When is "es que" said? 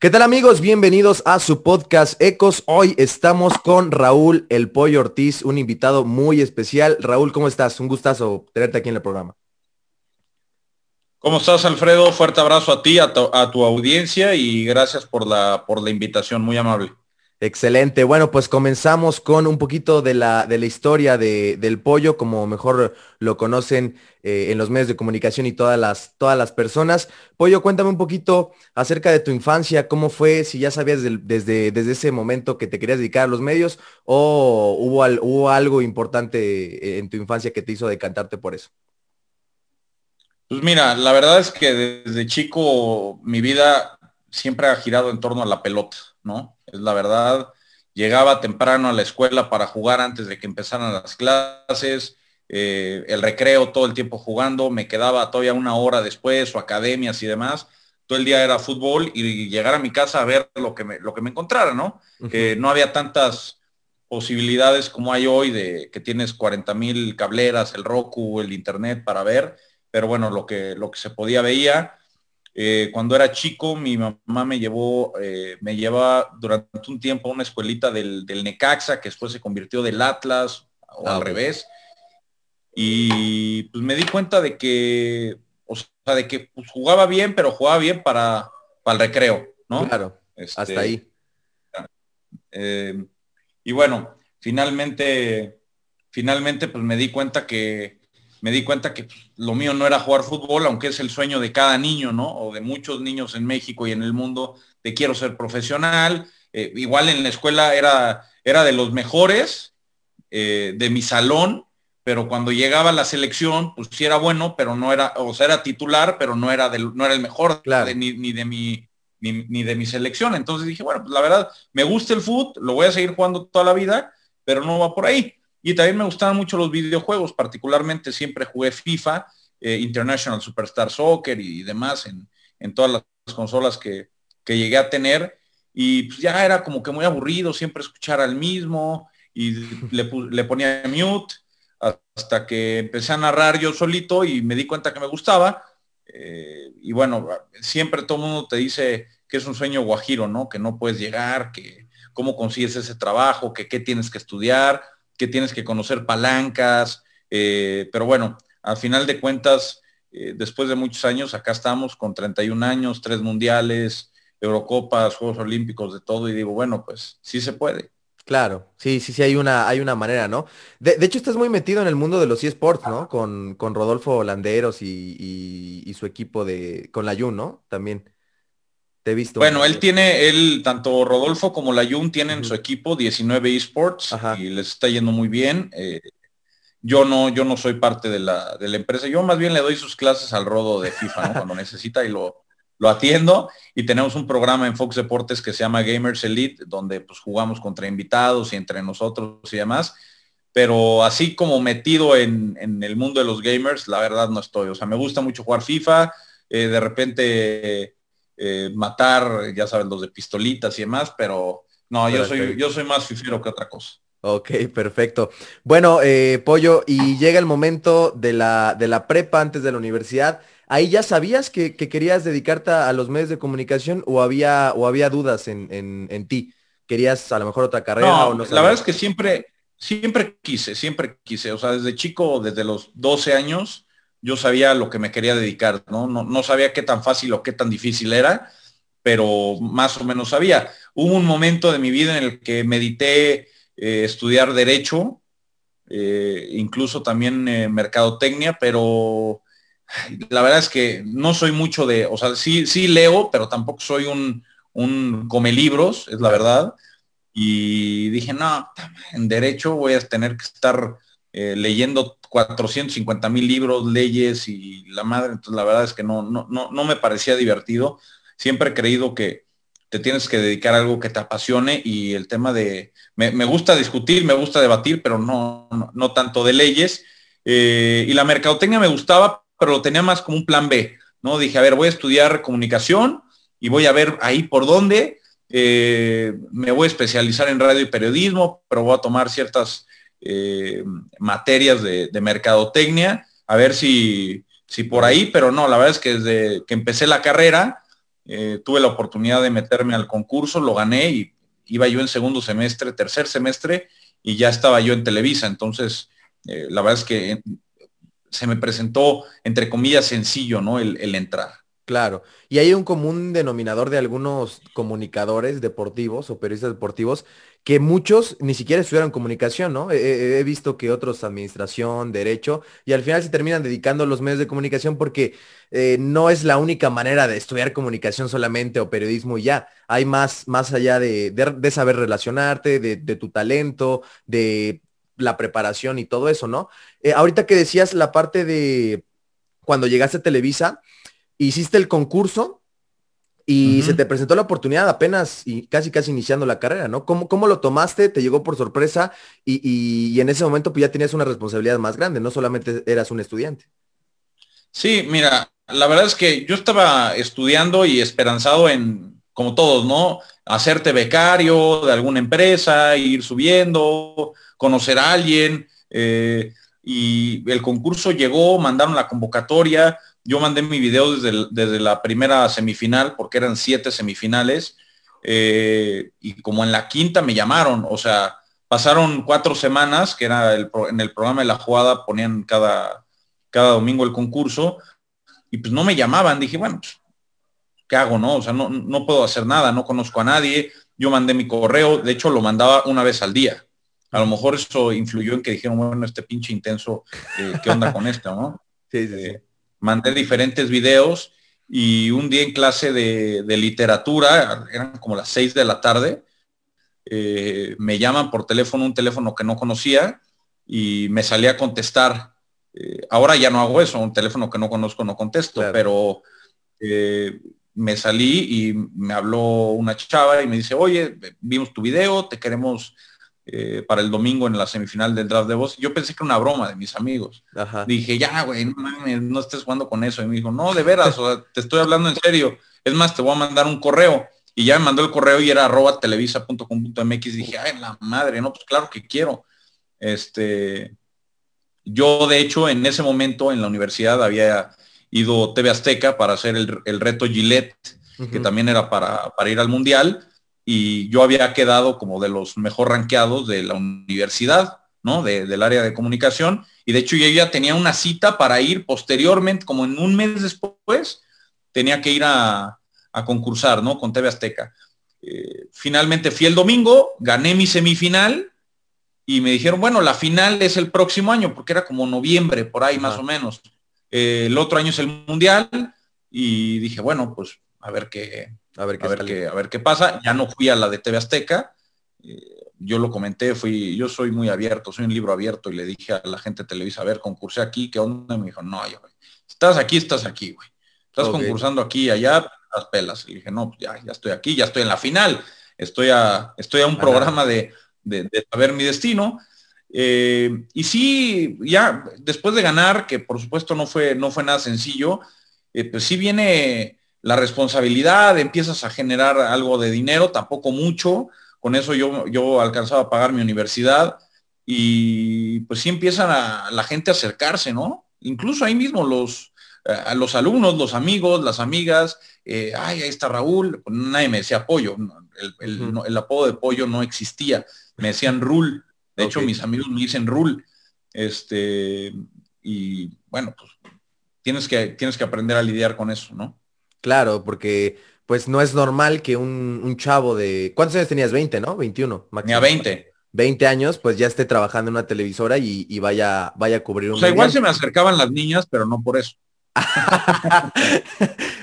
41.38-41.72, 228.74-228.92, 250.58-251.02, 265.84-266.02, 295.94-296.18, 306.98-307.42, 356.04-356.44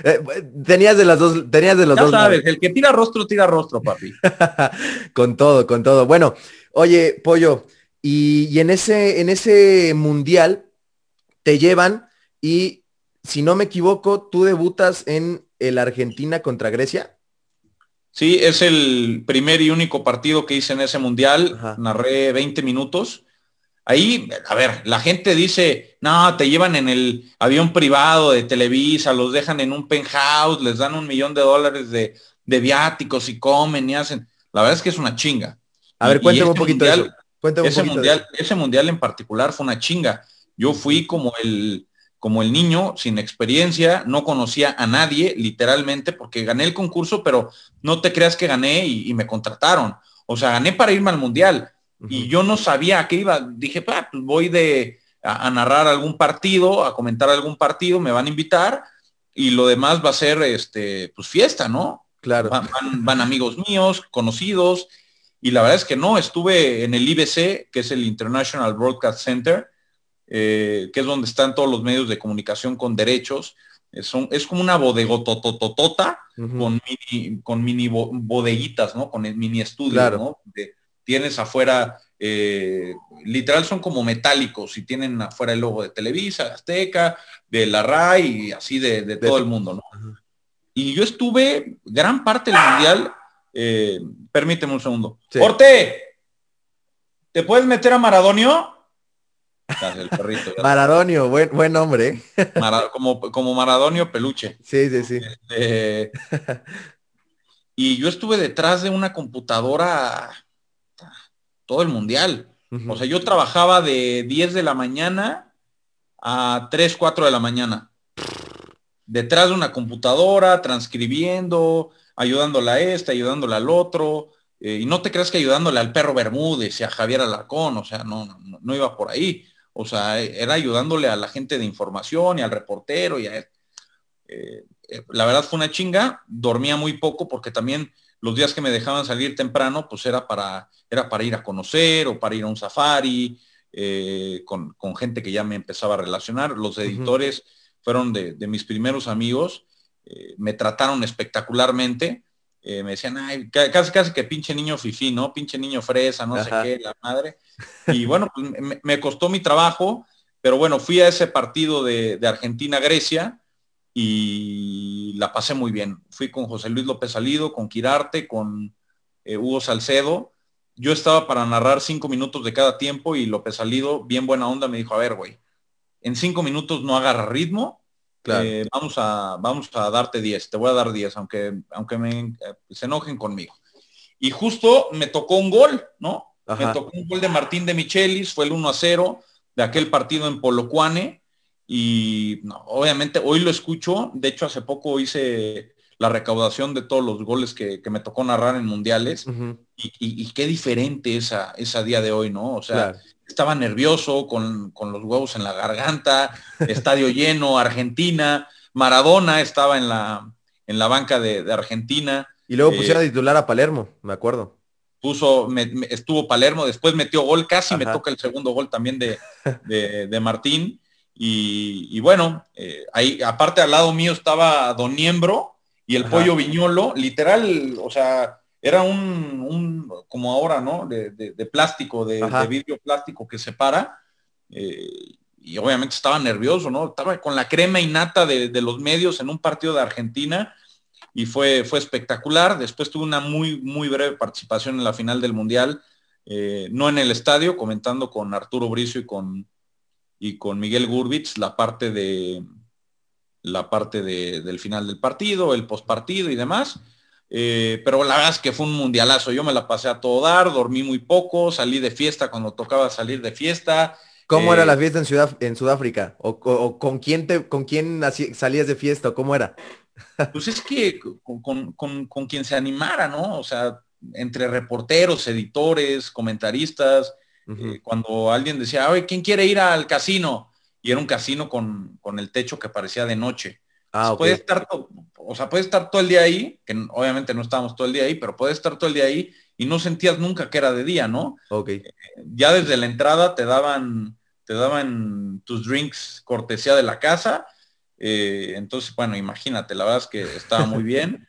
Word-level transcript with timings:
Eh, 0.07 0.19
tenías 0.63 0.95
de 0.97 1.03
las 1.03 1.17
dos, 1.17 1.49
tenías 1.49 1.75
de 1.75 1.87
los 1.87 1.97
dos. 1.97 2.11
sabes, 2.11 2.45
el 2.45 2.59
que 2.59 2.69
tira 2.69 2.91
rostro, 2.91 3.25
tira 3.25 3.47
rostro, 3.47 3.81
papi. 3.81 4.13
con 5.13 5.35
todo, 5.35 5.65
con 5.65 5.81
todo. 5.81 6.05
Bueno, 6.05 6.35
oye, 6.73 7.19
Pollo, 7.23 7.65
y, 8.03 8.47
y 8.51 8.59
en 8.59 8.69
ese, 8.69 9.19
en 9.19 9.29
ese 9.29 9.93
mundial 9.95 10.67
te 11.41 11.57
llevan 11.57 12.07
y 12.39 12.84
si 13.25 13.41
no 13.41 13.55
me 13.55 13.65
equivoco, 13.65 14.29
tú 14.31 14.43
debutas 14.43 15.03
en 15.07 15.45
el 15.59 15.77
Argentina 15.77 16.41
contra 16.41 16.69
Grecia. 16.69 17.17
Sí, 18.11 18.39
es 18.41 18.61
el 18.61 19.23
primer 19.27 19.61
y 19.61 19.71
único 19.71 20.03
partido 20.03 20.45
que 20.45 20.55
hice 20.55 20.73
en 20.73 20.81
ese 20.81 20.99
mundial. 20.99 21.75
Narré 21.77 22.31
20 22.31 22.61
minutos. 22.61 23.23
Ahí, 23.83 24.29
a 24.47 24.55
ver, 24.55 24.81
la 24.85 24.99
gente 24.99 25.35
dice, 25.35 25.97
no, 26.01 26.35
te 26.37 26.49
llevan 26.49 26.75
en 26.75 26.89
el 26.89 27.31
avión 27.39 27.71
privado 27.73 28.31
de 28.31 28.43
Televisa, 28.43 29.13
los 29.13 29.31
dejan 29.31 29.59
en 29.59 29.71
un 29.71 29.87
penthouse, 29.87 30.61
les 30.61 30.77
dan 30.77 30.95
un 30.95 31.05
millón 31.05 31.33
de 31.33 31.41
dólares 31.41 31.91
de, 31.91 32.15
viáticos 32.45 33.29
y 33.29 33.37
comen 33.37 33.89
y 33.89 33.95
hacen. 33.95 34.27
La 34.53 34.61
verdad 34.61 34.77
es 34.77 34.81
que 34.81 34.89
es 34.89 34.97
una 34.97 35.15
chinga. 35.15 35.59
A 35.99 36.07
ver, 36.07 36.21
cuéntame 36.21 36.49
un 36.49 36.55
poquito 36.55 36.85
ese 37.63 37.83
mundial, 37.83 38.25
ese 38.33 38.55
mundial 38.55 38.89
en 38.89 38.99
particular 38.99 39.53
fue 39.53 39.65
una 39.65 39.77
chinga. 39.77 40.23
Yo 40.57 40.73
fui 40.73 41.05
como 41.05 41.33
el, 41.43 41.87
como 42.19 42.41
el 42.41 42.51
niño, 42.51 42.95
sin 42.97 43.17
experiencia, 43.19 44.03
no 44.07 44.23
conocía 44.23 44.75
a 44.77 44.87
nadie, 44.87 45.35
literalmente, 45.37 46.11
porque 46.11 46.43
gané 46.43 46.63
el 46.63 46.73
concurso, 46.73 47.23
pero 47.23 47.51
no 47.81 48.01
te 48.01 48.11
creas 48.11 48.35
que 48.35 48.47
gané 48.47 48.85
y, 48.87 49.13
me 49.13 49.27
contrataron. 49.27 49.95
O 50.25 50.35
sea, 50.35 50.51
gané 50.51 50.73
para 50.73 50.91
irme 50.91 51.11
al 51.11 51.17
mundial. 51.17 51.71
Y 52.09 52.27
yo 52.27 52.43
no 52.43 52.57
sabía 52.57 52.99
a 52.99 53.07
qué 53.07 53.17
iba. 53.17 53.47
Dije, 53.55 53.81
pues 53.81 53.97
voy 54.13 54.49
de 54.49 54.99
a, 55.25 55.49
narrar 55.49 55.87
algún 55.87 56.17
partido, 56.17 56.85
a 56.85 56.93
comentar 56.93 57.29
algún 57.29 57.57
partido, 57.57 57.99
me 57.99 58.11
van 58.11 58.25
a 58.25 58.29
invitar 58.29 58.83
y 59.33 59.51
lo 59.51 59.67
demás 59.67 60.03
va 60.03 60.11
a 60.11 60.13
ser 60.13 60.41
este, 60.43 61.11
pues 61.15 61.27
fiesta, 61.27 61.67
¿no? 61.67 62.05
Claro. 62.21 62.49
Van, 62.49 63.21
amigos 63.21 63.57
míos, 63.67 64.03
conocidos, 64.09 64.87
y 65.41 65.51
la 65.51 65.61
verdad 65.61 65.75
es 65.75 65.85
que 65.85 65.95
no, 65.95 66.17
estuve 66.17 66.83
en 66.83 66.93
el 66.93 67.07
IBC, 67.07 67.69
que 67.69 67.81
es 67.81 67.91
el 67.91 68.03
International 68.03 68.73
Broadcast 68.73 69.19
Center, 69.19 69.69
eh, 70.27 70.89
que 70.93 70.99
es 70.99 71.05
donde 71.05 71.27
están 71.27 71.55
todos 71.55 71.69
los 71.69 71.83
medios 71.83 72.09
de 72.09 72.19
comunicación 72.19 72.75
con 72.75 72.95
derechos. 72.95 73.55
Es, 73.91 74.11
es 74.31 74.47
como 74.47 74.61
una 74.61 74.77
bodegotototota 74.77 76.19
con 76.35 76.81
mini, 76.87 77.41
con 77.41 77.63
mini 77.63 77.87
bodeguitas, 77.87 78.95
¿no? 78.95 79.09
Con 79.09 79.25
el 79.25 79.37
mini 79.37 79.61
estudio, 79.61 80.11
¿no? 80.11 80.39
tienes 81.05 81.39
afuera, 81.39 81.97
eh, 82.19 82.95
literal 83.23 83.63
son 83.63 83.79
como 83.79 84.03
metálicos 84.03 84.77
y 84.77 84.81
tienen 84.81 85.21
afuera 85.21 85.53
el 85.53 85.61
logo 85.61 85.83
de 85.83 85.89
Televisa, 85.89 86.53
Azteca, 86.53 87.17
de 87.47 87.67
la 87.67 87.83
RAI 87.83 88.47
y 88.47 88.51
así 88.51 88.79
de, 88.79 89.15
todo 89.17 89.37
el 89.37 89.45
mundo, 89.45 89.75
¿no? 89.75 90.17
Y 90.73 90.93
yo 90.93 91.03
estuve 91.03 91.77
gran 91.85 92.25
parte 92.25 92.51
del 92.51 92.59
mundial, 92.59 93.13
eh, 93.53 93.99
permíteme 94.31 94.73
un 94.73 94.81
segundo. 94.81 95.19
Sí. 95.29 95.39
¿te 97.31 97.43
puedes 97.43 97.65
meter 97.65 97.93
a 97.93 97.97
Maradonio? 97.97 98.74
El 99.97 100.09
perrito, 100.09 100.53
Maradonio, 100.61 101.29
buen, 101.29 101.49
buen 101.51 101.73
nombre. 101.73 102.21
como, 102.93 103.19
como 103.19 103.53
Maradonio 103.53 104.11
peluche. 104.11 104.57
Sí, 104.63 104.89
sí, 104.89 105.03
sí. 105.03 105.19
Este, 105.49 106.11
y 107.75 107.97
yo 107.97 108.07
estuve 108.07 108.37
detrás 108.37 108.83
de 108.83 108.89
una 108.89 109.11
computadora 109.11 110.31
todo 111.65 111.81
el 111.81 111.89
mundial. 111.89 112.49
O 112.89 112.97
sea, 112.97 113.05
yo 113.05 113.21
trabajaba 113.21 113.81
de 113.81 114.23
10 114.27 114.53
de 114.53 114.63
la 114.63 114.73
mañana 114.73 115.53
a 116.21 116.67
3, 116.69 116.97
4 116.97 117.25
de 117.25 117.31
la 117.31 117.39
mañana. 117.39 117.91
Detrás 119.05 119.49
de 119.49 119.55
una 119.55 119.71
computadora, 119.71 120.61
transcribiendo, 120.61 121.91
ayudándole 122.15 122.71
a 122.71 122.79
este, 122.79 123.13
ayudándole 123.13 123.55
al 123.55 123.69
otro. 123.69 124.31
Eh, 124.59 124.79
y 124.81 124.85
no 124.85 125.01
te 125.01 125.11
creas 125.11 125.31
que 125.31 125.37
ayudándole 125.37 125.79
al 125.79 125.91
perro 125.91 126.13
Bermúdez 126.13 126.79
y 126.79 126.83
a 126.83 126.89
Javier 126.89 127.21
Alarcón, 127.21 127.77
o 127.77 127.85
sea, 127.85 128.03
no, 128.03 128.25
no, 128.61 128.75
iba 128.75 128.97
por 128.97 129.11
ahí. 129.11 129.45
O 129.77 129.85
sea, 129.85 130.21
era 130.21 130.53
ayudándole 130.53 131.09
a 131.09 131.17
la 131.17 131.27
gente 131.27 131.57
de 131.57 131.65
información 131.65 132.39
y 132.39 132.41
al 132.41 132.51
reportero 132.51 133.19
y 133.19 133.27
a 133.27 133.37
él. 133.37 133.45
Eh, 134.27 134.63
eh, 134.87 135.03
la 135.09 135.25
verdad 135.25 135.43
fue 135.43 135.57
una 135.57 135.69
chinga, 135.69 136.23
dormía 136.27 136.77
muy 136.77 136.93
poco 136.93 137.27
porque 137.27 137.51
también 137.51 137.91
los 138.21 138.35
días 138.35 138.53
que 138.53 138.61
me 138.61 138.71
dejaban 138.71 139.05
salir 139.05 139.35
temprano, 139.35 139.87
pues 139.89 140.05
era 140.05 140.27
para, 140.27 140.69
era 140.89 141.09
para 141.09 141.25
ir 141.25 141.35
a 141.35 141.43
conocer 141.43 142.07
o 142.07 142.19
para 142.19 142.35
ir 142.35 142.43
a 142.43 142.47
un 142.47 142.55
safari, 142.55 143.37
eh, 143.73 144.43
con, 144.45 144.73
gente 144.95 145.21
que 145.21 145.33
ya 145.33 145.43
me 145.43 145.55
empezaba 145.55 145.95
a 145.95 145.97
relacionar. 145.97 146.51
Los 146.51 146.77
editores 146.77 147.43
fueron 147.81 148.13
de, 148.13 148.35
mis 148.47 148.63
primeros 148.63 149.09
amigos, 149.09 149.65
eh, 150.05 150.35
me 150.37 150.53
trataron 150.53 151.03
espectacularmente. 151.03 152.23
Eh, 152.67 152.81
me 152.81 152.91
decían, 152.91 153.15
ay, 153.17 153.47
casi 153.51 153.91
casi 153.91 154.11
que 154.11 154.23
pinche 154.23 154.55
niño 154.55 154.75
fifí, 154.75 155.11
¿no? 155.11 155.31
Pinche 155.31 155.55
niño 155.55 155.83
fresa, 155.83 156.25
no 156.25 156.43
sé 156.43 156.49
qué, 156.63 156.79
la 156.81 156.97
madre. 156.99 157.37
Y 157.87 158.05
bueno, 158.05 158.27
pues 158.33 158.51
me, 158.83 158.99
costó 158.99 159.29
mi 159.29 159.39
trabajo, 159.39 160.07
pero 160.41 160.57
bueno, 160.57 160.79
fui 160.79 160.99
a 160.99 161.07
ese 161.07 161.27
partido 161.27 161.83
de, 161.83 162.17
de 162.17 162.27
Argentina-Grecia 162.27 163.39
y 163.93 165.13
la 165.15 165.31
pasé 165.31 165.53
muy 165.53 165.71
bien. 165.71 166.03
Fui 166.09 166.31
con 166.31 166.47
José 166.47 166.69
Luis 166.69 166.87
López 166.87 167.11
Salido, 167.11 167.53
con 167.53 167.69
Quirarte, 167.69 168.27
con 168.27 168.75
eh, 169.25 169.37
Hugo 169.37 169.61
Salcedo. 169.61 170.33
Yo 170.75 170.91
estaba 170.91 171.27
para 171.27 171.45
narrar 171.45 171.81
cinco 171.81 172.09
minutos 172.09 172.43
de 172.43 172.51
cada 172.51 172.79
tiempo 172.79 173.15
y 173.15 173.27
López 173.27 173.57
Salido, 173.57 174.03
bien 174.03 174.25
buena 174.25 174.47
onda, 174.47 174.67
me 174.67 174.77
dijo, 174.77 174.95
a 174.95 174.97
ver, 174.97 175.13
güey, 175.13 175.37
en 176.01 176.15
cinco 176.15 176.41
minutos 176.41 176.81
no 176.81 176.97
agarra 176.97 177.27
ritmo, 177.27 177.84
eh, 178.27 178.65
vamos, 178.71 178.93
a, 178.97 179.37
vamos 179.39 179.69
a 179.73 179.89
darte 179.89 180.21
10, 180.21 180.49
te 180.49 180.57
voy 180.57 180.69
a 180.69 180.73
dar 180.73 180.91
10, 180.91 181.17
aunque, 181.17 181.53
aunque 181.71 181.97
me, 181.97 182.19
eh, 182.19 182.35
se 182.69 182.85
enojen 182.85 183.17
conmigo. 183.17 183.55
Y 184.19 184.31
justo 184.31 184.89
me 184.91 185.07
tocó 185.07 185.37
un 185.37 185.49
gol, 185.49 185.83
¿no? 185.99 186.35
Me 186.57 186.67
tocó 186.67 186.91
un 186.93 187.07
gol 187.07 187.21
de 187.21 187.29
Martín 187.29 187.65
de 187.65 187.73
Michelis, 187.73 188.33
fue 188.33 188.45
el 188.45 188.51
1 188.51 188.69
a 188.69 188.73
0 188.73 189.19
de 189.55 189.63
aquel 189.63 189.89
partido 189.89 190.27
en 190.27 190.41
Polocuane 190.41 191.23
y 191.67 192.41
obviamente 192.65 193.19
hoy 193.23 193.39
lo 193.39 193.49
escucho, 193.49 194.11
de 194.13 194.27
hecho 194.27 194.45
hace 194.45 194.61
poco 194.61 194.99
hice 194.99 195.74
la 195.97 196.09
recaudación 196.09 196.73
de 196.73 196.81
todos 196.81 197.03
los 197.03 197.23
goles 197.23 197.53
que, 197.53 197.81
me 197.89 197.99
tocó 197.99 198.23
narrar 198.23 198.55
en 198.55 198.65
mundiales 198.65 199.25
y, 199.75 200.31
qué 200.33 200.47
diferente 200.47 201.15
esa, 201.15 201.53
esa 201.57 201.83
día 201.83 202.01
de 202.01 202.11
hoy, 202.11 202.29
¿no? 202.29 202.55
O 202.55 202.61
sea, 202.61 202.95
estaba 203.27 203.55
nervioso 203.55 204.27
con, 204.27 204.73
los 204.73 205.03
huevos 205.03 205.35
en 205.35 205.43
la 205.43 205.53
garganta, 205.53 206.31
estadio 206.67 207.09
lleno, 207.09 207.57
Argentina, 207.57 208.49
Maradona 208.73 209.41
estaba 209.41 209.77
en 209.77 209.87
la, 209.87 210.31
en 210.67 210.79
la 210.79 210.87
banca 210.87 211.19
de, 211.19 211.51
Argentina. 211.51 212.27
Y 212.47 212.55
luego 212.55 212.75
pusieron 212.75 213.03
a 213.03 213.05
titular 213.05 213.37
a 213.37 213.45
Palermo, 213.45 213.89
me 214.01 214.13
acuerdo. 214.13 214.57
Puso, 215.01 215.47
estuvo 215.89 216.27
Palermo, 216.27 216.65
después 216.65 216.95
metió 216.95 217.21
gol, 217.21 217.47
casi 217.47 217.75
me 217.77 217.85
toca 217.85 218.09
el 218.09 218.17
segundo 218.17 218.51
gol 218.51 218.69
también 218.69 218.99
de, 218.99 219.17
de 220.09 220.19
Martín. 220.19 220.81
Y, 221.17 221.99
bueno, 222.01 222.43
eh, 222.55 222.85
ahí 222.91 223.21
aparte 223.21 223.61
al 223.61 223.71
lado 223.71 223.93
mío 223.93 224.11
estaba 224.11 224.73
Don 224.73 224.95
Niembro 224.95 225.54
y 225.87 225.95
el 225.95 226.05
pollo 226.05 226.35
viñolo, 226.35 226.93
literal, 226.95 227.77
o 227.79 227.89
sea, 227.91 228.39
era 228.61 228.81
un, 228.81 229.87
como 230.07 230.33
ahora, 230.33 230.59
¿no? 230.59 230.87
De, 230.87 231.49
plástico, 231.51 232.03
de, 232.03 232.21
vidrio 232.49 232.79
plástico 232.79 233.27
que 233.27 233.37
separa. 233.37 233.99
Eh, 234.49 235.17
y 235.37 235.59
obviamente 235.59 235.93
estaba 235.93 236.17
nervioso, 236.17 236.71
¿no? 236.71 236.87
Estaba 236.87 237.21
con 237.21 237.35
la 237.35 237.47
crema 237.47 237.79
innata 237.79 238.25
de, 238.25 238.49
los 238.61 238.79
medios 238.79 239.19
en 239.19 239.29
un 239.29 239.37
partido 239.37 239.75
de 239.75 239.81
Argentina 239.81 240.55
y 241.13 241.27
fue, 241.27 241.63
fue 241.63 241.77
espectacular. 241.77 242.57
Después 242.57 242.89
tuve 242.89 243.03
una 243.03 243.19
muy, 243.19 243.61
muy 243.61 243.87
breve 243.87 244.17
participación 244.17 244.79
en 244.79 244.83
la 244.83 244.93
final 244.93 245.21
del 245.21 245.33
Mundial, 245.33 245.83
eh, 246.25 246.67
no 246.71 246.89
en 246.89 246.97
el 246.97 247.11
estadio, 247.11 247.57
comentando 247.57 248.09
con 248.09 248.33
Arturo 248.33 248.67
Bricio 248.69 248.99
y 249.01 249.05
con, 249.05 249.47
y 250.17 250.39
con 250.39 250.59
Miguel 250.59 250.87
Gurbitz 250.87 251.37
la 251.37 251.55
parte 251.55 251.91
de 251.91 252.43
la 253.45 253.69
parte 253.69 254.01
del 254.01 254.59
final 254.59 254.87
del 254.87 254.99
partido, 254.99 255.53
el 255.53 255.67
postpartido 255.67 256.29
y 256.29 256.35
demás. 256.35 256.79
Eh, 257.29 257.81
pero 257.83 258.03
la 258.03 258.15
verdad 258.15 258.31
es 258.31 258.39
que 258.39 258.51
fue 258.51 258.65
un 258.65 258.73
mundialazo. 258.73 259.31
Yo 259.31 259.43
me 259.43 259.53
la 259.53 259.67
pasé 259.67 259.87
a 259.87 259.99
todo 259.99 260.21
dar, 260.21 260.51
dormí 260.51 260.83
muy 260.83 260.99
poco, 260.99 261.51
salí 261.51 261.79
de 261.79 261.91
fiesta 261.91 262.29
cuando 262.29 262.53
tocaba 262.53 262.89
salir 262.89 263.21
de 263.21 263.31
fiesta. 263.31 263.97
¿Cómo 264.27 264.53
era 264.53 264.65
la 264.65 264.73
eh, 264.73 264.77
fiesta 264.77 264.99
en, 264.99 265.05
Ciudad, 265.05 265.37
en 265.39 265.55
Sudáfrica? 265.55 266.15
¿O, 266.19 266.79
con 266.79 266.99
quién 266.99 267.27
te, 267.27 267.47
con 267.47 267.65
quién 267.65 268.01
salías 268.33 268.67
de 268.67 268.75
fiesta? 268.75 269.09
¿O 269.09 269.13
cómo 269.13 269.35
era? 269.35 269.55
Pues 270.33 270.49
es 270.49 270.61
que 270.61 270.99
con, 271.23 271.71
con, 271.71 272.27
quien 272.27 272.43
se 272.43 272.55
animara, 272.55 273.07
¿no? 273.07 273.39
O 273.39 273.43
sea, 273.43 273.79
entre 274.13 274.47
reporteros, 274.49 275.25
editores, 275.27 276.11
comentaristas, 276.11 277.13
eh, 277.47 277.79
cuando 277.81 278.31
alguien 278.31 278.59
decía, 278.59 278.89
oye, 278.89 279.05
¿quién 279.05 279.21
quiere 279.21 279.45
ir 279.45 279.59
al 279.59 279.87
casino? 279.87 280.51
Y 280.85 280.91
era 280.91 280.99
un 280.99 281.07
casino 281.07 281.49
con, 281.49 281.99
el 282.19 282.31
techo 282.31 282.59
que 282.59 282.69
parecía 282.69 283.07
de 283.07 283.15
noche. 283.15 283.59
Ah, 283.91 284.13
puede 284.15 284.33
estar, 284.33 284.67
o 284.69 285.33
sea, 285.33 285.49
puede 285.49 285.63
estar 285.63 285.89
todo 285.89 285.99
el 285.99 286.07
día 286.07 286.21
ahí, 286.21 286.61
que 286.63 286.77
obviamente 286.91 287.33
no 287.33 287.41
estábamos 287.41 287.75
todo 287.75 287.87
el 287.87 287.93
día 287.93 288.03
ahí, 288.03 288.13
pero 288.13 288.35
puede 288.35 288.53
estar 288.53 288.77
todo 288.77 288.87
el 288.87 288.93
día 288.93 289.05
ahí 289.05 289.33
y 289.57 289.65
no 289.65 289.79
sentías 289.79 290.19
nunca 290.19 290.51
que 290.51 290.59
era 290.59 290.73
de 290.73 290.83
día, 290.83 291.07
¿no? 291.07 291.37
Ok. 291.49 291.69
Eh, 291.69 291.91
ya 292.35 292.53
desde 292.53 292.77
la 292.77 292.85
entrada 292.85 293.33
te 293.33 293.45
daban, 293.45 294.15
te 294.43 294.53
daban 294.53 295.41
tus 295.43 295.67
drinks 295.67 296.21
cortesía 296.23 296.75
de 296.75 296.83
la 296.83 296.99
casa. 296.99 297.47
Eh, 297.97 298.53
entonces, 298.55 298.93
bueno, 298.95 299.17
imagínate, 299.17 299.73
la 299.73 299.85
verdad 299.85 300.03
es 300.03 300.07
que 300.07 300.21
estaba 300.21 300.67
muy 300.67 300.83
bien. 300.83 301.27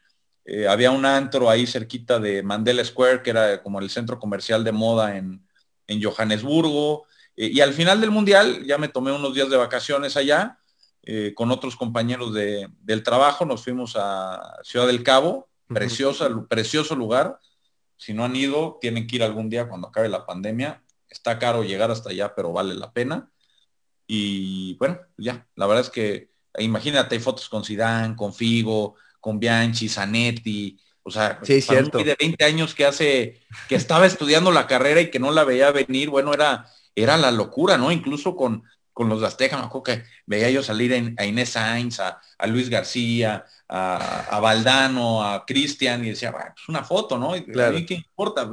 había 0.69 0.91
un 0.91 1.07
antro 1.07 1.49
ahí 1.49 1.67
cerquita 1.67 2.19
de 2.19 2.43
Mandela 2.43 2.85
Square, 2.85 3.23
que 3.23 3.31
era 3.31 3.63
como 3.63 3.81
el 3.81 3.89
centro 3.89 4.19
comercial 4.19 4.65
de 4.65 4.73
moda 4.73 5.17
en, 5.17 5.49
en 5.87 6.03
Johannesburgo. 6.03 7.07
Eh, 7.37 7.51
y 7.53 7.61
al 7.61 7.73
final 7.73 8.01
del 8.01 8.11
Mundial 8.11 8.65
ya 8.65 8.79
me 8.79 8.89
tomé 8.89 9.13
unos 9.13 9.35
días 9.35 9.51
de 9.51 9.57
vacaciones 9.57 10.17
allá 10.17 10.59
eh, 11.03 11.33
con 11.35 11.51
otros 11.51 11.77
compañeros 11.77 12.33
de, 12.35 12.69
del 12.81 13.03
trabajo. 13.03 13.45
Nos 13.45 13.63
fuimos 13.63 13.95
a 13.97 14.59
Ciudad 14.63 14.87
del 14.87 15.03
Cabo, 15.03 15.49
preciosa, 15.69 16.29
precioso 16.49 16.97
lugar. 16.97 17.39
Si 17.97 18.13
no 18.13 18.25
han 18.25 18.37
ido, 18.37 18.79
tienen 18.81 19.07
que 19.07 19.17
ir 19.17 19.23
algún 19.23 19.49
día 19.49 19.69
cuando 19.69 19.89
acabe 19.89 20.09
la 20.09 20.27
pandemia. 20.27 20.83
Está 21.09 21.39
caro 21.39 21.63
llegar 21.63 21.91
hasta 21.91 22.11
allá, 22.11 22.35
pero 22.35 22.53
vale 22.53 22.75
la 22.75 22.93
pena. 22.93 23.31
Y 24.07 24.75
bueno, 24.75 25.01
ya, 25.17 25.47
la 25.57 25.67
verdad 25.67 25.85
es 25.85 25.91
que 25.91 26.37
imagínate, 26.59 27.15
hay 27.15 27.21
fotos 27.21 27.49
con 27.49 27.65
Zidane, 27.65 28.17
con 28.17 28.33
Figo, 28.33 28.95
con 29.21 29.39
Bianchi, 29.39 29.89
Zanetti, 29.89 30.79
o 31.03 31.11
sea, 31.11 31.39
sí, 31.43 31.61
cierto. 31.61 31.99
de 31.99 32.17
20 32.19 32.45
años 32.45 32.75
que 32.75 32.85
hace, 32.85 33.41
que 33.69 33.77
estaba 33.77 34.07
estudiando 34.07 34.51
la 34.51 34.67
carrera 34.67 35.01
y 35.01 35.11
que 35.11 35.19
no 35.19 35.31
la 35.31 35.45
veía 35.45 35.71
venir, 35.71 36.11
bueno, 36.11 36.35
era, 36.35 36.67
era 36.97 37.17
la 37.17 37.31
locura, 37.31 37.79
¿no? 37.79 37.93
Incluso 37.93 38.35
con, 38.35 38.65
con 38.93 39.09
los 39.09 39.21
de 39.21 39.27
Azteca, 39.27 39.59
me 39.59 39.65
acuerdo 39.65 39.83
que 39.85 40.05
veía 40.25 40.51
yo 40.51 40.63
salir 40.63 41.15
a 41.19 41.25
Inés 41.27 41.51
Sainz, 41.51 42.01
a, 42.01 42.19
Luis 42.47 42.71
García, 42.71 43.45
a, 43.69 44.41
Valdano, 44.41 45.23
a 45.23 45.45
Cristian, 45.45 46.05
y 46.05 46.09
decía, 46.09 46.31
bueno, 46.33 46.53
pues 46.55 46.69
una 46.69 46.83
foto, 46.83 47.19
¿no? 47.19 47.35
Claro. 47.53 47.77
¿qué 47.87 47.95
importa? 47.95 48.51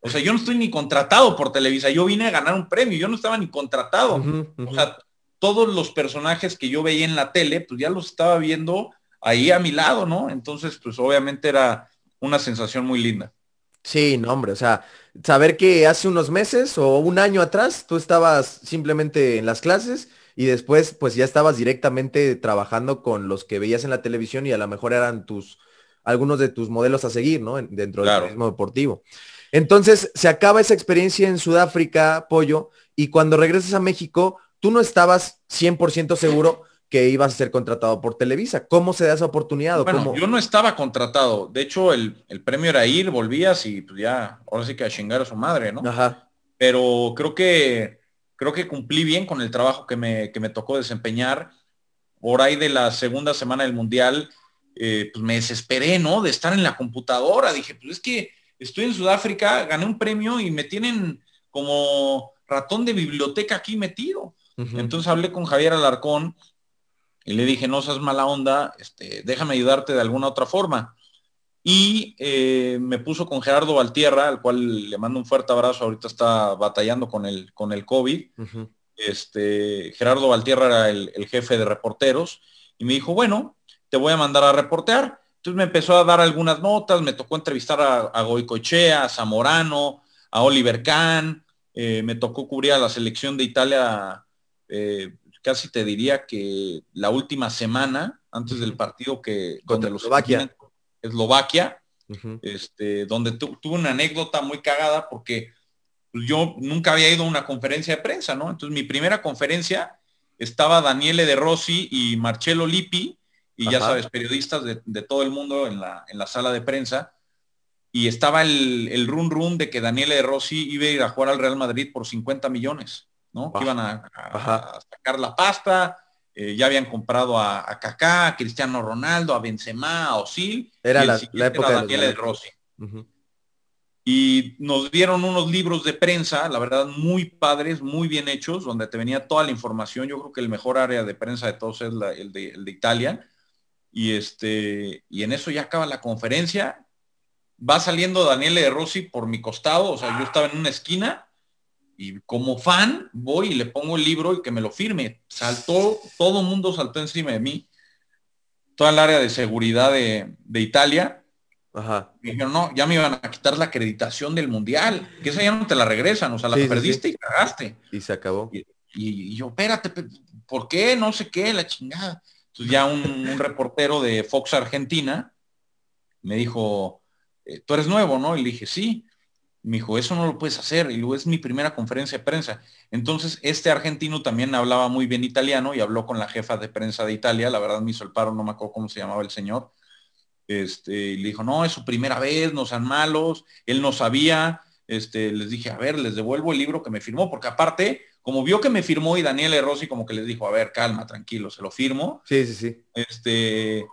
O 0.00 0.08
sea, 0.08 0.20
yo 0.20 0.32
no 0.32 0.38
estoy 0.38 0.56
ni 0.56 0.70
contratado 0.70 1.36
por 1.36 1.52
Televisa, 1.52 1.90
yo 1.90 2.04
vine 2.04 2.28
a 2.28 2.30
ganar 2.30 2.54
un 2.54 2.68
premio, 2.68 2.96
yo 2.96 3.08
no 3.08 3.16
estaba 3.16 3.36
ni 3.36 3.48
contratado. 3.48 4.22
O 4.64 4.74
sea, 4.74 4.96
todos 5.40 5.74
los 5.74 5.90
personajes 5.90 6.56
que 6.56 6.68
yo 6.68 6.82
veía 6.84 7.04
en 7.04 7.16
la 7.16 7.32
tele, 7.32 7.60
pues 7.60 7.80
ya 7.80 7.90
los 7.90 8.06
estaba 8.06 8.38
viendo 8.38 8.92
ahí 9.20 9.50
a 9.50 9.58
mi 9.58 9.72
lado, 9.72 10.06
¿no? 10.06 10.30
Entonces, 10.30 10.78
pues 10.82 10.98
obviamente 10.98 11.48
era 11.48 11.90
una 12.20 12.38
sensación 12.38 12.86
muy 12.86 13.02
linda. 13.02 13.32
Sí, 13.82 14.18
no, 14.18 14.32
hombre, 14.32 14.52
o 14.52 14.56
sea, 14.56 14.84
saber 15.24 15.56
que 15.56 15.86
hace 15.86 16.08
unos 16.08 16.30
meses 16.30 16.78
o 16.78 16.98
un 16.98 17.18
año 17.18 17.42
atrás 17.42 17.86
tú 17.86 17.96
estabas 17.96 18.60
simplemente 18.64 19.38
en 19.38 19.46
las 19.46 19.60
clases 19.60 20.08
y 20.36 20.46
después 20.46 20.94
pues 20.94 21.14
ya 21.14 21.24
estabas 21.24 21.56
directamente 21.56 22.36
trabajando 22.36 23.02
con 23.02 23.28
los 23.28 23.44
que 23.44 23.58
veías 23.58 23.84
en 23.84 23.90
la 23.90 24.02
televisión 24.02 24.46
y 24.46 24.52
a 24.52 24.58
lo 24.58 24.68
mejor 24.68 24.92
eran 24.92 25.26
tus, 25.26 25.58
algunos 26.04 26.38
de 26.38 26.48
tus 26.48 26.70
modelos 26.70 27.04
a 27.04 27.10
seguir, 27.10 27.42
¿no? 27.42 27.56
Dentro 27.56 28.04
del 28.04 28.20
turismo 28.20 28.46
deportivo. 28.46 29.02
Entonces, 29.52 30.12
se 30.14 30.28
acaba 30.28 30.60
esa 30.60 30.74
experiencia 30.74 31.28
en 31.28 31.38
Sudáfrica, 31.38 32.26
Pollo, 32.28 32.70
y 32.94 33.08
cuando 33.08 33.36
regresas 33.36 33.74
a 33.74 33.80
México, 33.80 34.38
tú 34.60 34.70
no 34.70 34.80
estabas 34.80 35.40
100% 35.48 36.16
seguro 36.16 36.62
que 36.90 37.08
ibas 37.08 37.32
a 37.32 37.36
ser 37.36 37.50
contratado 37.52 38.00
por 38.00 38.16
Televisa. 38.16 38.66
¿Cómo 38.66 38.92
se 38.92 39.06
da 39.06 39.14
esa 39.14 39.24
oportunidad? 39.24 39.82
Bueno, 39.84 40.12
yo 40.16 40.26
no 40.26 40.36
estaba 40.36 40.74
contratado. 40.74 41.46
De 41.46 41.62
hecho, 41.62 41.94
el, 41.94 42.16
premio 42.44 42.68
era 42.68 42.84
ir, 42.84 43.10
volvías 43.10 43.64
y 43.64 43.80
pues 43.80 44.00
ya, 44.00 44.40
ahora 44.50 44.66
sí 44.66 44.74
que 44.74 44.84
a 44.84 44.90
chingar 44.90 45.22
a 45.22 45.24
su 45.24 45.36
madre, 45.36 45.72
¿no? 45.72 45.88
Ajá. 45.88 46.28
Pero 46.58 47.14
creo 47.16 47.32
que, 47.32 48.00
creo 48.34 48.52
que 48.52 48.66
cumplí 48.66 49.04
bien 49.04 49.24
con 49.24 49.40
el 49.40 49.52
trabajo 49.52 49.86
que 49.86 49.96
me, 49.96 50.32
que 50.32 50.40
me 50.40 50.48
tocó 50.48 50.76
desempeñar. 50.76 51.52
Por 52.20 52.42
ahí 52.42 52.56
de 52.56 52.68
la 52.68 52.90
segunda 52.90 53.34
semana 53.34 53.62
del 53.62 53.72
Mundial, 53.72 54.28
eh, 54.74 55.10
pues 55.14 55.24
me 55.24 55.34
desesperé, 55.34 56.00
¿no? 56.00 56.20
De 56.22 56.30
estar 56.30 56.52
en 56.52 56.64
la 56.64 56.76
computadora. 56.76 57.52
Dije, 57.52 57.76
pues 57.76 57.92
es 57.92 58.00
que 58.00 58.32
estoy 58.58 58.84
en 58.84 58.94
Sudáfrica, 58.94 59.64
gané 59.66 59.86
un 59.86 59.96
premio 59.96 60.40
y 60.40 60.50
me 60.50 60.64
tienen 60.64 61.22
como 61.50 62.32
ratón 62.48 62.84
de 62.84 62.92
biblioteca 62.94 63.56
aquí 63.56 63.76
metido. 63.76 64.34
Entonces 64.56 65.08
hablé 65.08 65.32
con 65.32 65.46
Javier 65.46 65.72
Alarcón 65.72 66.36
y 67.24 67.34
le 67.34 67.44
dije, 67.44 67.68
no 67.68 67.82
seas 67.82 68.00
mala 68.00 68.26
onda, 68.26 68.74
este, 68.78 69.22
déjame 69.24 69.54
ayudarte 69.54 69.92
de 69.92 70.00
alguna 70.00 70.28
otra 70.28 70.46
forma. 70.46 70.94
Y 71.62 72.16
eh, 72.18 72.78
me 72.80 72.98
puso 72.98 73.26
con 73.26 73.42
Gerardo 73.42 73.74
Valtierra, 73.74 74.28
al 74.28 74.40
cual 74.40 74.88
le 74.88 74.98
mando 74.98 75.18
un 75.18 75.26
fuerte 75.26 75.52
abrazo, 75.52 75.84
ahorita 75.84 76.08
está 76.08 76.54
batallando 76.54 77.08
con 77.08 77.26
el, 77.26 77.52
con 77.52 77.72
el 77.72 77.84
COVID. 77.84 78.30
este, 78.96 79.92
Gerardo 79.96 80.28
Valtierra 80.28 80.66
era 80.66 80.90
el, 80.90 81.26
jefe 81.28 81.58
de 81.58 81.64
reporteros 81.64 82.40
y 82.78 82.84
me 82.84 82.94
dijo, 82.94 83.12
bueno, 83.14 83.56
te 83.88 83.96
voy 83.96 84.12
a 84.12 84.16
mandar 84.16 84.44
a 84.44 84.52
reportear. 84.52 85.20
Entonces 85.36 85.56
me 85.56 85.64
empezó 85.64 85.96
a 85.98 86.04
dar 86.04 86.20
algunas 86.20 86.60
notas, 86.60 87.02
me 87.02 87.12
tocó 87.12 87.36
entrevistar 87.36 87.80
a, 87.80 88.00
a 88.00 88.22
Goicochea, 88.22 89.04
a 89.04 89.08
Zamorano, 89.08 90.02
a 90.30 90.42
Oliver 90.42 90.82
Kahn, 90.82 91.44
eh, 91.72 92.02
me 92.02 92.14
tocó 92.14 92.48
cubrir 92.48 92.72
a 92.72 92.78
la 92.78 92.88
selección 92.88 93.36
de 93.36 93.44
Italia 93.44 94.24
eh, 94.68 95.16
casi 95.42 95.70
te 95.70 95.84
diría 95.84 96.26
que 96.26 96.82
la 96.92 97.10
última 97.10 97.50
semana 97.50 98.20
antes 98.30 98.60
del 98.60 98.76
partido 98.76 99.20
que 99.20 99.60
contra 99.64 99.90
los 99.90 100.02
Eslovaquia, 100.02 100.54
Eslovaquia 101.02 101.82
este, 102.42 103.06
donde 103.06 103.32
tuve 103.32 103.74
una 103.74 103.90
anécdota 103.90 104.42
muy 104.42 104.60
cagada 104.60 105.08
porque 105.08 105.52
yo 106.12 106.56
nunca 106.58 106.92
había 106.92 107.12
ido 107.12 107.24
a 107.24 107.28
una 107.28 107.46
conferencia 107.46 107.96
de 107.96 108.02
prensa, 108.02 108.34
¿no? 108.34 108.50
Entonces 108.50 108.74
mi 108.74 108.82
primera 108.82 109.22
conferencia 109.22 109.98
estaba 110.38 110.80
Daniele 110.80 111.24
De 111.24 111.36
Rossi 111.36 111.88
y 111.90 112.16
Marcello 112.16 112.66
Lippi, 112.66 113.16
y 113.56 113.70
ya 113.70 113.78
sabes, 113.78 114.08
periodistas 114.08 114.64
de, 114.64 115.02
todo 115.02 115.22
el 115.22 115.30
mundo 115.30 115.66
en 115.66 115.80
la, 115.80 116.04
en 116.08 116.16
la 116.16 116.26
sala 116.26 116.50
de 116.50 116.62
prensa, 116.62 117.12
y 117.92 118.08
estaba 118.08 118.40
el, 118.40 118.88
el 118.90 119.06
run 119.06 119.30
run 119.30 119.58
de 119.58 119.68
que 119.68 119.82
Daniele 119.82 120.14
De 120.14 120.22
Rossi 120.22 120.68
iba 120.70 120.86
a 120.86 120.90
ir 120.90 121.02
a 121.02 121.10
jugar 121.10 121.28
al 121.28 121.38
Real 121.38 121.56
Madrid 121.56 121.90
por 121.92 122.06
50 122.06 122.48
millones. 122.48 123.09
¿No? 123.32 123.52
Que 123.52 123.64
iban 123.64 123.78
a, 123.78 124.02
sacar 124.90 125.18
la 125.18 125.34
pasta, 125.34 125.96
eh, 126.34 126.56
ya 126.56 126.66
habían 126.66 126.86
comprado 126.86 127.38
a, 127.38 127.78
Kaká, 127.80 128.28
a 128.28 128.36
Cristiano 128.36 128.82
Ronaldo, 128.82 129.34
a 129.34 129.40
Benzema, 129.40 130.06
a 130.06 130.16
Osil. 130.16 130.72
Era 130.82 131.04
la, 131.04 131.16
época 131.16 131.72
Daniel 131.72 132.00
de 132.00 132.12
Rossi. 132.12 132.48
Y 134.04 134.56
nos 134.58 134.90
dieron 134.90 135.24
unos 135.24 135.50
libros 135.50 135.84
de 135.84 135.92
prensa, 135.92 136.48
la 136.48 136.58
verdad, 136.58 136.86
muy 136.86 137.26
padres, 137.26 137.82
muy 137.82 138.08
bien 138.08 138.28
hechos, 138.28 138.64
donde 138.64 138.86
te 138.86 138.96
venía 138.96 139.28
toda 139.28 139.44
la 139.44 139.50
información. 139.50 140.08
Yo 140.08 140.18
creo 140.18 140.32
que 140.32 140.40
el 140.40 140.48
mejor 140.48 140.78
área 140.78 141.04
de 141.04 141.14
prensa 141.14 141.46
de 141.46 141.52
todos 141.54 141.82
es 141.82 141.92
el, 141.92 142.32
de, 142.32 142.48
el 142.48 142.64
de 142.64 142.70
Italia. 142.70 143.28
Y 143.92 144.12
este, 144.12 145.04
y 145.08 145.22
en 145.22 145.32
eso 145.32 145.50
ya 145.50 145.62
acaba 145.62 145.84
la 145.86 146.00
conferencia. 146.00 146.86
Va 147.62 147.78
saliendo 147.78 148.24
Daniel 148.24 148.54
de 148.54 148.70
Rossi 148.70 149.02
por 149.02 149.26
mi 149.26 149.40
costado, 149.40 149.92
o 149.92 149.98
sea, 149.98 150.18
yo 150.18 150.24
estaba 150.24 150.46
en 150.46 150.58
una 150.58 150.70
esquina 150.70 151.29
y 152.02 152.18
como 152.20 152.56
fan 152.56 153.10
voy 153.12 153.48
y 153.48 153.54
le 153.54 153.66
pongo 153.66 153.94
el 153.94 154.04
libro 154.04 154.32
y 154.32 154.40
que 154.40 154.50
me 154.50 154.62
lo 154.62 154.70
firme. 154.70 155.20
Saltó, 155.28 156.00
todo 156.16 156.42
mundo 156.42 156.72
saltó 156.72 156.98
encima 156.98 157.32
de 157.32 157.40
mí. 157.40 157.68
Toda 158.74 158.88
el 158.88 158.98
área 158.98 159.18
de 159.18 159.28
seguridad 159.28 159.92
de, 159.92 160.34
Italia. 160.54 161.22
Ajá. 161.74 162.14
dijeron, 162.22 162.54
no, 162.54 162.74
ya 162.74 162.86
me 162.86 162.94
iban 162.94 163.20
a 163.22 163.30
quitar 163.30 163.58
la 163.58 163.66
acreditación 163.66 164.34
del 164.34 164.48
mundial, 164.48 165.14
que 165.22 165.28
esa 165.28 165.42
ya 165.42 165.54
no 165.54 165.66
te 165.66 165.74
la 165.74 165.84
regresan, 165.84 166.32
o 166.32 166.38
sea, 166.38 166.48
la 166.48 166.56
perdiste 166.56 167.08
y 167.08 167.16
cagaste. 167.16 167.76
Y 167.92 168.00
se 168.00 168.14
acabó. 168.14 168.50
Y, 168.94 169.36
yo, 169.36 169.48
espérate, 169.48 169.92
¿por 170.46 170.68
qué? 170.68 170.96
No 170.96 171.12
sé 171.12 171.28
qué, 171.28 171.52
la 171.52 171.66
chingada. 171.66 172.22
Entonces 172.46 172.72
ya 172.72 172.86
un, 172.86 173.38
reportero 173.38 174.00
de 174.00 174.24
Fox 174.24 174.54
Argentina 174.54 175.34
me 176.22 176.36
dijo, 176.36 177.02
eh, 177.44 177.60
tú 177.60 177.74
eres 177.74 177.86
nuevo, 177.86 178.18
¿no? 178.18 178.38
Y 178.38 178.42
le 178.42 178.52
dije, 178.52 178.64
sí 178.64 179.04
me 179.62 179.76
dijo, 179.76 179.98
eso 179.98 180.14
no 180.14 180.26
lo 180.26 180.38
puedes 180.38 180.58
hacer. 180.58 180.90
Y 180.90 180.96
luego 180.96 181.14
es 181.14 181.26
mi 181.26 181.38
primera 181.38 181.74
conferencia 181.74 182.18
de 182.18 182.24
prensa. 182.24 182.62
Entonces, 182.90 183.38
este 183.42 183.70
argentino 183.70 184.22
también 184.22 184.54
hablaba 184.54 184.88
muy 184.88 185.06
bien 185.06 185.24
italiano 185.24 185.74
y 185.74 185.80
habló 185.80 186.06
con 186.06 186.18
la 186.18 186.28
jefa 186.28 186.56
de 186.56 186.68
prensa 186.68 187.04
de 187.04 187.12
Italia. 187.12 187.50
La 187.50 187.58
verdad 187.58 187.80
me 187.80 187.90
hizo 187.90 188.04
el 188.04 188.12
paro, 188.12 188.34
no 188.34 188.44
me 188.44 188.52
acuerdo 188.52 188.72
cómo 188.72 188.88
se 188.88 189.00
llamaba 189.00 189.22
el 189.22 189.30
señor. 189.30 189.72
Este, 190.48 190.92
y 190.92 191.16
le 191.18 191.28
dijo, 191.28 191.44
no, 191.44 191.64
es 191.64 191.72
su 191.72 191.84
primera 191.84 192.18
vez, 192.18 192.52
no 192.52 192.66
sean 192.66 192.84
malos. 192.84 193.44
Él 193.66 193.82
no 193.82 193.92
sabía. 193.92 194.62
Este, 194.86 195.30
les 195.30 195.50
dije, 195.50 195.70
a 195.70 195.76
ver, 195.76 195.98
les 195.98 196.16
devuelvo 196.16 196.52
el 196.52 196.58
libro 196.58 196.82
que 196.82 196.90
me 196.90 197.00
firmó, 197.00 197.30
porque 197.30 197.46
aparte, 197.46 198.02
como 198.22 198.42
vio 198.42 198.60
que 198.60 198.70
me 198.70 198.82
firmó 198.82 199.16
y 199.16 199.22
Daniel 199.22 199.62
Rossi 199.62 199.86
como 199.86 200.04
que 200.04 200.14
les 200.14 200.26
dijo, 200.26 200.48
a 200.48 200.50
ver, 200.50 200.72
calma, 200.72 201.06
tranquilo, 201.06 201.48
se 201.48 201.62
lo 201.62 201.70
firmo. 201.70 202.22
Sí, 202.24 202.44
sí, 202.44 202.54
sí. 202.54 202.84
Este, 202.92 203.86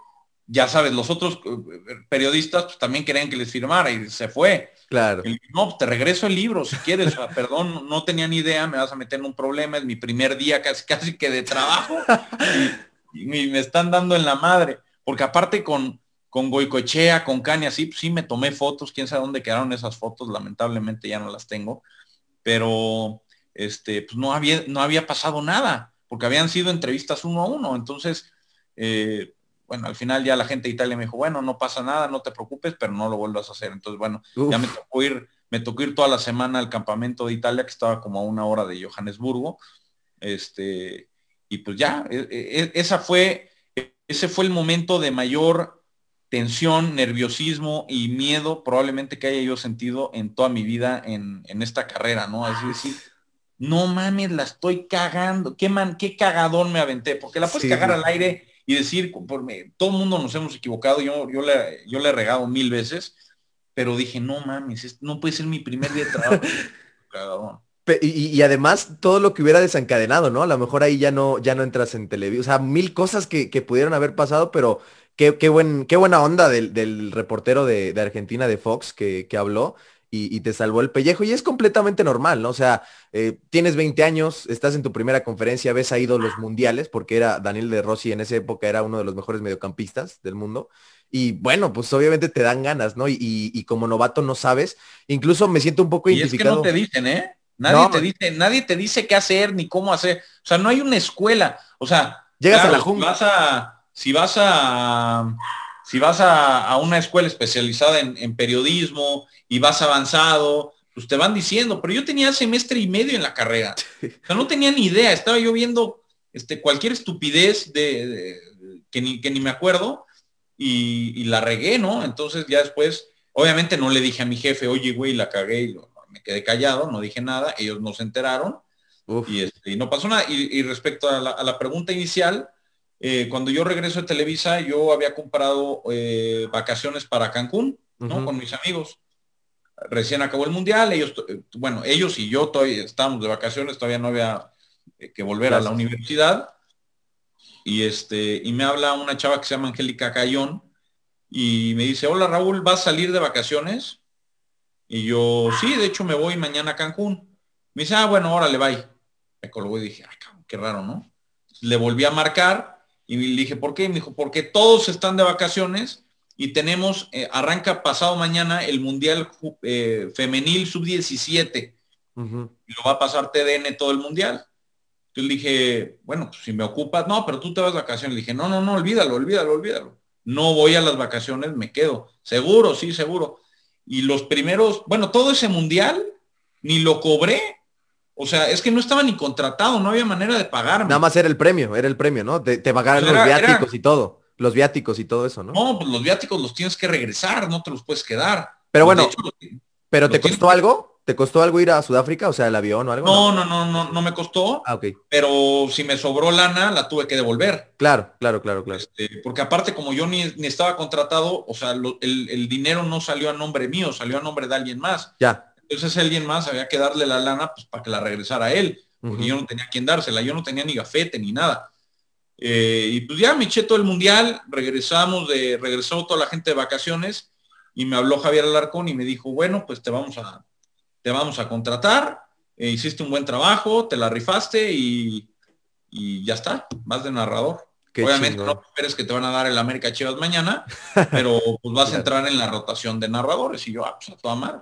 ya 0.47 0.67
sabes, 0.67 0.93
los 0.93 1.10
otros 1.12 1.39
eh, 1.45 1.95
periodistas 2.10 2.63
pues, 2.63 2.80
también 2.80 3.06
querían 3.06 3.30
que 3.30 3.36
les 3.36 3.51
firmara 3.51 3.91
y 3.91 4.10
se 4.10 4.27
fue. 4.27 4.73
Claro. 4.88 5.21
no, 5.54 5.76
te 5.78 5.86
regreso 5.86 6.28
el 6.28 6.36
libro 6.36 6.63
si 6.63 6.78
quieres. 6.78 7.15
perdón, 7.36 7.89
no 7.89 8.04
tenía 8.04 8.28
ni 8.28 8.38
idea, 8.38 8.67
me 8.67 8.78
vas 8.78 8.91
a 8.91 8.95
meter 8.95 9.19
en 9.19 9.26
un 9.26 9.34
problema, 9.34 9.78
es 9.78 9.84
mi 9.84 9.97
primer 9.97 10.38
día 10.38 10.62
casi, 10.62 10.86
casi 10.86 11.17
que 11.17 11.30
de 11.30 11.43
trabajo 11.43 11.97
y, 13.13 13.26
me 13.26 13.60
están 13.60 13.91
dando 13.91 14.15
en 14.15 14.26
la 14.26 14.36
madre. 14.36 14.80
Porque 15.04 15.23
aparte 15.23 15.63
con, 15.63 16.00
con 16.30 16.50
Goicoechea, 16.50 17.26
con 17.26 17.41
Cani, 17.41 17.65
así, 17.65 17.88
pues 17.88 18.00
sí 18.00 18.10
me 18.10 18.23
tomé 18.23 18.52
fotos, 18.52 18.91
quién 18.91 19.08
sabe 19.08 19.21
dónde 19.21 19.43
quedaron 19.43 19.73
esas 19.73 19.97
fotos, 19.97 20.30
lamentablemente 20.30 21.10
ya 21.10 21.19
no 21.19 21.32
las 21.32 21.47
tengo. 21.47 21.84
Pero 22.41 23.21
este, 23.54 24.04
pues 24.04 24.15
no 24.17 24.34
había, 24.34 24.63
no 24.67 24.82
había 24.82 25.06
pasado 25.06 25.41
nada, 25.41 25.93
porque 26.08 26.26
habían 26.26 26.47
sido 26.47 26.69
entrevistas 26.69 27.26
uno 27.26 27.41
a 27.41 27.47
uno. 27.47 27.76
Entonces, 27.76 28.32
eh, 28.78 29.34
bueno, 29.67 29.88
al 29.88 29.95
final 29.95 30.23
ya 30.23 30.36
la 30.36 30.45
gente 30.45 30.69
de 30.69 30.73
Italia 30.73 30.95
me 30.95 31.03
dijo, 31.03 31.17
bueno, 31.17 31.41
no 31.41 31.58
pasa 31.58 31.84
nada, 31.84 32.08
no 32.08 32.21
te 32.21 32.32
preocupes, 32.32 32.75
pero 32.80 32.93
no 32.93 33.10
lo 33.10 33.17
vuelvas 33.17 33.49
a 33.49 33.51
hacer. 33.51 33.71
Entonces, 33.71 33.99
bueno, 33.99 34.23
ya 34.36 34.58
me 34.58 34.67
tocó 34.67 35.03
ir, 35.03 35.27
me 35.49 35.60
tocó 35.60 35.84
ir 35.84 35.93
toda 35.93 36.08
la 36.08 36.19
semana 36.19 36.60
al 36.60 36.69
campamento 36.69 37.27
de 37.27 37.34
Italia, 37.34 37.65
que 37.65 37.71
estaba 37.71 37.99
como 37.99 38.19
a 38.19 38.23
una 38.23 38.45
hora 38.45 38.65
de 38.65 38.82
Johannesburgo. 38.82 39.60
Este, 40.21 41.10
y 41.49 41.58
pues 41.60 41.77
ya, 41.77 42.06
e, 42.10 42.15
e, 42.17 42.62
e, 42.62 42.71
esa 42.75 42.99
fue, 42.99 43.49
ese 44.08 44.30
fue 44.30 44.45
el 44.45 44.51
momento 44.51 44.99
de 44.99 45.12
mayor 45.12 45.84
tensión, 46.30 46.95
nerviosismo 46.95 47.86
y 47.89 48.10
miedo 48.10 48.63
probablemente 48.63 49.19
que 49.19 49.27
haya 49.27 49.41
yo 49.41 49.58
sentido 49.58 50.12
en 50.13 50.34
toda 50.34 50.49
mi 50.49 50.63
vida 50.63 51.01
en, 51.06 51.43
esta 51.62 51.88
carrera, 51.88 52.27
¿no? 52.27 52.47
Es 52.47 52.67
decir, 52.67 52.95
no 53.58 53.88
mames, 53.88 54.32
la 54.32 54.43
estoy 54.43 54.88
cagando, 54.88 55.56
qué 55.56 55.69
man, 55.69 55.97
qué 55.97 56.15
cagadón 56.15 56.71
me 56.71 56.80
aventé, 56.80 57.15
porque 57.15 57.39
la 57.39 57.47
puedes 57.47 57.69
cagar 57.69 57.91
al 57.91 58.03
aire 58.06 58.46
y 58.67 58.75
decir, 58.75 59.12
por, 59.13 59.45
todo 59.77 59.89
el 59.89 59.95
mundo 59.95 60.19
nos 60.19 60.36
hemos 60.36 60.53
equivocado, 60.53 60.99
yo, 61.01 61.27
yo, 61.32 61.41
le, 61.41 61.84
yo 61.88 61.99
le 61.99 62.10
he 62.10 62.12
regado 62.12 62.45
mil 62.47 62.69
veces, 62.69 63.15
pero 63.73 63.95
dije, 63.95 64.19
no 64.19 64.45
mames, 64.45 64.97
no 65.01 65.21
puede 65.21 65.34
ser 65.34 65.45
mi 65.45 65.60
primer 65.60 65.91
día 65.93 66.03
de 66.03 66.12
trabajo. 66.12 66.41
y, 68.01 68.41
además 68.41 68.97
todo 68.99 69.21
lo 69.21 69.34
que 69.34 69.41
hubiera 69.41 69.62
desencadenado, 69.62 70.30
¿no? 70.30 70.43
A 70.43 70.47
lo 70.47 70.58
mejor 70.58 70.84
ahí 70.84 70.97
ya 70.97 71.12
no, 71.12 71.39
ya 71.39 71.56
no 71.56 71.63
entras 71.63 71.95
en 71.95 72.10
televisión. 72.10 72.41
O 72.41 72.43
sea, 72.43 72.60
mil 72.60 72.93
cosas 72.93 73.25
que, 73.25 73.47
pudieron 73.65 73.93
haber 73.93 74.15
pasado, 74.15 74.51
pero 74.51 74.82
qué, 75.15 75.38
qué, 75.38 75.47
buen, 75.47 75.86
qué 75.86 75.95
buena 75.95 76.21
onda 76.21 76.49
del, 76.49 77.12
reportero 77.13 77.65
de, 77.65 77.93
Argentina 77.97 78.49
de 78.49 78.58
Fox 78.58 78.91
que, 78.91 79.27
habló. 79.38 79.75
Y, 80.10 80.39
te 80.39 80.54
salvó 80.54 80.82
el 80.82 80.91
pellejo 80.91 81.24
y 81.24 81.32
es 81.32 81.43
completamente 81.43 82.04
normal, 82.04 82.41
¿no? 82.41 82.50
O 82.50 82.54
sea, 82.54 82.84
eh, 83.12 83.39
tienes 83.50 83.76
20 83.76 84.04
años, 84.04 84.46
estás 84.48 84.74
en 84.76 84.82
tu 84.82 84.93
primera 84.93 85.24
conferencia, 85.24 85.74
ves 85.74 85.91
a 85.91 85.98
los 85.98 86.38
mundiales, 86.38 86.88
porque 86.88 87.17
era 87.17 87.39
Daniel 87.39 87.70
de 87.70 87.82
Rossi 87.82 88.12
en 88.12 88.22
esa 88.22 88.36
época 88.38 88.67
era 88.70 88.84
uno 88.84 88.98
de 88.98 89.04
los 89.04 89.15
mejores 89.15 89.41
mediocampistas 89.41 90.22
del 90.22 90.36
mundo. 90.36 90.70
Y 91.12 91.34
bueno, 91.34 91.74
pues 91.74 91.91
obviamente 91.93 92.30
te 92.30 92.41
dan 92.41 92.63
ganas, 92.63 92.96
¿no? 92.98 93.08
Y, 93.08 93.63
como 93.65 93.88
novato 93.88 94.22
no 94.22 94.36
sabes. 94.36 94.78
Incluso 95.08 95.48
me 95.48 95.60
siento 95.60 95.84
un 95.84 95.89
poco 95.89 96.10
y 96.10 96.22
Es 96.22 96.32
que 96.32 96.43
no 96.43 96.62
te 96.62 96.74
dicen, 96.74 97.08
¿eh? 97.08 97.34
Nadie 97.58 97.89
te 97.89 98.02
dice, 98.02 98.32
nadie 98.32 98.62
te 98.62 98.76
dice 98.76 99.08
qué 99.08 99.15
hacer 99.15 99.54
ni 99.54 99.67
cómo 99.67 99.91
hacer. 99.91 100.17
O 100.17 100.48
sea, 100.48 100.58
no 100.58 100.70
hay 100.70 100.80
una 100.80 100.96
escuela. 100.96 101.60
O 101.80 101.88
sea, 101.88 102.26
llegas 102.39 102.65
a 102.65 102.72
la 102.72 102.80
jungla. 102.80 103.08
Si 103.08 103.12
vas 103.12 103.22
a, 103.22 103.84
si 103.91 104.13
vas 104.13 104.34
a, 104.38 105.36
si 105.89 106.00
vas 106.00 106.19
a, 106.19 106.78
una 106.78 106.97
escuela 106.97 107.28
especializada 107.28 108.00
en, 108.00 108.36
periodismo 108.36 109.28
y 109.47 109.60
vas 109.60 109.82
avanzado, 109.82 110.73
pues 110.93 111.08
te 111.08 111.15
van 111.15 111.34
diciendo, 111.34 111.82
pero 111.82 111.93
yo 111.93 112.04
tenía 112.04 112.34
semestre 112.34 112.80
y 112.80 112.88
medio 112.88 113.15
en 113.15 113.23
la 113.23 113.34
carrera. 113.34 113.76
O 114.04 114.28
sea, 114.28 114.36
no 114.36 114.47
tenía 114.47 114.71
ni 114.71 114.88
idea. 114.88 115.13
Estaba 115.13 115.39
yo 115.39 115.54
viendo 115.54 116.02
este, 116.34 116.60
cualquier 116.60 116.93
estupidez 116.93 117.71
de, 117.71 118.38
que, 118.91 119.02
ni, 119.02 119.21
que 119.21 119.32
ni 119.32 119.39
me 119.39 119.50
acuerdo 119.50 120.06
y, 120.58 121.23
la 121.26 121.39
regué, 121.41 121.80
¿no? 121.80 122.04
Entonces 122.04 122.45
ya 122.47 122.60
después, 122.60 123.08
obviamente 123.32 123.78
no 123.78 123.89
le 123.89 124.02
dije 124.02 124.23
a 124.23 124.26
mi 124.26 124.36
jefe, 124.36 124.67
oye, 124.67 124.91
güey, 124.91 125.13
la 125.13 125.30
cagué 125.30 125.62
y 125.62 125.76
me 126.10 126.21
quedé 126.23 126.43
callado, 126.43 126.91
no 126.91 127.00
dije 127.00 127.21
nada, 127.21 127.54
ellos 127.58 127.80
no 127.80 127.93
se 127.93 128.04
enteraron 128.04 128.58
este, 129.30 129.71
y, 129.71 129.76
no 129.78 129.89
pasó 129.89 130.08
nada. 130.08 130.26
Y, 130.28 130.62
respecto 130.63 131.10
a 131.10 131.19
la, 131.19 131.60
pregunta 131.60 131.93
inicial, 131.93 132.50
eh, 132.99 133.27
cuando 133.29 133.51
yo 133.51 133.63
regreso 133.63 134.01
de 134.01 134.07
Televisa, 134.07 134.60
yo 134.60 134.91
había 134.91 135.13
comprado 135.13 135.83
eh, 135.91 136.47
vacaciones 136.51 137.05
para 137.05 137.31
Cancún, 137.31 137.79
¿no? 137.99 138.25
Con 138.25 138.38
mis 138.38 138.53
amigos. 138.53 138.99
Recién 139.89 140.23
acabó 140.23 140.45
el 140.45 140.51
mundial, 140.51 140.91
ellos, 140.91 141.13
eh, 141.27 141.41
bueno, 141.55 141.83
ellos 141.86 142.17
y 142.17 142.29
yo 142.29 142.49
todavía 142.49 142.83
estábamos 142.83 143.21
de 143.21 143.27
vacaciones, 143.27 143.77
todavía 143.77 143.99
no 143.99 144.07
había 144.07 144.51
que 145.13 145.21
volver 145.21 145.53
a 145.53 145.62
la 145.62 145.69
universidad 145.69 146.49
y 147.63 147.83
este, 147.83 148.41
y 148.43 148.53
me 148.53 148.63
habla 148.63 148.93
una 148.93 149.17
chava 149.17 149.39
que 149.39 149.45
se 149.45 149.53
llama 149.53 149.67
Angélica 149.67 150.12
Cayón 150.12 150.63
y 151.29 151.73
me 151.75 151.83
dice, 151.83 152.07
hola 152.07 152.25
Raúl, 152.25 152.62
¿vas 152.62 152.79
a 152.79 152.83
salir 152.86 153.12
de 153.12 153.19
vacaciones? 153.19 153.99
Y 154.88 155.05
yo, 155.05 155.49
sí, 155.60 155.75
de 155.75 155.86
hecho 155.86 156.03
me 156.03 156.15
voy 156.15 156.38
mañana 156.38 156.71
a 156.71 156.75
Cancún. 156.75 157.38
Me 157.73 157.83
dice, 157.83 157.93
ah, 157.93 158.05
bueno, 158.05 158.33
órale, 158.33 158.57
bye. 158.57 158.86
Me 159.41 159.51
colgó 159.51 159.77
y 159.77 159.81
dije, 159.81 160.05
ah, 160.05 160.39
qué 160.47 160.57
raro, 160.57 160.81
¿no? 160.81 161.12
Le 161.62 161.75
volví 161.75 162.05
a 162.05 162.12
marcar 162.12 162.77
y 163.08 163.15
le 163.15 163.41
dije, 163.41 163.56
¿por 163.56 163.74
qué? 163.74 163.88
me 163.88 163.96
dijo, 163.96 164.13
porque 164.13 164.43
todos 164.43 164.89
están 164.89 165.15
de 165.15 165.24
vacaciones 165.24 166.06
y 166.36 166.50
tenemos, 166.54 167.10
eh, 167.13 167.28
arranca 167.32 167.82
pasado 167.82 168.15
mañana 168.17 168.63
el 168.65 168.82
Mundial 168.82 169.30
eh, 169.63 170.12
Femenil 170.13 170.67
Sub-17. 170.67 171.74
Y 172.15 172.74
lo 172.74 172.84
va 172.86 172.91
a 172.91 173.00
pasar 173.00 173.32
TDN 173.32 173.78
todo 173.78 173.91
el 173.91 174.00
Mundial. 174.00 174.43
Yo 175.15 175.24
le 175.24 175.30
dije, 175.30 176.00
bueno, 176.04 176.30
pues 176.30 176.43
si 176.43 176.52
me 176.52 176.63
ocupas, 176.63 177.08
no, 177.08 177.26
pero 177.26 177.39
tú 177.39 177.54
te 177.54 177.62
vas 177.62 177.74
de 177.74 177.80
vacaciones. 177.80 178.13
Le 178.13 178.22
dije, 178.22 178.34
no, 178.34 178.50
no, 178.50 178.62
no, 178.62 178.74
olvídalo, 178.74 179.15
olvídalo, 179.15 179.54
olvídalo. 179.54 179.98
No 180.26 180.54
voy 180.54 180.76
a 180.76 180.82
las 180.82 180.98
vacaciones, 180.98 181.56
me 181.56 181.72
quedo. 181.72 182.10
Seguro, 182.22 182.76
sí, 182.76 182.93
seguro. 182.93 183.39
Y 183.86 184.02
los 184.02 184.24
primeros, 184.24 184.84
bueno, 184.88 185.12
todo 185.12 185.32
ese 185.32 185.48
mundial, 185.48 186.04
ni 186.62 186.80
lo 186.80 187.00
cobré. 187.00 187.39
O 188.17 188.25
sea, 188.25 188.49
es 188.49 188.62
que 188.62 188.71
no 188.71 188.80
estaba 188.80 189.03
ni 189.03 189.15
contratado, 189.15 189.80
no 189.80 189.89
había 189.89 190.03
manera 190.03 190.38
de 190.38 190.45
pagarme. 190.45 190.89
Nada 190.89 190.99
más 190.99 191.15
era 191.15 191.27
el 191.27 191.38
premio, 191.38 191.75
era 191.75 191.88
el 191.88 191.95
premio, 191.95 192.23
¿no? 192.23 192.41
Te, 192.41 192.58
te 192.58 192.73
pagaron 192.73 193.03
pues 193.03 193.15
los 193.15 193.25
viáticos 193.25 193.73
y 193.73 193.80
todo. 193.80 194.21
Los 194.38 194.53
viáticos 194.53 194.99
y 194.99 195.06
todo 195.06 195.25
eso, 195.25 195.43
¿no? 195.43 195.53
No, 195.53 195.77
pues 195.80 195.89
los 195.89 196.01
viáticos 196.01 196.41
los 196.41 196.53
tienes 196.53 196.75
que 196.75 196.88
regresar, 196.88 197.49
no 197.49 197.62
te 197.62 197.71
los 197.71 197.84
puedes 197.84 198.03
quedar. 198.03 198.49
Pero 198.71 198.86
bueno, 198.86 199.08
¿pero 199.89 200.10
te 200.10 200.19
costó 200.19 200.49
algo? 200.49 200.97
¿Te 201.08 201.15
costó 201.15 201.41
algo 201.41 201.62
ir 201.62 201.71
a 201.71 201.82
Sudáfrica? 201.82 202.27
O 202.27 202.34
sea, 202.34 202.47
el 202.47 202.56
avión 202.56 202.89
o 202.89 202.91
algo. 202.91 203.08
No, 203.08 203.32
no, 203.32 203.45
no, 203.45 203.65
no, 203.65 203.91
no, 203.91 204.01
me 204.01 204.13
costó. 204.13 204.62
Ah, 204.65 204.75
ok. 204.75 204.88
Pero 205.08 205.67
si 205.71 205.86
me 205.86 205.97
sobró 205.97 206.32
lana, 206.32 206.69
la 206.69 206.89
tuve 206.89 207.08
que 207.08 207.15
devolver. 207.15 207.75
Claro, 207.77 208.12
claro, 208.19 208.41
claro, 208.41 208.65
claro. 208.65 208.77
Este, 208.77 209.21
porque 209.23 209.39
aparte, 209.39 209.73
como 209.73 209.93
yo 209.93 210.06
ni, 210.06 210.23
estaba 210.43 210.75
contratado, 210.75 211.45
o 211.47 211.53
sea, 211.53 211.71
el, 211.71 212.49
dinero 212.49 212.84
no 212.84 212.99
salió 212.99 213.30
a 213.30 213.34
nombre 213.34 213.69
mío, 213.69 213.93
salió 213.93 214.17
a 214.17 214.21
nombre 214.21 214.49
de 214.49 214.56
alguien 214.56 214.80
más. 214.80 215.13
Ya. 215.17 215.53
Entonces 215.69 215.97
alguien 215.97 216.25
más 216.25 216.47
había 216.47 216.67
que 216.67 216.77
darle 216.77 217.06
la 217.06 217.19
lana 217.19 217.51
pues, 217.53 217.65
para 217.67 217.84
que 217.84 217.89
la 217.89 217.99
regresara 217.99 218.45
a 218.45 218.53
él, 218.53 218.84
porque 218.99 219.25
yo 219.25 219.36
no 219.36 219.45
tenía 219.45 219.67
quien 219.69 219.86
dársela, 219.86 220.21
yo 220.21 220.34
no 220.34 220.43
tenía 220.43 220.63
ni 220.63 220.73
gafete 220.73 221.19
ni 221.19 221.32
nada. 221.32 221.71
Eh, 222.38 222.89
y 222.93 223.01
pues 223.01 223.19
ya 223.19 223.34
me 223.34 223.45
eché 223.45 223.63
todo 223.63 223.77
el 223.77 223.84
mundial, 223.84 224.41
regresamos 224.47 225.27
de, 225.27 225.58
regresó 225.58 226.06
toda 226.06 226.19
la 226.19 226.27
gente 226.27 226.51
de 226.51 226.56
vacaciones 226.56 227.32
y 227.73 227.86
me 227.86 227.95
habló 227.95 228.19
Javier 228.19 228.45
Alarcón 228.45 228.88
y 228.88 228.93
me 228.93 229.06
dijo, 229.06 229.32
bueno, 229.32 229.65
pues 229.65 229.82
te 229.82 229.89
vamos 229.89 230.17
a, 230.17 230.45
te 231.01 231.12
vamos 231.12 231.39
a 231.39 231.49
contratar, 231.49 232.21
eh, 232.56 232.69
hiciste 232.69 233.03
un 233.03 233.10
buen 233.10 233.25
trabajo, 233.25 233.88
te 233.88 233.97
la 233.97 234.10
rifaste 234.10 234.71
y, 234.71 235.30
ya 235.89 236.36
está, 236.36 236.67
vas 236.86 237.03
de 237.03 237.12
narrador. 237.12 237.67
Obviamente 237.95 238.38
no 238.38 238.62
esperes 238.63 238.93
que 238.93 239.03
te 239.03 239.13
van 239.13 239.23
a 239.23 239.32
dar 239.32 239.47
el 239.47 239.58
América 239.58 239.91
Chivas 239.91 240.17
mañana, 240.17 240.65
pero 241.12 241.39
pues 241.62 241.73
vas 241.73 241.93
a 241.93 241.95
entrar 241.95 242.27
en 242.27 242.38
la 242.38 242.47
rotación 242.47 242.99
de 242.99 243.10
narradores 243.10 243.67
y 243.67 243.73
yo, 243.73 243.86
ah, 243.86 243.97
pues 243.97 244.15
a 244.15 244.21
toda 244.21 244.36
madre. 244.36 244.60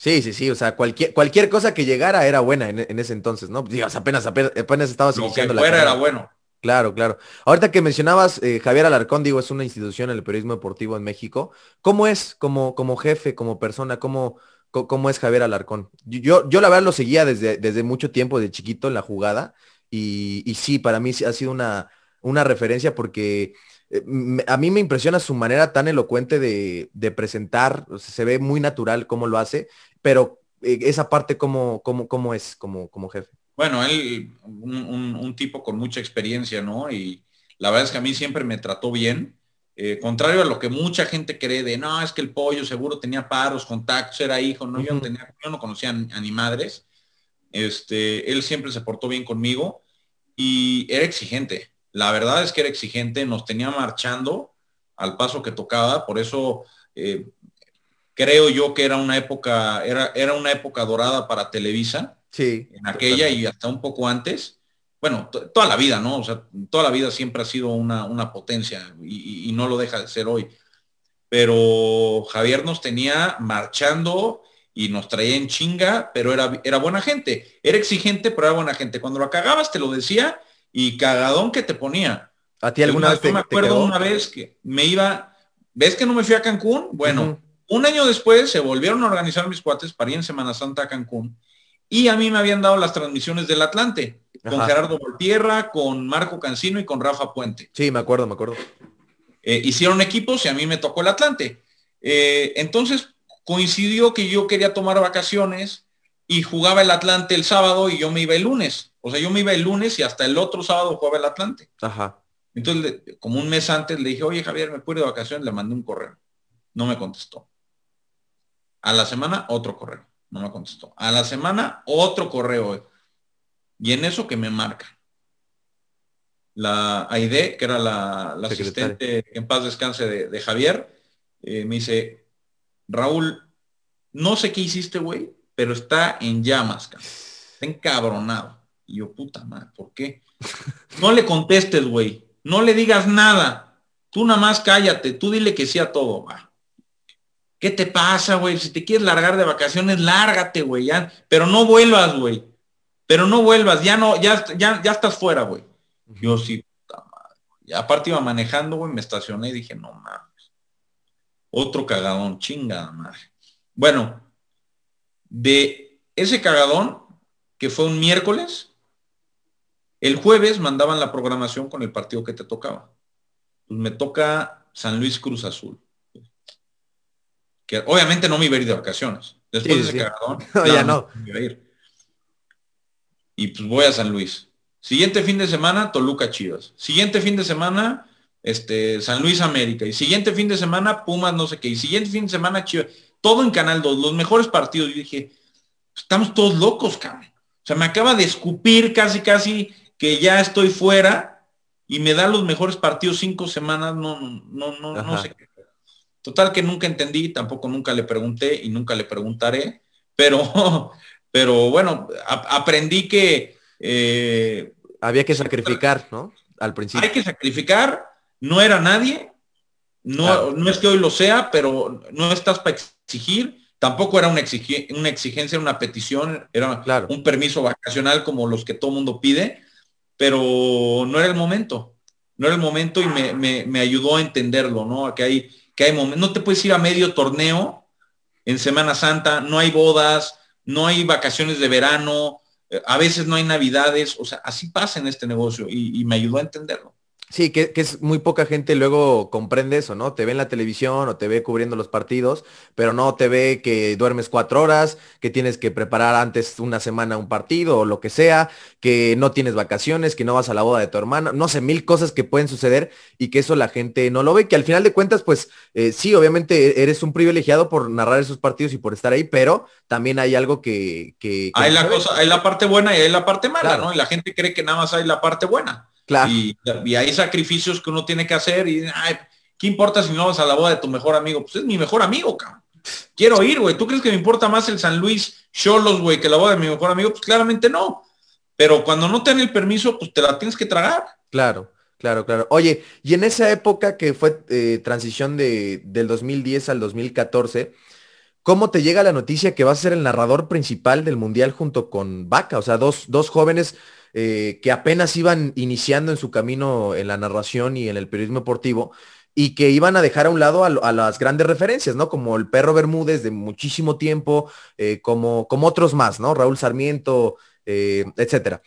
Sí, 0.00 0.22
sí, 0.22 0.32
sí, 0.32 0.50
o 0.50 0.54
sea, 0.54 0.76
cualquier, 0.76 1.12
cualquier 1.12 1.50
cosa 1.50 1.74
que 1.74 1.84
llegara 1.84 2.26
era 2.26 2.40
buena 2.40 2.70
en, 2.70 2.98
ese 2.98 3.12
entonces, 3.12 3.50
¿no? 3.50 3.62
Digas, 3.62 3.94
apenas, 3.96 4.24
apenas, 4.24 4.50
apenas 4.56 4.88
estabas 4.88 5.18
Lo 5.18 5.24
iniciando 5.24 5.52
que 5.52 5.60
fuera 5.60 5.82
era 5.82 5.92
bueno. 5.92 6.30
Claro, 6.62 6.94
claro. 6.94 7.18
Ahorita 7.44 7.70
que 7.70 7.82
mencionabas, 7.82 8.42
eh, 8.42 8.60
Javier 8.64 8.86
Alarcón, 8.86 9.22
digo, 9.22 9.38
es 9.38 9.50
una 9.50 9.62
institución 9.62 10.08
en 10.08 10.16
el 10.16 10.22
periodismo 10.22 10.54
deportivo 10.54 10.96
en 10.96 11.02
México. 11.02 11.52
¿Cómo 11.82 12.06
es 12.06 12.34
como, 12.34 12.74
como 12.74 12.96
jefe, 12.96 13.34
como 13.34 13.58
persona? 13.58 13.98
¿Cómo, 13.98 14.38
cómo 14.70 15.10
es 15.10 15.18
Javier 15.18 15.42
Alarcón. 15.42 15.90
Yo, 16.06 16.48
yo 16.48 16.62
la 16.62 16.70
verdad 16.70 16.84
lo 16.84 16.92
seguía 16.92 17.26
desde, 17.26 17.58
desde 17.58 17.82
mucho 17.82 18.10
tiempo, 18.10 18.40
de 18.40 18.50
chiquito 18.50 18.88
en 18.88 18.94
la 18.94 19.02
jugada, 19.02 19.52
y, 19.90 20.42
y 20.46 20.54
sí, 20.54 20.78
para 20.78 20.98
mí 20.98 21.10
ha 21.10 21.32
sido 21.34 21.50
una, 21.50 21.90
una 22.22 22.42
referencia 22.42 22.94
porque 22.94 23.52
eh, 23.90 24.02
a 24.46 24.56
mí 24.56 24.70
me 24.70 24.80
impresiona 24.80 25.18
su 25.18 25.34
manera 25.34 25.72
tan 25.72 25.88
elocuente 25.88 26.38
de, 26.38 27.10
presentar, 27.16 27.86
se 27.98 28.24
ve 28.24 28.38
muy 28.38 28.60
natural 28.60 29.06
cómo 29.06 29.26
lo 29.26 29.38
hace, 29.38 29.68
pero 30.02 30.40
eh, 30.62 30.78
esa 30.82 31.08
parte 31.08 31.36
cómo, 31.36 31.80
cómo, 31.82 32.08
cómo 32.08 32.34
es 32.34 32.56
como, 32.56 32.88
como 32.88 33.08
jefe. 33.08 33.30
Bueno, 33.56 33.84
él, 33.84 34.32
un, 34.42 35.16
un, 35.16 35.36
tipo 35.36 35.62
con 35.62 35.76
mucha 35.76 36.00
experiencia, 36.00 36.62
¿no? 36.62 36.90
Y 36.90 37.24
la 37.58 37.70
verdad 37.70 37.84
es 37.84 37.90
que 37.90 37.98
a 37.98 38.02
mí 38.02 38.14
siempre 38.14 38.42
me 38.44 38.58
trató 38.58 38.90
bien. 38.90 39.38
Eh, 39.76 39.98
contrario 40.00 40.42
a 40.42 40.46
lo 40.46 40.58
que 40.58 40.68
mucha 40.68 41.06
gente 41.06 41.38
cree 41.38 41.62
de, 41.62 41.78
no, 41.78 42.02
es 42.02 42.12
que 42.12 42.20
el 42.20 42.32
pollo 42.32 42.64
seguro 42.64 42.98
tenía 42.98 43.28
paros, 43.28 43.66
contactos, 43.66 44.20
era 44.20 44.40
hijo, 44.40 44.66
no, 44.66 44.80
yo, 44.80 44.94
no 44.94 45.00
tenía, 45.00 45.34
yo 45.42 45.50
no 45.50 45.58
conocía 45.58 45.90
a 45.90 46.20
ni 46.20 46.32
madres. 46.32 46.86
Este, 47.52 48.30
él 48.30 48.42
siempre 48.42 48.72
se 48.72 48.80
portó 48.80 49.08
bien 49.08 49.24
conmigo 49.24 49.82
y 50.36 50.86
era 50.90 51.04
exigente. 51.04 51.70
La 51.92 52.12
verdad 52.12 52.42
es 52.42 52.52
que 52.52 52.60
era 52.60 52.70
exigente, 52.70 53.26
nos 53.26 53.44
tenía 53.44 53.70
marchando 53.70 54.54
al 54.96 55.16
paso 55.16 55.42
que 55.42 55.52
tocaba, 55.52 56.06
por 56.06 56.18
eso 56.18 56.64
eh, 56.94 57.28
creo 58.22 58.50
yo 58.50 58.74
que 58.74 58.84
era 58.84 58.96
una 58.96 59.16
época, 59.16 59.84
era, 59.84 60.12
era 60.14 60.34
una 60.34 60.52
época 60.52 60.84
dorada 60.84 61.26
para 61.26 61.50
Televisa. 61.50 62.18
Sí. 62.30 62.68
En 62.72 62.86
aquella 62.86 63.28
y 63.28 63.46
hasta 63.46 63.66
un 63.68 63.80
poco 63.80 64.06
antes 64.06 64.60
bueno, 65.00 65.30
toda 65.30 65.66
la 65.66 65.76
vida, 65.76 65.98
¿no? 65.98 66.18
O 66.18 66.24
sea, 66.24 66.42
toda 66.68 66.84
la 66.84 66.90
vida 66.90 67.10
siempre 67.10 67.40
ha 67.42 67.46
sido 67.46 67.68
una, 67.68 68.32
potencia 68.32 68.94
y, 69.02 69.50
no 69.54 69.66
lo 69.66 69.78
deja 69.78 69.98
de 69.98 70.08
ser 70.08 70.28
hoy. 70.28 70.48
Pero 71.28 72.24
Javier 72.30 72.64
nos 72.64 72.80
tenía 72.80 73.36
marchando 73.40 74.42
y 74.74 74.88
nos 74.88 75.08
traía 75.08 75.36
en 75.36 75.48
chinga, 75.48 76.10
pero 76.12 76.34
era, 76.34 76.60
era 76.64 76.76
buena 76.76 77.00
gente. 77.00 77.60
Era 77.62 77.78
exigente, 77.78 78.30
pero 78.30 78.48
era 78.48 78.56
buena 78.56 78.74
gente. 78.74 79.00
Cuando 79.00 79.18
lo 79.18 79.30
cagabas 79.30 79.72
te 79.72 79.78
lo 79.78 79.90
decía 79.90 80.40
y 80.70 80.98
cagadón 80.98 81.50
que 81.50 81.62
te 81.62 81.74
ponía. 81.74 82.30
¿A 82.60 82.74
ti 82.74 82.82
alguna 82.82 83.10
vez 83.10 83.20
te, 83.20 83.32
me 83.32 83.40
acuerdo 83.40 83.82
una 83.82 83.96
vez 83.96 84.28
que 84.28 84.58
me 84.64 84.84
iba, 84.84 85.34
¿ves 85.72 85.96
que 85.96 86.04
no 86.04 86.12
me 86.12 86.24
fui 86.24 86.34
a 86.34 86.42
Cancún? 86.42 86.90
Bueno, 86.92 87.40
un 87.70 87.86
año 87.86 88.04
después 88.04 88.50
se 88.50 88.60
volvieron 88.60 89.02
a 89.02 89.06
organizar 89.06 89.48
mis 89.48 89.62
cuates 89.62 89.92
para 89.92 90.10
ir 90.10 90.16
en 90.16 90.22
Semana 90.22 90.52
Santa 90.54 90.82
a 90.82 90.88
Cancún 90.88 91.36
y 91.88 92.08
a 92.08 92.16
mí 92.16 92.30
me 92.30 92.38
habían 92.38 92.62
dado 92.62 92.76
las 92.76 92.92
transmisiones 92.92 93.46
del 93.46 93.62
Atlante 93.62 94.20
con 94.48 94.60
Gerardo 94.62 94.98
Voltierra, 94.98 95.70
con 95.70 96.06
Marco 96.06 96.40
Cancino 96.40 96.80
y 96.80 96.84
con 96.84 97.00
Rafa 97.00 97.34
Puente. 97.34 97.70
Sí, 97.72 97.90
me 97.90 97.98
acuerdo, 97.98 98.26
me 98.26 98.34
acuerdo. 98.34 98.54
Eh, 99.42 99.60
hicieron 99.64 100.00
equipos 100.00 100.44
y 100.44 100.48
a 100.48 100.54
mí 100.54 100.66
me 100.66 100.76
tocó 100.78 101.00
el 101.00 101.08
Atlante. 101.08 101.62
Eh, 102.00 102.52
entonces 102.56 103.10
coincidió 103.44 104.14
que 104.14 104.28
yo 104.28 104.46
quería 104.46 104.72
tomar 104.72 105.00
vacaciones 105.00 105.86
y 106.26 106.42
jugaba 106.42 106.82
el 106.82 106.90
Atlante 106.90 107.34
el 107.34 107.44
sábado 107.44 107.90
y 107.90 107.98
yo 107.98 108.10
me 108.10 108.20
iba 108.20 108.34
el 108.34 108.42
lunes. 108.42 108.92
O 109.00 109.10
sea, 109.10 109.20
yo 109.20 109.30
me 109.30 109.40
iba 109.40 109.52
el 109.52 109.62
lunes 109.62 109.98
y 109.98 110.02
hasta 110.02 110.24
el 110.24 110.38
otro 110.38 110.62
sábado 110.62 110.96
jugaba 110.96 111.18
el 111.18 111.24
Atlante. 111.24 111.68
Ajá. 111.82 112.22
Entonces, 112.54 113.02
como 113.18 113.40
un 113.40 113.48
mes 113.48 113.68
antes 113.70 113.98
le 114.00 114.10
dije, 114.10 114.22
oye 114.22 114.42
Javier, 114.42 114.70
me 114.70 114.80
pude 114.80 115.00
de 115.00 115.06
vacaciones, 115.06 115.44
le 115.44 115.52
mandé 115.52 115.74
un 115.74 115.82
correo. 115.82 116.16
No 116.74 116.86
me 116.86 116.96
contestó. 116.96 117.49
A 118.82 118.92
la 118.92 119.06
semana, 119.06 119.46
otro 119.48 119.76
correo. 119.76 120.06
No 120.30 120.40
me 120.40 120.50
contestó. 120.50 120.94
A 120.96 121.10
la 121.10 121.24
semana, 121.24 121.82
otro 121.86 122.30
correo. 122.30 122.90
Y 123.78 123.92
en 123.92 124.04
eso 124.04 124.26
que 124.26 124.36
me 124.36 124.50
marca. 124.50 124.86
La 126.54 127.06
Aide, 127.10 127.56
que 127.56 127.64
era 127.64 127.78
la, 127.78 128.32
asistente 128.32 129.24
en 129.32 129.46
paz 129.46 129.64
descanse 129.64 130.06
de, 130.06 130.40
Javier, 130.40 130.94
eh, 131.42 131.64
me 131.64 131.76
dice, 131.76 132.26
Raúl, 132.88 133.42
no 134.12 134.36
sé 134.36 134.52
qué 134.52 134.60
hiciste, 134.60 134.98
güey, 134.98 135.30
pero 135.54 135.72
está 135.72 136.18
en 136.20 136.42
llamas, 136.42 136.88
cabrón. 136.88 137.08
Está 137.08 137.66
encabronado. 137.66 138.58
Y 138.86 138.96
yo, 138.96 139.12
puta 139.12 139.44
madre, 139.44 139.68
¿por 139.74 139.92
qué? 139.92 140.22
No 141.00 141.12
le 141.12 141.24
contestes, 141.24 141.84
güey. 141.84 142.26
No 142.42 142.62
le 142.62 142.74
digas 142.74 143.06
nada. 143.06 143.78
Tú 144.10 144.24
nada 144.24 144.40
más 144.40 144.60
cállate. 144.60 145.12
Tú 145.12 145.30
dile 145.30 145.54
que 145.54 145.66
sí 145.66 145.78
a 145.78 145.92
todo, 145.92 146.24
va. 146.24 146.49
¿Qué 147.60 147.70
te 147.70 147.86
pasa, 147.86 148.36
güey? 148.36 148.58
Si 148.58 148.70
te 148.70 148.86
quieres 148.86 149.04
largar 149.04 149.36
de 149.36 149.44
vacaciones, 149.44 150.00
lárgate, 150.00 150.62
güey. 150.62 150.86
Ya. 150.86 151.12
Pero 151.28 151.46
no 151.46 151.66
vuelvas, 151.66 152.18
güey. 152.18 152.42
Pero 153.06 153.26
no 153.26 153.42
vuelvas. 153.42 153.84
Ya 153.84 153.98
no, 153.98 154.18
ya, 154.20 154.44
ya, 154.56 154.80
ya 154.82 154.92
estás 154.92 155.18
fuera, 155.18 155.42
güey. 155.42 155.62
Yo 156.06 156.38
sí, 156.38 156.64
puta 156.86 157.04
madre. 157.04 157.36
Y 157.66 157.72
aparte 157.74 158.10
iba 158.10 158.20
manejando, 158.20 158.76
güey, 158.76 158.90
me 158.90 159.02
estacioné 159.02 159.50
y 159.50 159.52
dije, 159.52 159.74
no 159.74 159.92
mames. 159.92 160.52
Otro 161.50 161.84
cagadón, 161.84 162.38
chingada 162.38 162.92
madre. 162.92 163.30
Bueno, 163.74 164.22
de 165.28 166.00
ese 166.16 166.40
cagadón, 166.40 167.02
que 167.58 167.68
fue 167.68 167.84
un 167.84 168.00
miércoles, 168.00 168.74
el 170.00 170.16
jueves 170.16 170.58
mandaban 170.60 170.98
la 170.98 171.12
programación 171.12 171.68
con 171.68 171.82
el 171.82 171.92
partido 171.92 172.24
que 172.24 172.32
te 172.32 172.44
tocaba. 172.44 172.90
Pues 173.66 173.78
me 173.78 173.90
toca 173.90 174.66
San 174.72 174.98
Luis 174.98 175.20
Cruz 175.20 175.44
Azul. 175.44 175.78
Que 177.70 177.84
obviamente 177.86 178.28
no 178.28 178.36
me 178.36 178.46
iba 178.46 178.56
a 178.56 178.58
ir 178.58 178.66
de 178.66 178.74
vacaciones. 178.74 179.36
Después 179.52 179.76
de 179.76 179.82
ese 179.82 179.96
cagadón, 179.96 180.44
no, 180.54 180.66
ya 180.66 180.82
no. 180.82 181.06
iba 181.24 181.38
a 181.38 181.40
ir. 181.40 181.62
Y 183.36 183.46
pues 183.46 183.68
voy 183.68 183.84
a 183.84 183.92
San 183.92 184.10
Luis. 184.10 184.48
Siguiente 184.80 185.22
fin 185.22 185.38
de 185.38 185.46
semana, 185.46 185.92
Toluca 185.92 186.32
Chivas. 186.32 186.72
Siguiente 186.74 187.20
fin 187.20 187.36
de 187.36 187.44
semana, 187.44 188.10
este, 188.42 189.00
San 189.00 189.22
Luis 189.22 189.40
América. 189.40 189.86
Y 189.86 189.92
siguiente 189.92 190.32
fin 190.32 190.48
de 190.48 190.56
semana, 190.56 191.04
Pumas 191.04 191.32
no 191.32 191.46
sé 191.46 191.60
qué. 191.60 191.68
Y 191.68 191.76
siguiente 191.76 192.10
fin 192.10 192.24
de 192.24 192.30
semana, 192.30 192.64
Chivas. 192.64 192.88
Todo 193.20 193.44
en 193.44 193.52
Canal 193.52 193.82
2, 193.82 193.98
los 193.98 194.14
mejores 194.14 194.48
partidos. 194.48 194.88
Yo 194.88 194.96
dije, 194.96 195.30
estamos 195.94 196.34
todos 196.34 196.56
locos, 196.56 196.96
cabrón. 196.96 197.26
O 197.26 197.62
sea, 197.62 197.76
me 197.76 197.84
acaba 197.84 198.16
de 198.16 198.24
escupir 198.24 198.92
casi, 198.92 199.20
casi 199.20 199.72
que 199.96 200.18
ya 200.18 200.40
estoy 200.40 200.70
fuera 200.70 201.46
y 201.86 202.00
me 202.00 202.14
da 202.14 202.26
los 202.26 202.42
mejores 202.42 202.74
partidos 202.74 203.18
cinco 203.18 203.46
semanas, 203.46 203.94
no, 203.94 204.20
no, 204.20 204.76
no, 204.80 205.02
no 205.04 205.22
sé 205.22 205.36
qué. 205.36 205.49
Total 206.22 206.52
que 206.52 206.62
nunca 206.62 206.86
entendí, 206.86 207.30
tampoco 207.30 207.68
nunca 207.68 207.92
le 207.92 208.04
pregunté 208.04 208.60
y 208.62 208.68
nunca 208.68 208.94
le 208.94 209.04
preguntaré, 209.04 209.82
pero, 210.14 210.92
pero 211.30 211.70
bueno, 211.70 212.08
aprendí 212.26 213.08
que... 213.08 213.58
Eh, 213.78 214.72
Había 215.00 215.24
que 215.24 215.34
sacrificar, 215.34 216.08
¿no? 216.10 216.32
Al 216.58 216.74
principio. 216.74 217.06
Hay 217.06 217.12
que 217.12 217.22
sacrificar, 217.22 218.04
no 218.40 218.60
era 218.60 218.80
nadie, 218.80 219.32
no, 220.02 220.52
no 220.52 220.70
es 220.70 220.78
que 220.78 220.88
hoy 220.88 220.98
lo 220.98 221.10
sea, 221.10 221.50
pero 221.50 222.02
no 222.12 222.32
estás 222.32 222.58
para 222.58 222.76
exigir, 222.76 223.60
tampoco 223.78 224.18
era 224.18 224.28
una, 224.28 224.42
una 224.90 225.08
exigencia, 225.08 225.58
una 225.58 225.78
petición, 225.78 226.46
era 226.52 226.82
claro. 226.82 227.06
un 227.10 227.22
permiso 227.22 227.62
vacacional 227.62 228.24
como 228.24 228.46
los 228.46 228.64
que 228.64 228.74
todo 228.74 228.90
mundo 228.90 229.20
pide, 229.20 229.62
pero 230.16 231.06
no 231.06 231.18
era 231.18 231.26
el 231.26 231.34
momento, 231.34 231.96
no 232.36 232.46
era 232.46 232.56
el 232.56 232.60
momento 232.60 233.00
y 233.00 233.06
me, 233.06 233.64
me, 233.66 233.80
ayudó 233.80 234.16
a 234.16 234.20
entenderlo, 234.20 234.84
¿no? 234.84 235.14
Que 235.14 235.22
hay, 235.22 235.50
no 236.16 236.32
te 236.32 236.40
puedes 236.40 236.64
ir 236.64 236.72
a 236.72 236.78
medio 236.78 237.14
torneo 237.14 237.86
en 238.44 238.58
Semana 238.58 238.94
Santa, 238.94 239.40
no 239.40 239.58
hay 239.58 239.70
bodas, 239.70 240.38
no 240.64 240.86
hay 240.86 241.04
vacaciones 241.04 241.58
de 241.58 241.68
verano, 241.68 242.40
eh, 242.68 242.82
a 242.86 242.98
veces 242.98 243.26
no 243.26 243.36
hay 243.36 243.44
navidades, 243.44 244.16
o 244.18 244.24
sea, 244.24 244.40
así 244.44 244.68
pasa 244.68 244.98
en 244.98 245.06
este 245.06 245.26
negocio 245.26 245.66
y 245.68 246.04
me 246.04 246.16
ayudó 246.16 246.38
a 246.38 246.42
entenderlo. 246.42 246.94
Sí, 247.30 247.50
que, 247.50 247.72
es 247.76 248.02
muy 248.02 248.18
poca 248.18 248.44
gente 248.44 248.74
luego 248.74 249.30
comprende 249.30 249.76
eso, 249.76 249.94
¿no? 249.94 250.14
Te 250.14 250.24
ve 250.24 250.32
en 250.32 250.38
la 250.38 250.48
televisión 250.48 251.08
o 251.08 251.16
te 251.16 251.28
ve 251.28 251.44
cubriendo 251.44 251.76
los 251.76 251.86
partidos, 251.86 252.44
pero 252.74 252.92
no 252.92 253.14
te 253.14 253.28
ve 253.28 253.60
que 253.62 253.96
duermes 253.96 254.28
cuatro 254.28 254.60
horas, 254.60 254.98
que 255.20 255.30
tienes 255.30 255.56
que 255.56 255.70
preparar 255.70 256.16
antes 256.16 256.58
una 256.58 256.80
semana 256.80 257.16
un 257.16 257.28
partido 257.28 257.78
o 257.78 257.84
lo 257.84 258.00
que 258.00 258.10
sea, 258.10 258.50
que 258.80 259.14
no 259.16 259.30
tienes 259.30 259.54
vacaciones, 259.54 260.16
que 260.16 260.24
no 260.24 260.34
vas 260.34 260.48
a 260.48 260.54
la 260.54 260.62
boda 260.62 260.80
de 260.80 260.88
tu 260.88 260.98
hermana, 260.98 261.30
no 261.32 261.46
sé, 261.46 261.60
mil 261.60 261.84
cosas 261.84 262.10
que 262.10 262.24
pueden 262.24 262.48
suceder 262.48 262.90
y 263.16 263.28
que 263.28 263.38
eso 263.38 263.54
la 263.54 263.68
gente 263.68 264.10
no 264.10 264.24
lo 264.24 264.34
ve, 264.34 264.48
que 264.48 264.56
al 264.56 264.64
final 264.64 264.82
de 264.82 264.92
cuentas, 264.92 265.22
pues 265.22 265.50
eh, 265.74 265.92
sí, 265.92 266.12
obviamente 266.16 266.82
eres 266.82 267.04
un 267.04 267.12
privilegiado 267.12 267.68
por 267.68 267.90
narrar 267.90 268.18
esos 268.18 268.38
partidos 268.38 268.72
y 268.72 268.78
por 268.78 268.92
estar 268.92 269.12
ahí, 269.12 269.22
pero 269.22 269.66
también 269.86 270.18
hay 270.18 270.34
algo 270.34 270.60
que... 270.60 271.14
que, 271.20 271.52
hay 271.54 271.70
la 271.70 271.88
cosa, 271.88 272.10
hay 272.16 272.26
la 272.26 272.42
parte 272.42 272.66
buena 272.66 272.98
y 272.98 273.02
hay 273.02 273.08
la 273.08 273.24
parte 273.24 273.48
mala, 273.48 273.76
¿no? 273.76 273.92
Y 273.92 273.96
la 273.96 274.06
gente 274.06 274.34
cree 274.34 274.52
que 274.52 274.64
nada 274.64 274.78
más 274.78 274.94
hay 274.94 275.04
la 275.04 275.20
parte 275.20 275.46
buena. 275.46 275.90
Y, 276.28 276.56
hay 276.94 277.12
sacrificios 277.12 277.80
que 277.80 277.90
uno 277.90 278.04
tiene 278.04 278.26
que 278.26 278.34
hacer 278.34 278.66
y, 278.68 278.84
ay, 278.94 279.18
¿qué 279.58 279.66
importa 279.66 280.02
si 280.02 280.12
no 280.12 280.26
vas 280.26 280.40
a 280.40 280.46
la 280.46 280.54
boda 280.54 280.70
de 280.70 280.76
tu 280.76 280.88
mejor 280.88 281.14
amigo? 281.14 281.42
Pues 281.42 281.56
es 281.56 281.64
mi 281.64 281.78
mejor 281.78 282.02
amigo, 282.02 282.36
cabrón. 282.36 282.60
Quiero 283.14 283.42
ir, 283.42 283.60
güey. 283.60 283.76
¿Tú 283.76 283.86
crees 283.86 284.02
que 284.02 284.10
me 284.10 284.16
importa 284.16 284.48
más 284.48 284.68
el 284.68 284.78
San 284.78 284.98
Luis 284.98 285.48
Cholos, 285.52 286.00
güey, 286.00 286.20
que 286.20 286.28
la 286.28 286.36
boda 286.36 286.52
de 286.52 286.60
mi 286.60 286.68
mejor 286.68 286.90
amigo? 286.90 287.10
Pues 287.10 287.20
claramente 287.20 287.68
no. 287.68 288.02
Pero 288.56 288.84
cuando 288.84 289.08
no 289.08 289.22
te 289.22 289.30
dan 289.30 289.40
el 289.40 289.52
permiso, 289.52 289.98
pues 289.98 290.12
te 290.12 290.22
la 290.22 290.38
tienes 290.38 290.56
que 290.56 290.66
tragar. 290.66 291.04
Claro, 291.30 291.72
claro, 291.98 292.26
claro. 292.26 292.46
Oye, 292.50 292.84
y 293.02 293.14
en 293.14 293.24
esa 293.24 293.50
época 293.50 293.96
que 293.96 294.14
fue 294.14 294.42
eh, 294.48 294.80
transición 294.82 295.36
de, 295.36 295.82
del 295.84 296.08
2010 296.08 296.68
al 296.68 296.80
2014, 296.80 297.74
¿cómo 298.42 298.70
te 298.70 298.82
llega 298.82 299.02
la 299.02 299.12
noticia 299.12 299.54
que 299.54 299.64
vas 299.64 299.78
a 299.78 299.82
ser 299.82 299.92
el 299.92 300.02
narrador 300.02 300.48
principal 300.48 301.04
del 301.04 301.16
Mundial 301.16 301.52
junto 301.52 301.90
con 301.90 302.28
Vaca? 302.28 302.58
O 302.58 302.62
sea, 302.62 302.78
dos, 302.78 303.04
dos 303.08 303.30
jóvenes 303.30 303.76
eh, 304.14 304.60
que 304.62 304.72
apenas 304.72 305.16
iban 305.16 305.52
iniciando 305.56 306.12
en 306.12 306.18
su 306.18 306.30
camino 306.30 306.94
en 306.94 307.08
la 307.08 307.16
narración 307.16 307.76
y 307.76 307.88
en 307.88 307.96
el 307.96 308.08
periodismo 308.08 308.40
deportivo 308.40 308.92
y 309.34 309.54
que 309.54 309.70
iban 309.70 309.96
a 309.96 310.02
dejar 310.02 310.26
a 310.26 310.30
un 310.30 310.40
lado 310.40 310.64
a, 310.64 310.92
las 310.92 311.18
grandes 311.18 311.46
referencias, 311.46 311.96
¿no? 311.96 312.08
Como 312.08 312.36
el 312.36 312.48
perro 312.48 312.74
Bermúdez 312.74 313.22
de 313.22 313.30
muchísimo 313.30 313.96
tiempo, 313.96 314.50
eh, 314.76 315.00
como, 315.02 315.46
como 315.48 315.66
otros 315.66 315.94
más, 315.94 316.20
¿no? 316.20 316.34
Raúl 316.34 316.58
Sarmiento, 316.58 317.36
eh, 317.64 318.04
etcétera. 318.16 318.62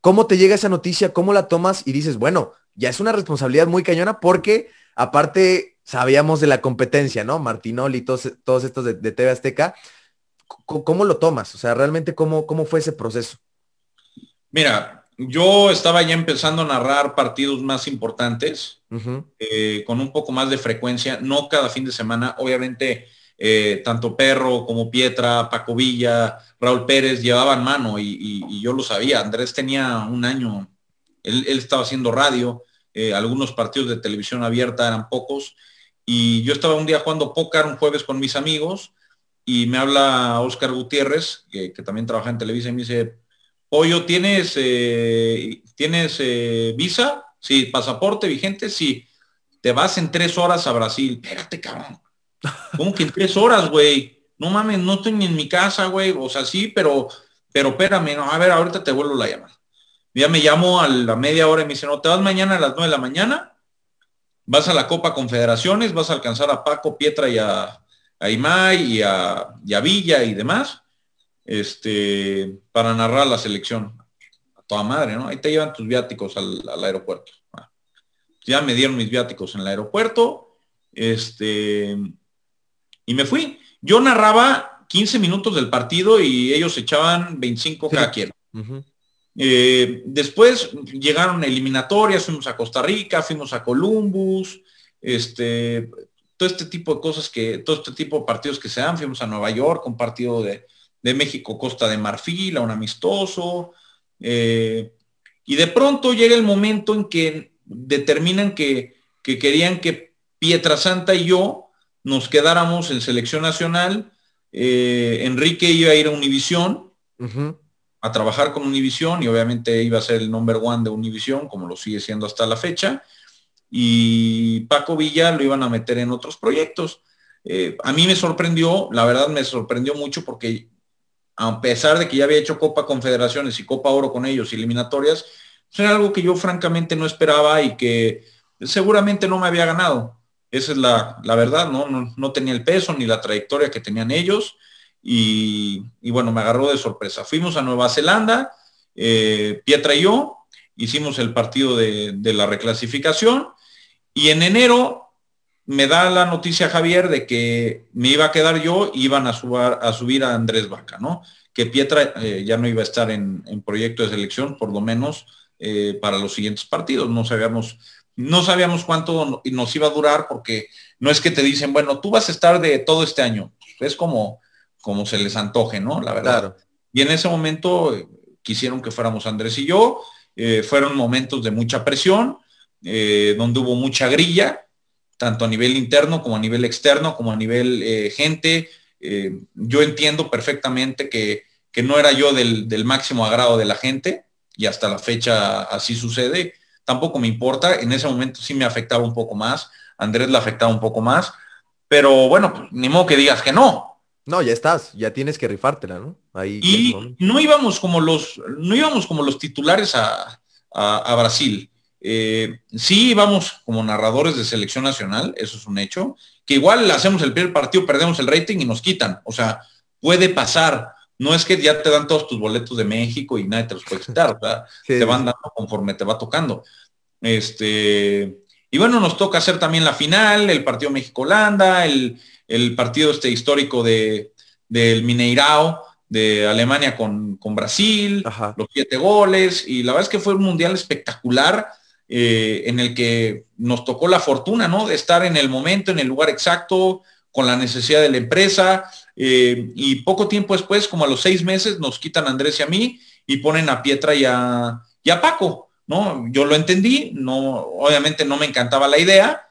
¿Cómo 0.00 0.26
te 0.26 0.36
llega 0.36 0.54
esa 0.54 0.68
noticia? 0.68 1.12
¿Cómo 1.12 1.32
la 1.32 1.48
tomas? 1.48 1.82
Y 1.86 1.92
dices, 1.92 2.16
bueno, 2.16 2.52
ya 2.74 2.88
es 2.88 3.00
una 3.00 3.12
responsabilidad 3.12 3.66
muy 3.66 3.82
cañona 3.82 4.20
porque 4.20 4.68
aparte 4.96 5.78
sabíamos 5.84 6.40
de 6.40 6.48
la 6.48 6.60
competencia, 6.60 7.24
¿no? 7.24 7.38
Martinoli 7.38 7.98
y 7.98 8.02
todos, 8.02 8.32
todos 8.44 8.64
estos 8.64 8.84
de, 8.84 8.94
de 8.94 9.12
TV 9.12 9.30
Azteca. 9.30 9.74
¿Cómo, 10.66 11.04
lo 11.04 11.18
tomas? 11.18 11.54
O 11.54 11.58
sea, 11.58 11.74
realmente, 11.74 12.14
¿cómo, 12.14 12.46
cómo 12.46 12.64
fue 12.64 12.80
ese 12.80 12.92
proceso? 12.92 13.38
Mira, 14.52 15.04
yo 15.16 15.70
estaba 15.70 16.02
ya 16.02 16.14
empezando 16.14 16.62
a 16.62 16.66
narrar 16.66 17.14
partidos 17.14 17.62
más 17.62 17.86
importantes, 17.86 18.80
eh, 19.38 19.84
con 19.86 20.00
un 20.00 20.12
poco 20.12 20.32
más 20.32 20.48
de 20.50 20.58
frecuencia, 20.58 21.18
no 21.20 21.48
cada 21.48 21.68
fin 21.68 21.84
de 21.84 21.92
semana. 21.92 22.34
Obviamente, 22.38 23.06
eh, 23.36 23.82
tanto 23.84 24.16
Perro 24.16 24.66
como 24.66 24.90
Pietra, 24.90 25.48
Paco 25.50 25.74
Villa, 25.74 26.38
Raúl 26.58 26.86
Pérez 26.86 27.22
llevaban 27.22 27.62
mano 27.62 27.98
y, 27.98 28.60
yo 28.60 28.72
lo 28.72 28.82
sabía. 28.82 29.20
Andrés 29.20 29.52
tenía 29.52 30.06
un 30.10 30.24
año, 30.24 30.68
él, 31.22 31.44
estaba 31.48 31.82
haciendo 31.82 32.12
radio, 32.12 32.64
eh, 32.94 33.14
algunos 33.14 33.52
partidos 33.52 33.88
de 33.88 33.96
televisión 33.98 34.42
abierta 34.42 34.88
eran 34.88 35.08
pocos, 35.08 35.54
y 36.04 36.42
yo 36.42 36.52
estaba 36.52 36.74
un 36.74 36.86
día 36.86 37.00
jugando 37.00 37.34
póker 37.34 37.66
un 37.66 37.76
jueves 37.76 38.02
con 38.04 38.18
mis 38.18 38.36
amigos 38.36 38.92
y 39.44 39.66
me 39.66 39.78
habla 39.78 40.40
Oscar 40.40 40.72
Gutiérrez, 40.72 41.44
que, 41.50 41.72
que 41.72 41.82
también 41.82 42.06
trabaja 42.06 42.30
en 42.30 42.38
televisión, 42.38 42.74
y 42.74 42.76
me 42.76 42.82
dice, 42.82 43.20
Pollo, 43.70 44.04
¿tienes, 44.04 44.54
eh, 44.56 45.62
¿tienes 45.76 46.16
eh, 46.18 46.74
visa? 46.76 47.24
Sí, 47.38 47.66
pasaporte 47.66 48.26
vigente, 48.26 48.68
sí. 48.68 49.06
Te 49.60 49.70
vas 49.70 49.96
en 49.96 50.10
tres 50.10 50.36
horas 50.38 50.66
a 50.66 50.72
Brasil. 50.72 51.20
Espérate, 51.22 51.60
cabrón. 51.60 52.00
¿Cómo 52.76 52.92
que 52.92 53.04
en 53.04 53.12
tres 53.12 53.36
horas, 53.36 53.70
güey? 53.70 54.26
No 54.38 54.50
mames, 54.50 54.80
no 54.80 54.94
estoy 54.94 55.12
ni 55.12 55.26
en 55.26 55.36
mi 55.36 55.48
casa, 55.48 55.86
güey. 55.86 56.12
O 56.18 56.28
sea, 56.28 56.44
sí, 56.44 56.66
pero, 56.66 57.08
pero 57.52 57.68
espérame, 57.68 58.16
no, 58.16 58.24
a 58.28 58.38
ver, 58.38 58.50
ahorita 58.50 58.82
te 58.82 58.90
vuelvo 58.90 59.14
la 59.14 59.28
llamada. 59.28 59.56
Ya 60.14 60.26
me 60.26 60.40
llamo 60.40 60.80
a 60.80 60.88
la 60.88 61.14
media 61.14 61.46
hora 61.46 61.62
y 61.62 61.66
me 61.66 61.74
dice, 61.74 61.86
no, 61.86 62.00
te 62.00 62.08
vas 62.08 62.20
mañana 62.20 62.56
a 62.56 62.60
las 62.60 62.70
nueve 62.70 62.86
de 62.86 62.90
la 62.90 62.98
mañana, 62.98 63.56
vas 64.46 64.66
a 64.66 64.74
la 64.74 64.88
Copa 64.88 65.14
Confederaciones, 65.14 65.94
vas 65.94 66.10
a 66.10 66.14
alcanzar 66.14 66.50
a 66.50 66.64
Paco, 66.64 66.98
Pietra 66.98 67.28
y 67.28 67.38
a, 67.38 67.80
a 68.18 68.30
Imay 68.30 68.94
y 68.94 69.02
a, 69.02 69.46
y 69.64 69.74
a 69.74 69.80
Villa 69.80 70.24
y 70.24 70.34
demás 70.34 70.79
este, 71.50 72.60
para 72.70 72.94
narrar 72.94 73.26
la 73.26 73.36
selección. 73.36 73.98
A 74.54 74.62
toda 74.62 74.84
madre, 74.84 75.16
¿no? 75.16 75.26
Ahí 75.26 75.38
te 75.38 75.50
llevan 75.50 75.72
tus 75.72 75.84
viáticos 75.84 76.36
al, 76.36 76.84
aeropuerto. 76.84 77.32
Ya 78.46 78.62
me 78.62 78.72
dieron 78.72 78.96
mis 78.96 79.10
viáticos 79.10 79.56
en 79.56 79.62
el 79.62 79.66
aeropuerto, 79.66 80.56
este, 80.92 81.98
y 83.04 83.14
me 83.14 83.24
fui. 83.24 83.58
Yo 83.80 84.00
narraba 84.00 84.86
15 84.88 85.18
minutos 85.18 85.56
del 85.56 85.68
partido 85.68 86.20
y 86.20 86.54
ellos 86.54 86.78
echaban 86.78 87.40
25 87.40 87.90
cada 87.90 88.12
quien. 88.12 88.30
Eh, 89.36 90.02
después 90.06 90.70
llegaron 90.84 91.42
eliminatorias, 91.42 92.24
fuimos 92.24 92.46
a 92.46 92.56
Costa 92.56 92.80
Rica, 92.80 93.22
fuimos 93.22 93.52
a 93.52 93.62
Columbus, 93.64 94.62
este, 95.00 95.90
todo 96.36 96.48
este 96.48 96.66
tipo 96.66 96.94
de 96.94 97.00
cosas 97.00 97.28
que, 97.28 97.58
todo 97.58 97.76
este 97.76 97.92
tipo 97.92 98.20
de 98.20 98.24
partidos 98.24 98.60
que 98.60 98.68
se 98.68 98.80
dan, 98.80 98.96
fuimos 98.96 99.20
a 99.20 99.26
Nueva 99.26 99.50
York, 99.50 99.84
un 99.86 99.96
partido 99.96 100.42
de, 100.42 100.66
de 101.02 101.14
México 101.14 101.58
Costa 101.58 101.88
de 101.88 101.98
Marfil, 101.98 102.56
a 102.56 102.60
un 102.60 102.70
amistoso. 102.70 103.72
Eh, 104.18 104.92
y 105.44 105.56
de 105.56 105.66
pronto 105.66 106.12
llega 106.12 106.34
el 106.34 106.42
momento 106.42 106.94
en 106.94 107.04
que 107.08 107.52
determinan 107.64 108.54
que, 108.54 108.96
querían 109.22 109.80
que 109.80 110.10
Pietrasanta 110.38 111.14
y 111.14 111.26
yo 111.26 111.66
nos 112.02 112.28
quedáramos 112.28 112.90
en 112.90 113.02
selección 113.02 113.42
nacional 113.42 114.10
eh, 114.52 115.20
Enrique 115.22 115.70
iba 115.70 115.92
a 115.92 115.94
ir 115.94 116.06
a 116.06 116.10
Univisión, 116.10 116.92
a 118.00 118.12
trabajar 118.12 118.52
con 118.52 118.62
Univisión 118.62 119.22
y 119.22 119.28
obviamente 119.28 119.82
iba 119.82 119.98
a 119.98 120.02
ser 120.02 120.22
el 120.22 120.30
number 120.30 120.56
one 120.62 120.82
de 120.82 120.90
Univisión, 120.90 121.48
como 121.48 121.68
lo 121.68 121.76
sigue 121.76 122.00
siendo 122.00 122.26
hasta 122.26 122.46
la 122.46 122.56
fecha. 122.56 123.02
Y 123.70 124.60
Paco 124.60 124.96
Villa 124.96 125.30
lo 125.32 125.44
iban 125.44 125.62
a 125.62 125.68
meter 125.68 125.98
en 125.98 126.10
otros 126.10 126.36
proyectos. 126.36 127.02
Eh, 127.44 127.76
a 127.84 127.92
mí 127.92 128.06
me 128.06 128.16
sorprendió, 128.16 128.88
la 128.92 129.04
verdad 129.04 129.28
me 129.28 129.44
sorprendió 129.44 129.94
mucho 129.94 130.24
porque 130.24 130.68
a 131.40 131.60
pesar 131.62 131.98
de 131.98 132.06
que 132.06 132.18
ya 132.18 132.24
había 132.24 132.36
hecho 132.36 132.58
Copa 132.58 132.84
Confederaciones 132.84 133.58
y 133.58 133.64
Copa 133.64 133.88
Oro 133.88 134.12
con 134.12 134.26
ellos, 134.26 134.52
eliminatorias, 134.52 135.24
pues 135.68 135.80
era 135.80 135.96
algo 135.96 136.12
que 136.12 136.20
yo 136.20 136.36
francamente 136.36 136.96
no 136.96 137.06
esperaba 137.06 137.62
y 137.62 137.78
que 137.78 138.26
seguramente 138.60 139.26
no 139.26 139.38
me 139.38 139.46
había 139.46 139.64
ganado. 139.64 140.20
Esa 140.50 140.72
es 140.72 140.78
la, 140.78 141.18
verdad, 141.24 141.70
¿no? 141.70 142.12
¿no? 142.14 142.32
tenía 142.32 142.52
el 142.52 142.62
peso 142.62 142.92
ni 142.92 143.06
la 143.06 143.22
trayectoria 143.22 143.70
que 143.70 143.80
tenían 143.80 144.10
ellos 144.10 144.58
y, 145.02 145.86
bueno, 146.10 146.30
me 146.30 146.42
agarró 146.42 146.68
de 146.70 146.76
sorpresa. 146.76 147.24
Fuimos 147.24 147.56
a 147.56 147.62
Nueva 147.62 147.88
Zelanda, 147.88 148.52
eh, 148.94 149.62
Pietra 149.64 149.94
y 149.94 150.02
yo, 150.02 150.36
hicimos 150.76 151.18
el 151.18 151.32
partido 151.32 151.74
de, 151.74 152.12
de 152.16 152.34
la 152.34 152.44
reclasificación 152.44 153.48
y 154.12 154.28
en 154.28 154.42
enero 154.42 155.09
me 155.66 155.86
da 155.86 156.10
la 156.10 156.26
noticia 156.26 156.68
Javier 156.68 157.08
de 157.08 157.26
que 157.26 157.86
me 157.92 158.08
iba 158.08 158.24
a 158.24 158.32
quedar 158.32 158.62
yo 158.62 158.90
y 158.94 159.04
iban 159.04 159.26
a, 159.26 159.30
a 159.30 159.92
subir 159.92 160.24
a 160.24 160.34
Andrés 160.34 160.68
Vaca, 160.68 160.98
¿no? 160.98 161.22
Que 161.52 161.66
Pietra 161.66 162.12
eh, 162.16 162.44
ya 162.44 162.56
no 162.56 162.66
iba 162.68 162.80
a 162.80 162.84
estar 162.84 163.10
en, 163.10 163.44
proyecto 163.64 164.02
de 164.02 164.10
selección, 164.10 164.56
por 164.56 164.72
lo 164.72 164.80
menos 164.80 165.26
eh, 165.58 165.98
para 166.00 166.18
los 166.18 166.34
siguientes 166.34 166.64
partidos. 166.64 167.08
No 167.08 167.24
sabíamos, 167.24 167.78
no 168.16 168.42
sabíamos 168.42 168.84
cuánto 168.84 169.42
nos 169.44 169.76
iba 169.76 169.86
a 169.86 169.90
durar 169.90 170.26
porque 170.28 170.66
no 170.98 171.10
es 171.10 171.20
que 171.20 171.30
te 171.30 171.42
dicen, 171.42 171.72
bueno, 171.72 172.00
tú 172.00 172.10
vas 172.10 172.28
a 172.28 172.32
estar 172.32 172.60
de 172.60 172.78
todo 172.78 173.02
este 173.02 173.22
año. 173.22 173.52
Es 173.78 173.96
como, 173.96 174.40
como 174.80 175.06
se 175.06 175.18
les 175.18 175.36
antoje, 175.36 175.80
¿no? 175.80 176.00
La 176.00 176.14
verdad. 176.14 176.56
Y 176.92 177.02
en 177.02 177.10
ese 177.10 177.28
momento 177.28 177.94
eh, 177.94 178.08
quisieron 178.42 178.82
que 178.82 178.90
fuéramos 178.90 179.26
Andrés 179.26 179.58
y 179.58 179.66
yo. 179.66 180.02
fueron 180.68 180.96
momentos 180.96 181.44
de 181.44 181.50
mucha 181.50 181.84
presión, 181.84 182.38
donde 182.80 183.60
hubo 183.60 183.74
mucha 183.74 184.08
grilla, 184.08 184.66
tanto 185.20 185.44
a 185.44 185.48
nivel 185.48 185.76
interno 185.76 186.22
como 186.22 186.36
a 186.36 186.38
nivel 186.38 186.64
externo, 186.64 187.14
como 187.14 187.30
a 187.30 187.36
nivel 187.36 187.82
eh, 187.82 188.10
gente. 188.10 188.70
Eh, 189.00 189.42
yo 189.54 189.82
entiendo 189.82 190.30
perfectamente 190.30 191.10
que, 191.10 191.44
no 191.82 191.98
era 191.98 192.10
yo 192.12 192.32
del, 192.32 192.84
máximo 192.86 193.26
agrado 193.26 193.58
de 193.58 193.66
la 193.66 193.74
gente 193.74 194.24
y 194.56 194.64
hasta 194.64 194.88
la 194.88 194.98
fecha 194.98 195.64
así 195.64 195.94
sucede. 195.94 196.54
Tampoco 196.86 197.18
me 197.18 197.28
importa, 197.28 197.80
en 197.80 197.92
ese 197.92 198.08
momento 198.08 198.40
sí 198.40 198.54
me 198.54 198.64
afectaba 198.64 199.04
un 199.04 199.12
poco 199.12 199.34
más, 199.34 199.70
Andrés 199.98 200.30
la 200.30 200.38
afectaba 200.38 200.72
un 200.72 200.80
poco 200.80 201.02
más, 201.02 201.34
pero 201.86 202.28
bueno, 202.28 202.54
pues, 202.54 202.72
ni 202.72 202.88
modo 202.88 203.04
que 203.04 203.16
digas 203.16 203.42
que 203.42 203.52
no. 203.52 204.00
No, 204.24 204.40
ya 204.40 204.54
estás, 204.54 204.94
ya 204.94 205.12
tienes 205.12 205.36
que 205.36 205.48
rifártela, 205.48 205.98
¿no? 205.98 206.16
Ahí 206.32 206.60
y 206.62 207.16
no 207.18 207.40
íbamos 207.40 207.78
como 207.78 208.00
los, 208.00 208.40
no 208.56 208.74
íbamos 208.74 209.06
como 209.06 209.22
los 209.22 209.38
titulares 209.38 209.94
a, 209.94 210.40
a 210.72 211.14
Brasil. 211.16 211.69
Eh, 212.00 212.60
sí 212.74 213.12
vamos 213.14 213.60
como 213.64 213.82
narradores 213.82 214.36
de 214.36 214.44
selección 214.44 214.84
nacional, 214.84 215.34
eso 215.36 215.56
es 215.56 215.66
un 215.66 215.78
hecho, 215.78 216.16
que 216.46 216.54
igual 216.54 216.90
hacemos 216.90 217.22
el 217.22 217.32
primer 217.32 217.52
partido, 217.52 217.86
perdemos 217.86 218.18
el 218.18 218.26
rating 218.26 218.58
y 218.60 218.64
nos 218.64 218.82
quitan. 218.82 219.20
O 219.24 219.32
sea, 219.32 219.60
puede 220.00 220.28
pasar. 220.28 220.94
No 221.18 221.34
es 221.34 221.44
que 221.44 221.60
ya 221.60 221.82
te 221.82 221.90
dan 221.90 222.06
todos 222.06 222.26
tus 222.26 222.40
boletos 222.40 222.76
de 222.76 222.84
México 222.84 223.38
y 223.38 223.46
nadie 223.46 223.64
te 223.64 223.74
los 223.74 223.84
puede 223.84 224.00
quitar, 224.00 224.38
te 224.86 225.04
van 225.04 225.26
dando 225.26 225.52
conforme 225.54 225.94
te 225.94 226.04
va 226.04 226.16
tocando. 226.16 226.64
Este, 227.20 228.38
y 228.70 228.78
bueno, 228.78 229.00
nos 229.00 229.16
toca 229.16 229.38
hacer 229.38 229.58
también 229.58 229.84
la 229.84 229.92
final, 229.92 230.48
el 230.48 230.64
partido 230.64 230.90
México-Holanda, 230.90 231.84
el, 231.84 232.18
partido 232.74 233.10
este 233.10 233.28
histórico 233.28 233.82
de, 233.82 234.32
del 234.68 235.02
Mineirao 235.02 235.82
de 236.08 236.48
Alemania 236.48 236.96
con, 236.96 237.38
Brasil, 237.54 238.24
los 238.56 238.66
siete 238.72 238.96
goles, 238.96 239.64
y 239.66 239.82
la 239.82 239.92
verdad 239.92 240.06
es 240.06 240.08
que 240.08 240.18
fue 240.18 240.34
un 240.34 240.42
mundial 240.42 240.72
espectacular 240.72 241.68
eh, 242.12 242.64
en 242.66 242.80
el 242.80 242.92
que 242.92 243.44
nos 243.56 243.84
tocó 243.84 244.08
la 244.08 244.18
fortuna, 244.18 244.66
¿no? 244.66 244.88
De 244.88 244.96
estar 244.96 245.24
en 245.24 245.36
el 245.36 245.48
momento, 245.48 245.92
en 245.92 246.00
el 246.00 246.08
lugar 246.08 246.28
exacto, 246.28 247.02
con 247.30 247.46
la 247.46 247.56
necesidad 247.56 248.00
de 248.00 248.08
la 248.08 248.16
empresa. 248.16 248.90
Eh, 249.14 249.70
y 249.76 250.02
poco 250.02 250.26
tiempo 250.26 250.56
después, 250.56 250.88
como 250.88 251.04
a 251.04 251.08
los 251.08 251.20
seis 251.20 251.44
meses, 251.44 251.78
nos 251.78 252.00
quitan 252.00 252.26
a 252.26 252.30
Andrés 252.30 252.58
y 252.58 252.64
a 252.64 252.66
mí 252.66 252.98
y 253.28 253.36
ponen 253.36 253.68
a 253.68 253.80
Pietra 253.80 254.16
y 254.16 254.24
a, 254.24 254.82
Paco, 255.22 255.70
¿no? 255.86 256.26
Yo 256.32 256.44
lo 256.44 256.56
entendí, 256.56 257.12
no, 257.14 257.58
obviamente 257.58 258.24
no 258.24 258.36
me 258.36 258.46
encantaba 258.46 258.88
la 258.88 258.98
idea, 258.98 259.46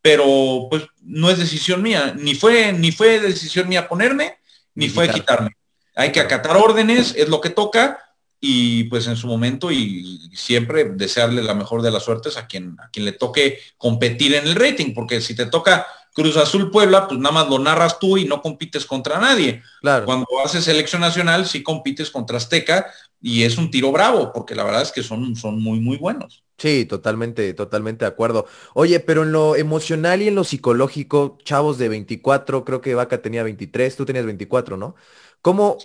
pero 0.00 0.68
pues 0.70 0.84
no 1.02 1.30
es 1.30 1.38
decisión 1.38 1.82
mía, 1.82 2.14
ni 2.16 2.36
fue, 2.36 2.72
ni 2.72 2.92
fue 2.92 3.18
decisión 3.18 3.68
mía 3.68 3.88
ponerme, 3.88 4.38
ni 4.76 4.88
fue 4.88 5.08
quitarme. 5.08 5.50
Hay 5.96 6.12
que 6.12 6.20
acatar 6.20 6.56
órdenes, 6.56 7.12
es 7.16 7.28
lo 7.28 7.40
que 7.40 7.50
toca, 7.50 7.98
y 8.40 8.84
pues 8.84 9.06
en 9.06 9.16
su 9.16 9.26
momento 9.26 9.70
y, 9.70 10.30
siempre 10.34 10.84
desearle 10.84 11.42
la 11.42 11.54
mejor 11.54 11.80
de 11.80 11.90
las 11.90 12.02
suertes 12.02 12.36
a 12.36 12.46
quien, 12.46 12.76
a 12.80 12.88
quien 12.90 13.04
le 13.04 13.12
toque 13.12 13.60
competir 13.78 14.34
en 14.34 14.46
el 14.46 14.54
rating, 14.54 14.92
porque 14.92 15.20
si 15.20 15.34
te 15.36 15.46
toca 15.46 15.86
Cruz 16.12 16.36
Azul 16.36 16.70
Puebla, 16.70 17.08
pues 17.08 17.18
nada 17.20 17.34
más 17.34 17.48
lo 17.48 17.58
narras 17.58 17.98
tú 17.98 18.16
y 18.16 18.24
no 18.24 18.40
compites 18.40 18.86
contra 18.86 19.18
nadie. 19.18 19.62
Claro. 19.80 20.06
Cuando 20.06 20.26
haces 20.44 20.64
selección 20.64 21.00
nacional, 21.00 21.44
sí 21.46 21.62
compites 21.62 22.10
contra 22.10 22.36
Azteca 22.36 22.86
y 23.20 23.42
es 23.42 23.58
un 23.58 23.70
tiro 23.70 23.90
bravo, 23.90 24.32
porque 24.32 24.54
la 24.54 24.64
verdad 24.64 24.82
es 24.82 24.92
que 24.92 25.02
son, 25.02 25.34
son 25.34 25.60
muy, 25.60 25.80
muy 25.80 25.96
buenos. 25.96 26.44
Sí, 26.56 26.84
totalmente, 26.84 27.52
totalmente 27.54 28.04
de 28.04 28.10
acuerdo. 28.10 28.46
Oye, 28.74 29.00
pero 29.00 29.24
en 29.24 29.32
lo 29.32 29.56
emocional 29.56 30.22
y 30.22 30.28
en 30.28 30.36
lo 30.36 30.44
psicológico, 30.44 31.38
chavos 31.42 31.78
de 31.78 31.88
24, 31.88 32.64
creo 32.64 32.80
que 32.80 32.94
Vaca 32.94 33.20
tenía 33.20 33.42
23, 33.42 33.96
tú 33.96 34.04
tenías 34.04 34.24
24, 34.24 34.76
¿no? 34.76 34.94
¿Cómo, 35.42 35.78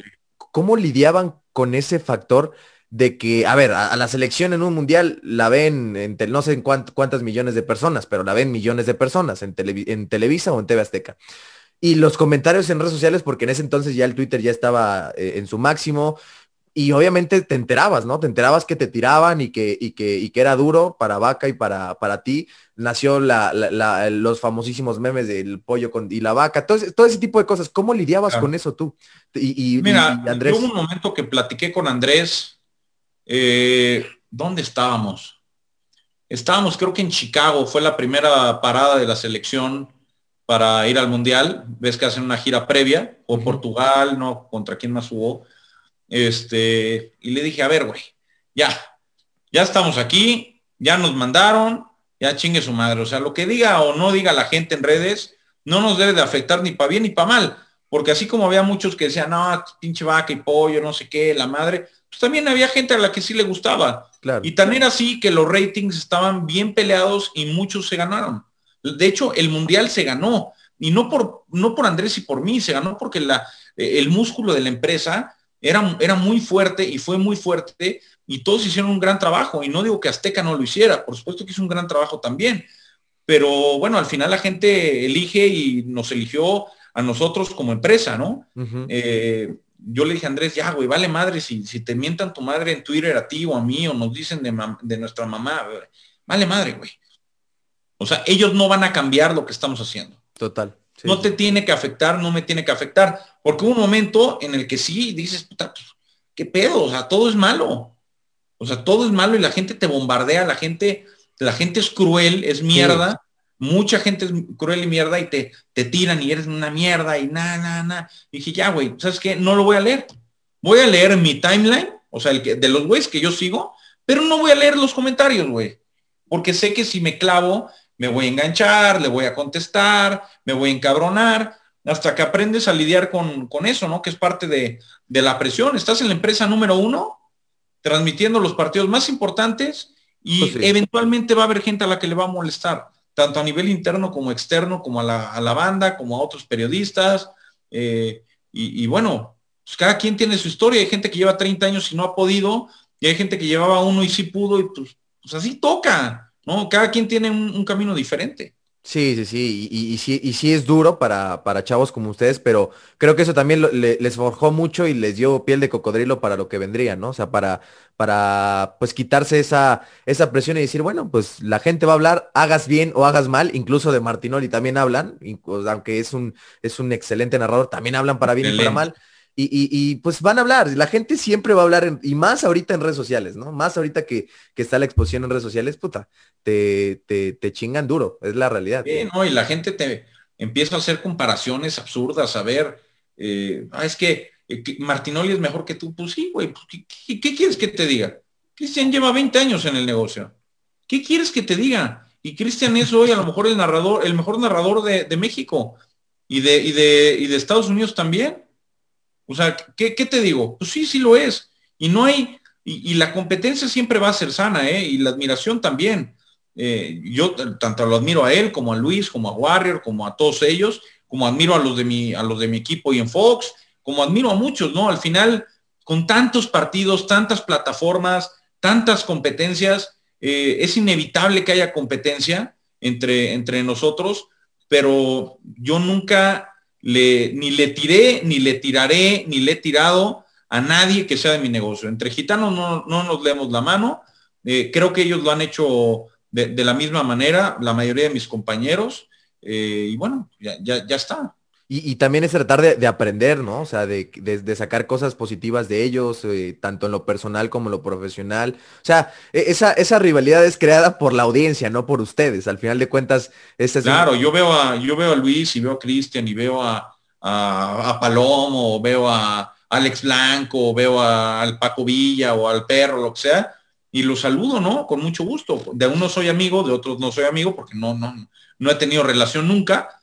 ¿cómo 0.52 0.76
lidiaban 0.76 1.36
con 1.54 1.76
ese 1.76 2.00
factor 2.00 2.54
de 2.90 3.18
que, 3.18 3.46
a 3.46 3.56
ver, 3.56 3.72
a, 3.72 3.96
la 3.96 4.08
selección 4.08 4.54
en 4.54 4.64
un 4.64 4.74
mundial 4.74 5.20
la 5.24 5.50
ven 5.50 5.96
en 5.96 6.18
no 6.30 6.42
sé 6.42 6.54
en 6.54 6.62
cuántas 6.62 7.22
millones 7.22 7.56
de 7.56 7.64
personas, 7.64 8.06
pero 8.06 8.24
la 8.24 8.34
ven 8.34 8.52
millones 8.52 8.86
de 8.86 8.96
personas 8.96 9.44
en, 9.44 9.54
Televisa 9.54 10.54
o 10.54 10.60
en 10.60 10.66
TV 10.66 10.82
Azteca. 10.82 11.18
Y 11.82 11.96
los 11.96 12.18
comentarios 12.18 12.70
en 12.70 12.80
redes 12.80 12.94
sociales, 12.94 13.24
porque 13.24 13.46
en 13.46 13.52
ese 13.52 13.62
entonces 13.62 13.96
ya 13.96 14.06
el 14.06 14.16
Twitter 14.16 14.42
ya 14.42 14.52
estaba 14.52 15.14
eh, 15.16 15.34
en 15.38 15.48
su 15.48 15.58
máximo, 15.58 16.20
y 16.74 16.92
obviamente 16.92 17.42
te 17.42 17.56
enterabas, 17.56 18.06
¿no? 18.06 18.20
Te 18.20 18.28
enterabas 18.28 18.66
que 18.66 18.76
te 18.76 18.88
tiraban 18.88 19.42
y 19.42 19.50
que, 19.50 19.78
y 19.80 19.92
que, 19.92 20.18
y 20.18 20.30
que 20.30 20.42
era 20.42 20.56
duro 20.56 20.96
para 21.00 21.18
Vaca 21.18 21.48
y 21.48 21.54
para, 21.54 21.96
para 21.96 22.24
ti. 22.24 22.48
Nació 22.76 23.20
los 23.20 24.40
famosísimos 24.40 25.00
memes 25.00 25.28
del 25.28 25.62
pollo 25.62 25.92
con, 25.92 26.12
y 26.12 26.22
la 26.22 26.34
vaca, 26.34 26.66
todo, 26.66 26.80
todo 26.96 27.08
ese 27.08 27.18
tipo 27.18 27.40
de 27.40 27.46
cosas. 27.46 27.70
¿Cómo 27.70 27.94
lidiabas 27.94 28.38
con 28.38 28.54
eso 28.54 28.74
tú? 28.74 28.96
Y, 29.34 29.82
Mira, 29.84 30.24
Andrés. 30.28 30.58
Hubo 30.58 30.68
un 30.68 30.76
momento 30.76 31.14
que 31.14 31.26
platiqué 31.26 31.74
con 31.74 31.88
Andrés. 31.88 32.60
Eh, 33.26 34.06
¿Dónde 34.30 34.62
estábamos? 34.62 35.42
Estábamos, 36.30 36.78
creo 36.78 36.94
que 36.94 37.02
en 37.02 37.10
Chicago, 37.10 37.66
fue 37.66 37.82
la 37.82 37.98
primera 37.98 38.62
parada 38.62 38.98
de 38.98 39.08
la 39.08 39.16
selección 39.16 39.90
para 40.46 40.88
ir 40.88 40.98
al 40.98 41.10
Mundial. 41.10 41.66
Ves 41.68 41.98
que 41.98 42.06
hacen 42.06 42.24
una 42.24 42.38
gira 42.38 42.66
previa, 42.66 43.18
o 43.26 43.40
Portugal, 43.40 44.18
no, 44.18 44.48
contra 44.50 44.78
quién 44.78 44.94
más 44.94 45.12
hubo 45.12 45.46
este, 46.10 47.14
y 47.20 47.32
le 47.32 47.44
dije, 47.44 47.64
a 47.64 47.68
ver, 47.68 47.86
güey, 47.86 48.02
ya, 48.56 48.70
ya 49.52 49.62
estamos 49.62 49.98
aquí, 49.98 50.62
ya 50.80 50.98
nos 50.98 51.16
mandaron, 51.16 51.86
ya 52.20 52.36
chingue 52.36 52.62
su 52.62 52.74
madre. 52.74 53.02
O 53.02 53.06
sea, 53.06 53.20
lo 53.20 53.34
que 53.34 53.46
diga 53.46 53.82
o 53.82 53.96
no 53.96 54.12
diga 54.12 54.34
la 54.34 54.46
gente 54.46 54.76
en 54.76 54.84
redes, 54.84 55.36
no 55.66 55.82
nos 55.82 55.98
debe 55.98 56.14
de 56.14 56.22
afectar 56.22 56.62
ni 56.64 56.72
para 56.72 56.90
bien 56.90 57.04
ni 57.04 57.10
para 57.10 57.28
mal. 57.28 57.58
Porque 57.90 58.12
así 58.12 58.28
como 58.28 58.46
había 58.46 58.64
muchos 58.64 58.96
que 58.96 59.06
decían, 59.06 59.32
no, 59.32 59.64
pinche 59.80 60.04
vaca 60.04 60.34
y 60.34 60.38
pollo, 60.38 60.82
no 60.82 60.94
sé 60.94 61.10
qué, 61.10 61.34
la 61.34 61.48
madre, 61.48 61.88
pues 62.10 62.20
también 62.20 62.48
había 62.48 62.68
gente 62.68 62.94
a 62.94 62.98
la 62.98 63.12
que 63.12 63.22
sí 63.22 63.34
le 63.34 63.44
gustaba. 63.44 64.10
Y 64.44 64.52
tan 64.52 64.74
era 64.74 64.88
así 64.88 65.20
que 65.20 65.32
los 65.32 65.48
ratings 65.48 65.98
estaban 65.98 66.46
bien 66.46 66.74
peleados 66.74 67.32
y 67.34 67.46
muchos 67.46 67.88
se 67.88 67.96
ganaron. 67.96 68.44
De 68.84 69.06
hecho, 69.06 69.34
el 69.34 69.50
mundial 69.50 69.90
se 69.90 70.04
ganó. 70.04 70.54
Y 70.78 70.92
no 70.92 71.10
por, 71.10 71.44
no 71.50 71.76
por 71.76 71.86
Andrés 71.86 72.18
y 72.18 72.22
por 72.22 72.42
mí, 72.42 72.62
se 72.62 72.74
ganó 72.74 72.98
porque 72.98 73.20
la, 73.20 73.46
el 73.76 74.10
músculo 74.10 74.54
de 74.54 74.62
la 74.62 74.70
empresa 74.70 75.36
era, 75.62 76.16
muy 76.16 76.40
fuerte 76.40 76.88
y 76.88 76.98
fue 76.98 77.18
muy 77.18 77.36
fuerte 77.36 78.02
y 78.26 78.44
todos 78.44 78.66
hicieron 78.66 78.92
un 78.92 79.00
gran 79.00 79.20
trabajo. 79.20 79.64
Y 79.64 79.70
no 79.70 79.84
digo 79.84 80.00
que 80.00 80.10
Azteca 80.10 80.44
no 80.44 80.56
lo 80.56 80.64
hiciera, 80.64 81.06
por 81.06 81.16
supuesto 81.16 81.46
que 81.46 81.52
hizo 81.52 81.62
un 81.62 81.68
gran 81.68 81.88
trabajo 81.88 82.20
también. 82.20 82.66
Pero 83.26 83.78
bueno, 83.78 83.98
al 83.98 84.06
final 84.06 84.32
la 84.32 84.38
gente 84.38 85.06
elige 85.06 85.48
y 85.48 85.84
nos 85.84 86.12
eligió 86.12 86.66
a 86.94 87.02
nosotros 87.02 87.52
como 87.52 87.72
empresa, 87.72 88.18
¿no? 88.18 88.48
Eh, 88.88 89.56
yo 89.78 90.06
le 90.06 90.14
dije 90.14 90.26
a 90.26 90.30
Andrés, 90.30 90.56
ya, 90.56 90.72
güey, 90.72 90.88
vale 90.88 91.08
madre, 91.08 91.40
si, 91.40 91.66
si 91.66 91.82
te 91.82 91.96
mientan 91.96 92.34
tu 92.34 92.42
madre 92.42 92.72
en 92.72 92.84
Twitter 92.84 93.16
a 93.16 93.28
ti 93.28 93.46
o 93.46 93.56
a 93.56 93.64
mí 93.64 93.88
o 93.88 93.94
nos 93.94 94.14
dicen 94.14 94.42
de, 94.44 94.98
nuestra 94.98 95.26
mamá, 95.26 95.68
vale 96.26 96.46
madre, 96.46 96.74
güey. 96.74 96.92
O 97.98 98.06
sea, 98.06 98.24
ellos 98.26 98.54
no 98.54 98.68
van 98.68 98.84
a 98.84 98.94
cambiar 98.94 99.34
lo 99.34 99.46
que 99.46 99.52
estamos 99.52 99.80
haciendo. 99.80 100.16
Total. 100.34 100.76
No 101.04 101.20
te 101.20 101.32
tiene 101.32 101.66
que 101.66 101.72
afectar, 101.72 102.20
no 102.20 102.32
me 102.32 102.42
tiene 102.42 102.66
que 102.66 102.72
afectar. 102.72 103.20
Porque 103.44 103.66
hubo 103.66 103.72
un 103.72 103.80
momento 103.80 104.40
en 104.42 104.56
el 104.56 104.68
que 104.68 104.78
sí 104.78 105.14
dices, 105.14 105.44
puta, 105.44 105.74
pues, 105.74 105.86
¿qué 106.36 106.46
pedo? 106.46 106.84
O 106.84 106.90
sea, 106.90 107.08
todo 107.08 107.30
es 107.30 107.36
malo. 107.36 107.96
O 108.58 108.66
sea, 108.66 108.84
todo 108.84 109.06
es 109.06 109.12
malo 109.12 109.36
y 109.36 109.40
la 109.40 109.52
gente 109.52 109.74
te 109.74 109.88
bombardea, 109.88 110.46
la 110.46 110.56
gente, 110.56 111.06
la 111.38 111.54
gente 111.54 111.80
es 111.80 111.90
cruel, 111.90 112.44
es 112.44 112.62
mierda. 112.62 113.22
mucha 113.58 114.00
gente 114.00 114.26
es 114.26 114.32
cruel 114.58 114.84
y 114.84 114.88
mierda 114.88 115.20
y 115.20 115.30
te, 115.30 115.52
te 115.74 115.86
tiran 115.86 116.22
y 116.22 116.32
eres 116.32 116.48
una 116.48 116.70
mierda 116.70 117.18
y 117.18 117.28
nada, 117.28 117.58
nada, 117.58 117.84
nada. 117.84 118.12
Dije, 118.32 118.52
ya, 118.52 118.70
güey, 118.72 118.96
¿sabes 118.98 119.20
qué? 119.20 119.36
No 119.36 119.56
lo 119.56 119.64
voy 119.64 119.78
a 119.78 119.82
leer. 119.82 120.08
Voy 120.62 120.80
a 120.80 120.88
leer 120.88 121.16
mi 121.16 121.36
timeline, 121.36 121.90
o 122.10 122.20
sea, 122.20 122.32
el 122.32 122.42
que, 122.42 122.56
de 122.56 122.68
los 122.68 122.86
güeyes 122.86 123.08
que 123.08 123.22
yo 123.22 123.32
sigo, 123.32 123.74
pero 124.06 124.22
no 124.22 124.40
voy 124.40 124.52
a 124.52 124.56
leer 124.56 124.76
los 124.76 124.94
comentarios, 124.94 125.48
güey. 125.48 125.80
Porque 126.28 126.54
sé 126.54 126.74
que 126.74 126.84
si 126.84 127.00
me 127.00 127.18
clavo, 127.18 127.70
me 128.00 128.08
voy 128.08 128.26
a 128.26 128.30
enganchar, 128.30 129.00
le 129.00 129.08
voy 129.08 129.26
a 129.26 129.36
contestar, 129.36 130.24
me 130.46 130.54
voy 130.54 130.72
a 130.72 130.74
encabronar, 130.74 131.56
hasta 131.86 132.16
que 132.16 132.24
aprendes 132.24 132.68
a 132.68 132.74
lidiar 132.74 133.12
con, 133.12 133.48
con 133.48 133.68
eso, 133.68 133.88
¿no? 133.88 134.02
Que 134.02 134.10
es 134.10 134.16
parte 134.16 134.48
de, 134.48 134.80
de 135.08 135.22
la 135.22 135.38
presión. 135.38 135.76
Estás 135.76 136.02
en 136.02 136.08
la 136.08 136.14
empresa 136.14 136.48
número 136.48 136.76
uno, 136.76 137.20
transmitiendo 137.82 138.40
los 138.40 138.56
partidos 138.56 138.90
más 138.90 139.10
importantes 139.10 139.94
y 140.24 140.40
pues 140.40 140.56
eventualmente 140.62 141.34
va 141.34 141.44
a 141.44 141.46
haber 141.46 141.62
gente 141.62 141.84
a 141.84 141.88
la 141.88 142.00
que 142.00 142.08
le 142.08 142.16
va 142.16 142.26
a 142.26 142.28
molestar, 142.28 142.90
tanto 143.14 143.40
a 143.40 143.44
nivel 143.44 143.70
interno 143.70 144.12
como 144.12 144.32
externo, 144.32 144.82
como 144.82 145.00
a 145.00 145.04
la, 145.04 145.54
banda, 145.54 145.98
como 145.98 146.18
a 146.18 146.22
otros 146.22 146.46
periodistas. 146.46 147.30
Eh, 147.72 148.24
y, 148.52 148.88
bueno, 148.88 149.38
pues 149.64 149.78
cada 149.78 149.98
quien 149.98 150.18
tiene 150.18 150.38
su 150.38 150.48
historia. 150.48 150.82
Hay 150.82 150.88
gente 150.88 151.10
que 151.10 151.18
lleva 151.18 151.38
30 151.38 151.66
años 151.66 151.92
y 151.92 151.96
no 151.96 152.04
ha 152.04 152.16
podido, 152.16 152.68
y 153.00 153.08
hay 153.08 153.16
gente 153.16 153.38
que 153.38 153.46
llevaba 153.46 153.84
uno 153.84 154.04
y 154.04 154.10
sí 154.10 154.24
pudo, 154.24 154.60
y 154.60 154.64
pues, 154.64 154.98
pues 155.22 155.34
así 155.34 155.56
toca, 155.56 156.29
¿no? 156.50 156.70
Cada 156.70 156.92
quien 156.92 157.08
tiene 157.08 157.30
un 157.32 157.66
camino 157.66 157.96
diferente. 157.96 158.56
Sí, 158.82 159.14
sí, 159.16 159.26
sí, 159.26 159.68
y, 159.70 159.98
sí, 160.00 160.20
y 160.24 160.34
sí 160.34 160.52
es 160.54 160.66
duro 160.66 160.98
para, 160.98 161.44
para 161.44 161.64
chavos 161.64 161.92
como 161.92 162.10
ustedes, 162.10 162.40
pero 162.40 162.72
creo 162.98 163.16
que 163.16 163.22
eso 163.22 163.36
también 163.36 163.62
les 163.72 164.16
forjó 164.16 164.52
mucho 164.52 164.88
y 164.88 164.96
les 164.96 165.18
dio 165.18 165.46
piel 165.46 165.60
de 165.60 165.70
cocodrilo 165.70 166.22
para 166.22 166.38
lo 166.38 166.48
que 166.50 166.58
vendría, 166.58 166.96
¿no? 166.96 167.10
O 167.10 167.14
sea, 167.14 167.30
para, 167.30 167.62
para 167.98 168.78
pues 168.80 168.96
quitarse 168.96 169.40
esa, 169.40 169.82
esa 170.08 170.32
presión 170.32 170.58
y 170.58 170.62
decir, 170.62 170.82
bueno, 170.82 171.12
pues 171.12 171.40
la 171.44 171.60
gente 171.60 171.86
va 171.86 171.92
a 171.92 171.96
hablar, 171.96 172.32
hagas 172.34 172.68
bien 172.68 172.92
o 172.96 173.06
hagas 173.06 173.28
mal, 173.28 173.52
incluso 173.54 173.92
de 173.92 174.00
Martinoli 174.00 174.50
también 174.50 174.78
hablan, 174.78 175.20
aunque 175.68 176.00
es 176.00 176.14
un, 176.14 176.34
es 176.64 176.80
un 176.80 176.92
excelente 176.92 177.38
narrador, 177.38 177.70
también 177.70 177.96
hablan 177.96 178.18
para 178.18 178.34
bien 178.34 178.48
y 178.48 178.54
para 178.54 178.72
mal. 178.72 178.96
Y, 179.42 179.96
pues 179.98 180.22
van 180.22 180.38
a 180.38 180.42
hablar, 180.42 180.68
la 180.76 180.88
gente 180.88 181.16
siempre 181.16 181.54
va 181.54 181.62
a 181.62 181.64
hablar, 181.64 182.00
y 182.04 182.14
más 182.14 182.44
ahorita 182.44 182.74
en 182.74 182.82
redes 182.82 182.98
sociales, 182.98 183.38
¿no? 183.38 183.54
Más 183.54 183.78
ahorita 183.78 184.06
que, 184.06 184.28
está 184.56 184.78
la 184.78 184.86
exposición 184.86 185.24
en 185.24 185.30
redes 185.30 185.44
sociales, 185.44 185.78
puta, 185.78 186.10
te, 186.44 187.04
te, 187.08 187.54
chingan 187.54 187.88
duro, 187.88 188.20
es 188.22 188.36
la 188.36 188.50
realidad. 188.50 188.84
Sí, 188.86 189.08
no, 189.14 189.24
y 189.24 189.30
la 189.30 189.46
gente 189.46 189.72
te 189.72 190.06
empieza 190.38 190.76
a 190.76 190.80
hacer 190.80 191.02
comparaciones 191.02 191.80
absurdas, 191.80 192.36
a 192.36 192.44
ver, 192.44 192.82
eh, 193.16 193.68
ah, 193.72 193.86
es 193.86 193.96
que, 193.96 194.32
eh, 194.50 194.64
Martinoli 194.80 195.32
es 195.32 195.40
mejor 195.40 195.64
que 195.64 195.76
tú, 195.76 195.96
pues 195.96 196.12
sí, 196.12 196.32
güey, 196.34 196.52
pues, 196.52 196.66
¿qué, 196.68 197.36
quieres 197.36 197.56
que 197.56 197.70
te 197.70 197.88
diga? 197.88 198.20
Cristian 198.56 198.92
lleva 198.92 199.14
20 199.14 199.40
años 199.40 199.64
en 199.64 199.78
el 199.78 199.86
negocio. 199.86 200.34
¿Qué 200.86 201.02
quieres 201.02 201.32
que 201.32 201.44
te 201.44 201.56
diga? 201.56 202.10
Y 202.22 202.36
Cristian 202.36 202.76
es 202.76 202.92
hoy 202.92 203.12
a 203.12 203.16
lo 203.16 203.26
mejor 203.26 203.48
el 203.48 203.56
narrador, 203.56 204.06
el 204.06 204.16
mejor 204.16 204.38
narrador 204.38 204.84
de, 204.84 205.16
México 205.16 205.76
y 206.28 206.42
de, 206.42 206.58
y 206.58 206.74
de, 206.74 207.16
y 207.20 207.28
de 207.28 207.36
Estados 207.38 207.70
Unidos 207.70 207.96
también. 207.96 208.49
O 209.32 209.36
sea, 209.36 209.56
¿qué, 209.78 209.92
te 209.92 210.22
digo? 210.22 210.58
Pues 210.58 210.72
sí, 210.72 210.88
sí 210.88 210.98
lo 210.98 211.16
es. 211.16 211.52
Y 211.78 211.88
no 211.88 212.06
hay, 212.06 212.40
y, 212.64 212.96
la 212.96 213.14
competencia 213.14 213.68
siempre 213.68 214.00
va 214.00 214.10
a 214.10 214.14
ser 214.14 214.34
sana, 214.34 214.68
¿eh? 214.68 214.84
Y 214.84 214.98
la 214.98 215.12
admiración 215.12 215.62
también. 215.62 216.16
Eh, 216.56 217.00
yo 217.04 217.36
tanto 217.60 217.86
lo 217.86 217.98
admiro 217.98 218.26
a 218.26 218.34
él 218.34 218.52
como 218.52 218.74
a 218.74 218.76
Luis, 218.76 219.12
como 219.12 219.30
a 219.30 219.34
Warrior, 219.34 219.84
como 219.84 220.08
a 220.08 220.18
todos 220.18 220.42
ellos, 220.42 220.82
como 221.08 221.28
admiro 221.28 221.54
a 221.54 221.60
los 221.60 221.78
de 221.78 221.84
mi, 221.84 222.16
a 222.16 222.24
los 222.24 222.40
de 222.40 222.48
mi 222.48 222.58
equipo 222.58 222.92
y 222.92 222.98
en 222.98 223.08
Fox, 223.08 223.54
como 223.84 224.02
admiro 224.02 224.32
a 224.32 224.36
muchos, 224.36 224.74
¿no? 224.74 224.90
Al 224.90 224.98
final, 224.98 225.46
con 225.84 226.08
tantos 226.08 226.48
partidos, 226.48 227.06
tantas 227.06 227.40
plataformas, 227.44 228.32
tantas 228.60 229.04
competencias, 229.04 230.00
eh, 230.22 230.58
es 230.62 230.76
inevitable 230.76 231.44
que 231.44 231.52
haya 231.52 231.72
competencia 231.72 232.56
entre, 232.82 233.34
entre 233.34 233.62
nosotros, 233.62 234.28
pero 234.68 235.38
yo 235.44 235.78
nunca 235.78 236.49
ni 236.82 237.52
le 237.52 237.68
tiré, 237.70 238.22
ni 238.24 238.40
le 238.40 238.56
tiraré, 238.56 239.26
ni 239.28 239.40
le 239.40 239.54
he 239.54 239.56
tirado 239.56 240.26
a 240.50 240.62
nadie 240.62 241.06
que 241.06 241.18
sea 241.18 241.34
de 241.34 241.40
mi 241.40 241.50
negocio. 241.50 241.90
Entre 241.90 242.10
gitanos 242.10 242.54
no, 242.54 243.04
nos 243.04 243.24
leemos 243.24 243.52
la 243.52 243.62
mano. 243.62 244.02
Eh, 244.44 244.72
creo 244.72 244.94
que 244.94 245.02
ellos 245.02 245.22
lo 245.24 245.32
han 245.32 245.42
hecho 245.42 246.06
de, 246.32 246.64
la 246.64 246.74
misma 246.74 247.04
manera, 247.04 247.58
la 247.62 247.74
mayoría 247.74 248.06
de 248.06 248.14
mis 248.14 248.28
compañeros. 248.28 249.10
Eh, 249.42 249.90
y 249.92 249.98
bueno, 249.98 250.30
ya, 250.40 250.58
ya 250.62 250.96
está. 250.96 251.36
Y, 251.72 251.98
también 251.98 252.24
es 252.24 252.32
tratar 252.32 252.64
de, 252.64 252.88
aprender, 252.88 253.44
¿no? 253.44 253.62
O 253.62 253.66
sea, 253.66 253.86
de, 253.86 254.56
sacar 254.58 254.88
cosas 254.88 255.14
positivas 255.14 255.70
de 255.70 255.84
ellos, 255.84 256.26
eh, 256.26 256.58
tanto 256.60 256.88
en 256.88 256.92
lo 256.92 257.06
personal 257.06 257.52
como 257.52 257.68
en 257.68 257.72
lo 257.74 257.84
profesional. 257.84 258.56
O 258.58 258.86
sea, 258.86 259.14
e, 259.34 259.52
esa, 259.52 259.74
esa 259.74 260.00
rivalidad 260.00 260.44
es 260.44 260.58
creada 260.58 260.98
por 260.98 261.14
la 261.14 261.22
audiencia, 261.22 261.70
no 261.70 261.86
por 261.86 262.02
ustedes. 262.02 262.48
Al 262.48 262.58
final 262.58 262.80
de 262.80 262.90
cuentas, 262.90 263.30
este 263.60 263.80
es 263.80 263.86
Claro, 263.86 264.16
yo 264.16 264.32
veo 264.32 264.52
a, 264.52 264.78
yo 264.78 264.96
veo 264.96 265.14
a 265.14 265.16
Luis 265.16 265.56
y 265.58 265.60
veo 265.60 265.74
a 265.74 265.78
Cristian 265.78 266.28
y 266.28 266.34
veo 266.34 266.60
a, 266.60 266.92
a, 267.22 268.00
Palomo, 268.02 268.82
veo 268.82 269.08
a 269.08 269.54
Alex 269.70 270.02
Blanco, 270.02 270.74
veo 270.74 271.00
al 271.00 271.60
Paco 271.60 271.86
Villa 271.86 272.34
o 272.34 272.50
al 272.50 272.66
perro, 272.66 273.00
lo 273.00 273.14
que 273.14 273.22
sea, 273.22 273.54
y 273.92 274.02
los 274.02 274.22
saludo, 274.22 274.60
¿no? 274.60 274.88
Con 274.88 275.04
mucho 275.04 275.24
gusto. 275.24 275.62
De 275.74 275.86
unos 275.86 276.14
soy 276.14 276.30
amigo, 276.30 276.64
de 276.64 276.74
otros 276.74 277.00
no 277.00 277.12
soy 277.12 277.26
amigo, 277.26 277.56
porque 277.56 277.76
no, 277.76 277.94
no, 277.94 278.28
no 278.58 278.72
he 278.72 278.76
tenido 278.76 279.04
relación 279.04 279.48
nunca 279.48 279.99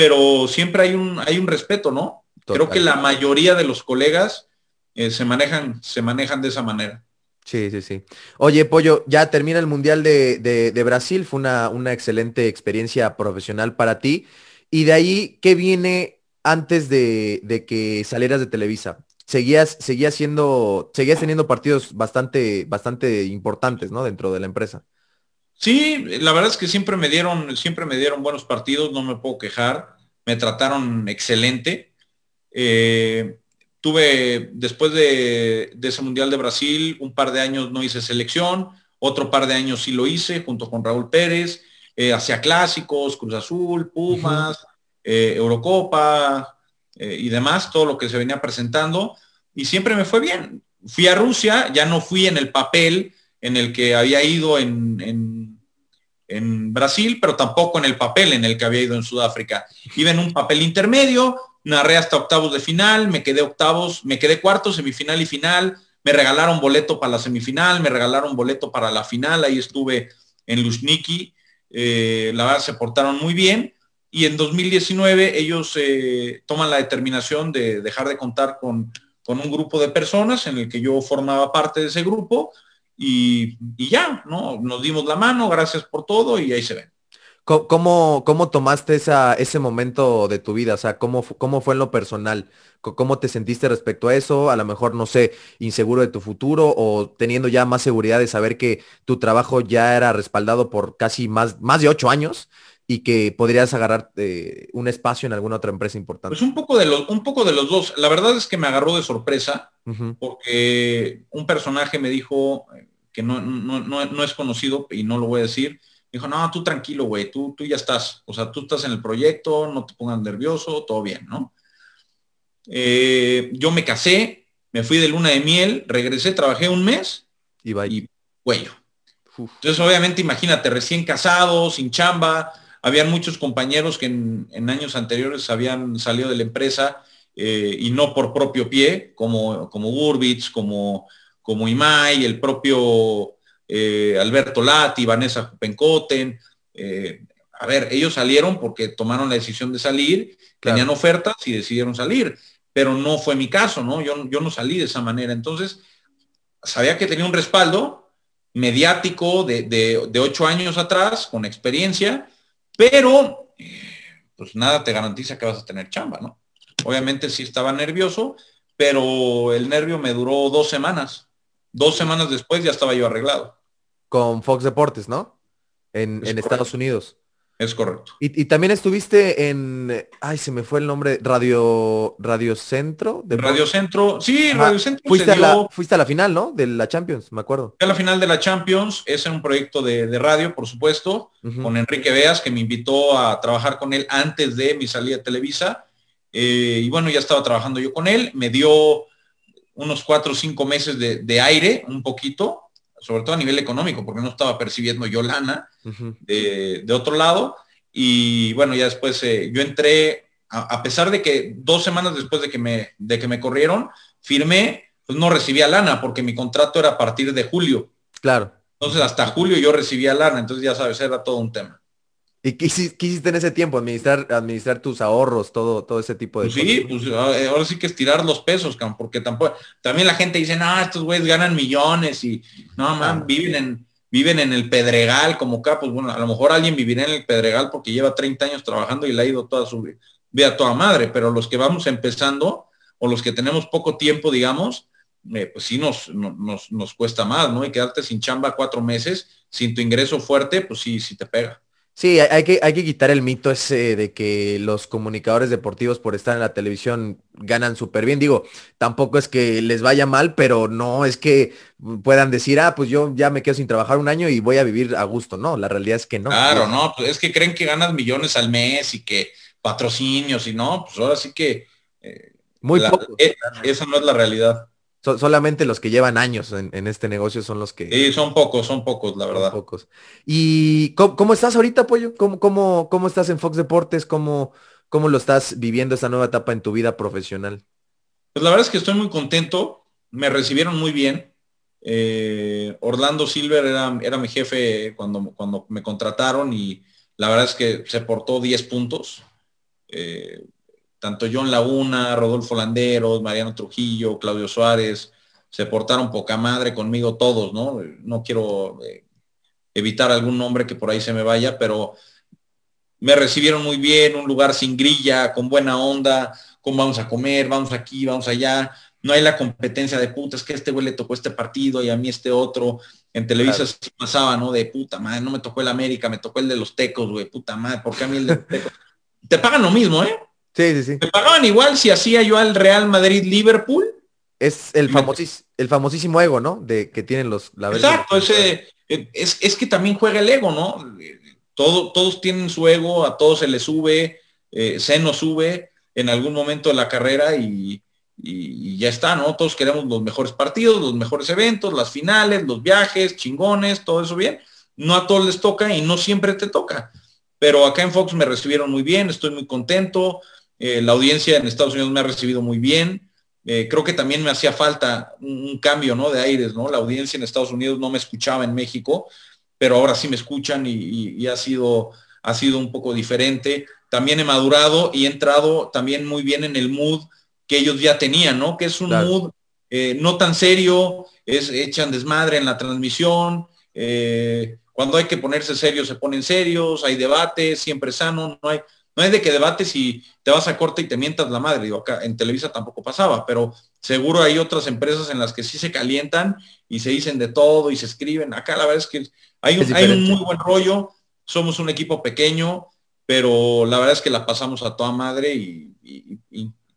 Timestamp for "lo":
39.92-40.06, 47.84-47.98, 91.78-91.90, 94.56-94.64, 115.18-115.26, 236.18-236.26, 285.08-285.16, 329.62-329.70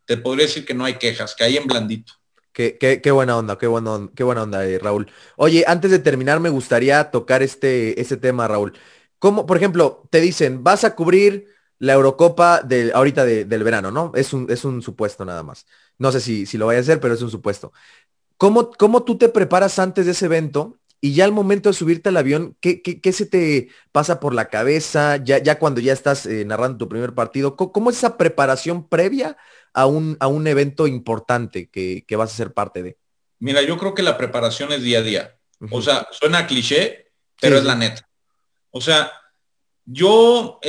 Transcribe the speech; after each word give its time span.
te 0.06 0.18
podría 0.18 0.44
decir 0.44 0.66
que 0.66 0.74
no 0.74 0.84
hay 0.84 0.94
quejas, 0.94 1.34
que 1.34 1.44
hay 1.44 1.56
en 1.56 1.66
blandito. 1.66 2.12
Qué, 2.52 2.76
qué, 2.78 3.10
buena 3.10 3.38
onda, 3.38 3.56
qué 3.56 3.66
buena, 3.66 4.10
qué 4.14 4.22
buena 4.22 4.42
onda, 4.42 4.66
eh, 4.66 4.78
Raúl. 4.78 5.10
Oye, 5.36 5.64
antes 5.66 5.90
de 5.90 5.98
terminar, 5.98 6.40
me 6.40 6.50
gustaría 6.50 7.10
tocar 7.10 7.42
este, 7.42 7.98
este 7.98 8.18
tema, 8.18 8.46
Raúl. 8.46 8.74
¿Cómo, 9.18 9.46
por 9.46 9.56
ejemplo, 9.56 10.06
te 10.10 10.20
dicen, 10.20 10.62
vas 10.62 10.84
a 10.84 10.94
cubrir 10.94 11.48
la 11.78 11.94
Eurocopa 11.94 12.62
de, 12.62 12.92
ahorita 12.94 13.24
del 13.24 13.64
verano, 13.64 13.90
¿no? 13.90 14.12
Es 14.14 14.32
un, 14.32 14.50
es 14.50 14.64
un 14.64 14.82
supuesto 14.82 15.24
nada 15.24 15.42
más. 15.42 15.66
No 15.98 16.12
sé 16.12 16.20
si, 16.20 16.46
si 16.46 16.58
lo 16.58 16.66
vaya 16.66 16.78
a 16.78 16.82
hacer, 16.82 17.00
pero 17.00 17.14
es 17.14 17.22
un 17.22 17.30
supuesto. 17.30 17.72
¿Cómo, 18.36 18.70
¿Cómo 18.70 19.04
tú 19.04 19.18
te 19.18 19.28
preparas 19.28 19.78
antes 19.78 20.06
de 20.06 20.12
ese 20.12 20.26
evento 20.26 20.78
y 21.04 21.12
ya 21.12 21.26
al 21.26 21.32
momento 21.32 21.68
de 21.68 21.74
subirte 21.74 22.08
al 22.08 22.16
avión, 22.16 22.56
¿qué, 22.60 22.80
qué, 22.80 23.12
se 23.12 23.26
te 23.26 23.68
pasa 23.92 24.20
por 24.20 24.32
la 24.32 24.48
cabeza 24.48 25.18
ya, 25.18 25.36
ya 25.36 25.58
cuando 25.58 25.82
ya 25.82 25.92
estás 25.92 26.24
eh, 26.24 26.46
narrando 26.46 26.78
tu 26.78 26.88
primer 26.88 27.14
partido? 27.14 27.56
¿Cómo, 27.56 27.90
es 27.90 27.98
esa 27.98 28.16
preparación 28.16 28.88
previa 28.88 29.36
a 29.74 29.84
un, 29.84 30.16
a 30.20 30.28
un 30.28 30.46
evento 30.46 30.86
importante 30.86 31.68
que, 31.68 32.06
vas 32.16 32.32
a 32.32 32.36
ser 32.36 32.54
parte 32.54 32.82
de? 32.82 32.96
Mira, 33.38 33.60
yo 33.60 33.76
creo 33.76 33.94
que 33.94 34.02
la 34.02 34.16
preparación 34.16 34.72
es 34.72 34.82
día 34.82 35.00
a 35.00 35.02
día. 35.02 35.36
O 35.70 35.82
sea, 35.82 36.08
suena 36.10 36.46
cliché, 36.46 37.12
pero 37.38 37.58
es 37.58 37.64
la 37.64 37.74
neta. 37.74 38.08
O 38.70 38.80
sea, 38.80 39.12
yo, 39.86 40.60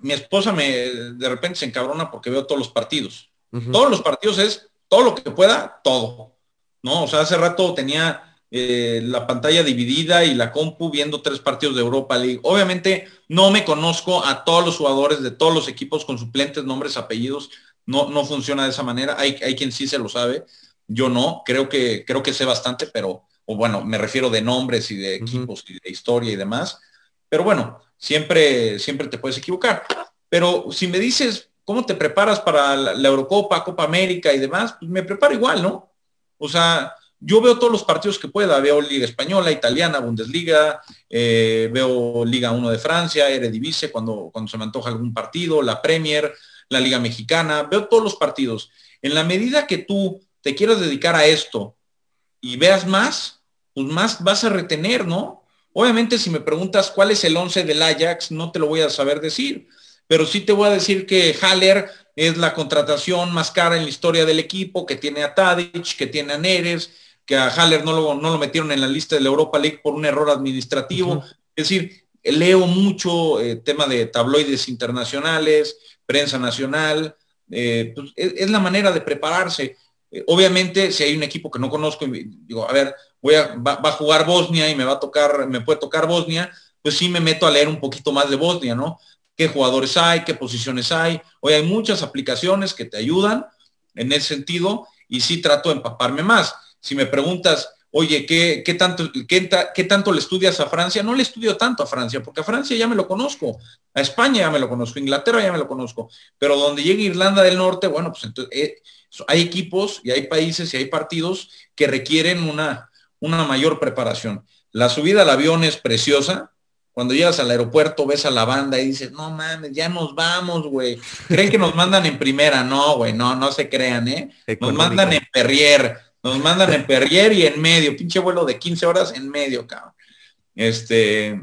mi 0.00 0.12
esposa 0.12 0.52
me 0.52 0.66
de 0.66 1.28
repente 1.28 1.58
se 1.58 1.66
encabrona 1.66 2.10
porque 2.10 2.30
veo 2.30 2.46
todos 2.46 2.58
los 2.58 2.68
partidos. 2.68 3.30
Todos 3.70 3.90
los 3.90 4.00
partidos 4.00 4.38
es 4.38 4.70
todo 4.88 5.02
lo 5.02 5.14
que 5.14 5.30
pueda, 5.30 5.80
todo. 5.84 6.36
¿No? 6.82 7.04
O 7.04 7.08
sea, 7.08 7.20
hace 7.20 7.36
rato 7.36 7.74
tenía 7.74 8.36
eh, 8.50 9.00
la 9.04 9.26
pantalla 9.26 9.62
dividida 9.62 10.24
y 10.24 10.34
la 10.34 10.52
compu 10.52 10.90
viendo 10.90 11.22
tres 11.22 11.38
partidos 11.38 11.74
de 11.74 11.80
Europa 11.80 12.18
League. 12.18 12.40
Obviamente 12.42 13.08
no 13.28 13.50
me 13.50 13.64
conozco 13.64 14.24
a 14.24 14.44
todos 14.44 14.64
los 14.66 14.76
jugadores 14.76 15.22
de 15.22 15.30
todos 15.30 15.54
los 15.54 15.68
equipos 15.68 16.04
con 16.04 16.18
suplentes, 16.18 16.64
nombres, 16.64 16.96
apellidos. 16.96 17.50
No, 17.86 18.10
no 18.10 18.24
funciona 18.24 18.64
de 18.64 18.70
esa 18.70 18.82
manera. 18.82 19.16
Hay, 19.18 19.38
hay 19.42 19.56
quien 19.56 19.72
sí 19.72 19.86
se 19.86 19.98
lo 19.98 20.08
sabe. 20.08 20.44
Yo 20.86 21.08
no. 21.08 21.42
Creo 21.46 21.68
que, 21.68 22.04
creo 22.04 22.22
que 22.22 22.34
sé 22.34 22.44
bastante, 22.44 22.86
pero, 22.86 23.24
o 23.46 23.56
bueno, 23.56 23.84
me 23.84 23.96
refiero 23.96 24.28
de 24.28 24.42
nombres 24.42 24.90
y 24.90 24.96
de 24.96 25.16
equipos 25.16 25.64
y 25.68 25.74
de 25.74 25.90
historia 25.90 26.32
y 26.32 26.36
demás. 26.36 26.78
Pero 27.32 27.44
bueno, 27.44 27.80
siempre, 27.96 28.78
siempre 28.78 29.08
te 29.08 29.16
puedes 29.16 29.38
equivocar. 29.38 29.86
Pero 30.28 30.66
si 30.70 30.86
me 30.86 30.98
dices, 30.98 31.48
¿cómo 31.64 31.86
te 31.86 31.94
preparas 31.94 32.38
para 32.40 32.76
la, 32.76 33.08
Eurocopa, 33.08 33.64
Copa 33.64 33.84
América 33.84 34.34
y 34.34 34.38
demás? 34.38 34.76
Pues 34.78 34.90
me 34.90 35.02
preparo 35.02 35.32
igual, 35.32 35.62
¿no? 35.62 35.94
O 36.36 36.46
sea, 36.46 36.94
yo 37.18 37.40
veo 37.40 37.58
todos 37.58 37.72
los 37.72 37.84
partidos 37.84 38.18
que 38.18 38.28
pueda, 38.28 38.60
veo 38.60 38.82
Liga 38.82 39.06
Española, 39.06 39.50
Italiana, 39.50 40.00
Bundesliga, 40.00 40.82
eh, 41.08 41.70
veo 41.72 42.22
Liga 42.26 42.50
1 42.50 42.68
de 42.68 42.78
Francia, 42.78 43.30
Eredivisie 43.30 43.90
cuando, 43.90 44.28
cuando 44.30 44.50
se 44.50 44.58
me 44.58 44.64
antoja 44.64 44.90
algún 44.90 45.14
partido, 45.14 45.62
la 45.62 45.80
Premier, 45.80 46.34
la 46.68 46.80
Liga 46.80 46.98
Mexicana, 46.98 47.62
veo 47.62 47.88
todos 47.88 48.04
los 48.04 48.16
partidos. 48.16 48.70
En 49.00 49.14
la 49.14 49.24
medida 49.24 49.66
que 49.66 49.78
tú 49.78 50.20
te 50.42 50.54
quieras 50.54 50.80
dedicar 50.80 51.14
a 51.14 51.24
esto 51.24 51.78
y 52.42 52.58
veas 52.58 52.86
más, 52.86 53.40
pues 53.72 53.86
más 53.86 54.22
vas 54.22 54.44
a 54.44 54.50
retener, 54.50 55.06
¿no? 55.06 55.41
Obviamente 55.72 56.18
si 56.18 56.30
me 56.30 56.40
preguntas 56.40 56.90
cuál 56.90 57.10
es 57.10 57.24
el 57.24 57.36
11 57.36 57.64
del 57.64 57.82
Ajax, 57.82 58.30
no 58.30 58.52
te 58.52 58.58
lo 58.58 58.66
voy 58.66 58.80
a 58.80 58.90
saber 58.90 59.20
decir, 59.20 59.68
pero 60.06 60.26
sí 60.26 60.40
te 60.40 60.52
voy 60.52 60.68
a 60.68 60.72
decir 60.72 61.06
que 61.06 61.36
Haller 61.40 61.88
es 62.16 62.36
la 62.36 62.52
contratación 62.52 63.32
más 63.32 63.50
cara 63.50 63.76
en 63.76 63.84
la 63.84 63.88
historia 63.88 64.24
del 64.24 64.38
equipo, 64.38 64.84
que 64.84 64.96
tiene 64.96 65.22
a 65.22 65.34
Tadic, 65.34 65.96
que 65.96 66.06
tiene 66.06 66.34
a 66.34 66.38
Neres, 66.38 66.90
que 67.24 67.36
a 67.36 67.48
Haller 67.48 67.84
no 67.84 67.92
lo, 67.92 68.14
no 68.14 68.30
lo 68.30 68.38
metieron 68.38 68.72
en 68.72 68.80
la 68.80 68.88
lista 68.88 69.16
de 69.16 69.22
la 69.22 69.28
Europa 69.28 69.58
League 69.58 69.80
por 69.82 69.94
un 69.94 70.04
error 70.04 70.28
administrativo. 70.28 71.24
Es 71.56 71.68
decir, 71.68 72.02
leo 72.22 72.66
mucho 72.66 73.40
eh, 73.40 73.56
tema 73.56 73.86
de 73.86 74.06
tabloides 74.06 74.68
internacionales, 74.68 75.76
prensa 76.06 76.38
nacional, 76.38 77.16
eh, 77.50 77.92
pues, 77.94 78.12
es, 78.16 78.50
la 78.50 78.60
manera 78.60 78.92
de 78.92 79.00
prepararse. 79.00 79.76
Eh, 80.12 80.22
obviamente, 80.28 80.92
si 80.92 81.02
hay 81.02 81.16
un 81.16 81.24
equipo 81.24 81.50
que 81.50 81.58
no 81.58 81.68
conozco 81.68 82.04
y 82.04 82.24
digo, 82.46 82.68
a 82.68 82.72
ver, 82.72 82.94
voy 83.20 83.34
a, 83.34 83.56
va, 83.56 83.80
a 83.82 83.92
jugar 83.92 84.24
Bosnia 84.24 84.70
y 84.70 84.76
me 84.76 84.84
va 84.84 84.92
a 84.92 85.00
tocar, 85.00 85.48
me 85.48 85.62
puede 85.62 85.80
tocar 85.80 86.06
Bosnia, 86.06 86.52
pues 86.80 86.96
sí 86.96 87.08
me 87.08 87.20
meto 87.20 87.46
a 87.46 87.50
leer 87.50 87.68
un 87.68 87.80
poquito 87.80 88.12
más 88.12 88.30
de 88.30 88.36
Bosnia, 88.36 88.74
¿no? 88.74 88.98
¿Qué 89.36 89.48
jugadores 89.48 89.96
hay? 89.96 90.22
¿Qué 90.24 90.34
posiciones 90.34 90.92
hay? 90.92 91.20
Hoy 91.40 91.54
hay 91.54 91.62
muchas 91.64 92.02
aplicaciones 92.02 92.74
que 92.74 92.84
te 92.84 92.98
ayudan 92.98 93.46
en 93.94 94.12
ese 94.12 94.28
sentido 94.34 94.86
y 95.08 95.20
sí 95.20 95.40
trato 95.40 95.70
de 95.70 95.76
empaparme 95.76 96.22
más 96.22 96.54
si 96.82 96.96
me 96.96 97.06
preguntas, 97.06 97.70
oye, 97.92 98.26
¿qué, 98.26 98.62
qué 98.66 98.74
tanto, 98.74 99.10
qué, 99.28 99.84
tanto 99.84 100.12
le 100.12 100.18
estudias 100.18 100.58
a 100.58 100.66
Francia? 100.66 101.02
No 101.02 101.14
le 101.14 101.22
estudio 101.22 101.56
tanto 101.56 101.84
a 101.84 101.86
Francia, 101.86 102.20
porque 102.22 102.40
a 102.40 102.44
Francia 102.44 102.76
ya 102.76 102.88
me 102.88 102.96
lo 102.96 103.06
conozco, 103.06 103.58
a 103.94 104.00
España 104.00 104.40
ya 104.40 104.50
me 104.50 104.58
lo 104.58 104.68
conozco, 104.68 104.98
a 104.98 105.02
Inglaterra 105.02 105.40
ya 105.40 105.52
me 105.52 105.58
lo 105.58 105.68
conozco, 105.68 106.10
pero 106.36 106.56
donde 106.56 106.82
llegue 106.82 107.04
Irlanda 107.04 107.42
del 107.42 107.56
Norte, 107.56 107.86
bueno, 107.86 108.10
pues 108.10 108.24
entonces, 108.24 108.52
eh, 108.52 108.74
hay 109.28 109.40
equipos 109.40 110.00
y 110.04 110.10
hay 110.10 110.26
países 110.26 110.72
y 110.72 110.76
hay 110.76 110.86
partidos 110.86 111.50
que 111.74 111.86
requieren 111.86 112.48
una, 112.48 112.90
una 113.20 113.44
mayor 113.44 113.78
preparación. 113.78 114.44
La 114.70 114.88
subida 114.88 115.22
al 115.22 115.30
avión 115.30 115.64
es 115.64 115.76
preciosa, 115.76 116.52
cuando 116.92 117.14
llegas 117.14 117.40
al 117.40 117.50
aeropuerto 117.50 118.06
ves 118.06 118.26
a 118.26 118.30
la 118.30 118.44
banda 118.44 118.78
y 118.78 118.86
dices, 118.86 119.12
no 119.12 119.30
mames, 119.30 119.72
ya 119.72 119.88
nos 119.88 120.14
vamos, 120.14 120.66
güey. 120.66 120.98
Creen 121.28 121.50
que 121.50 121.58
nos 121.58 121.74
mandan 121.74 122.04
en 122.04 122.18
primera, 122.18 122.62
no, 122.62 122.96
güey, 122.96 123.12
no, 123.14 123.34
no 123.34 123.50
se 123.50 123.68
crean, 123.68 124.08
¿eh? 124.08 124.30
Nos 124.60 124.74
mandan 124.74 125.12
en 125.12 125.26
Perrier, 125.32 125.96
nos 126.22 126.38
mandan 126.38 126.72
en 126.72 126.86
Perrier 126.86 127.32
y 127.32 127.46
en 127.46 127.60
medio, 127.60 127.96
pinche 127.96 128.18
vuelo 128.18 128.44
de 128.44 128.58
15 128.58 128.86
horas 128.86 129.12
en 129.14 129.28
medio, 129.30 129.66
cabrón. 129.66 129.92
Este, 130.54 131.40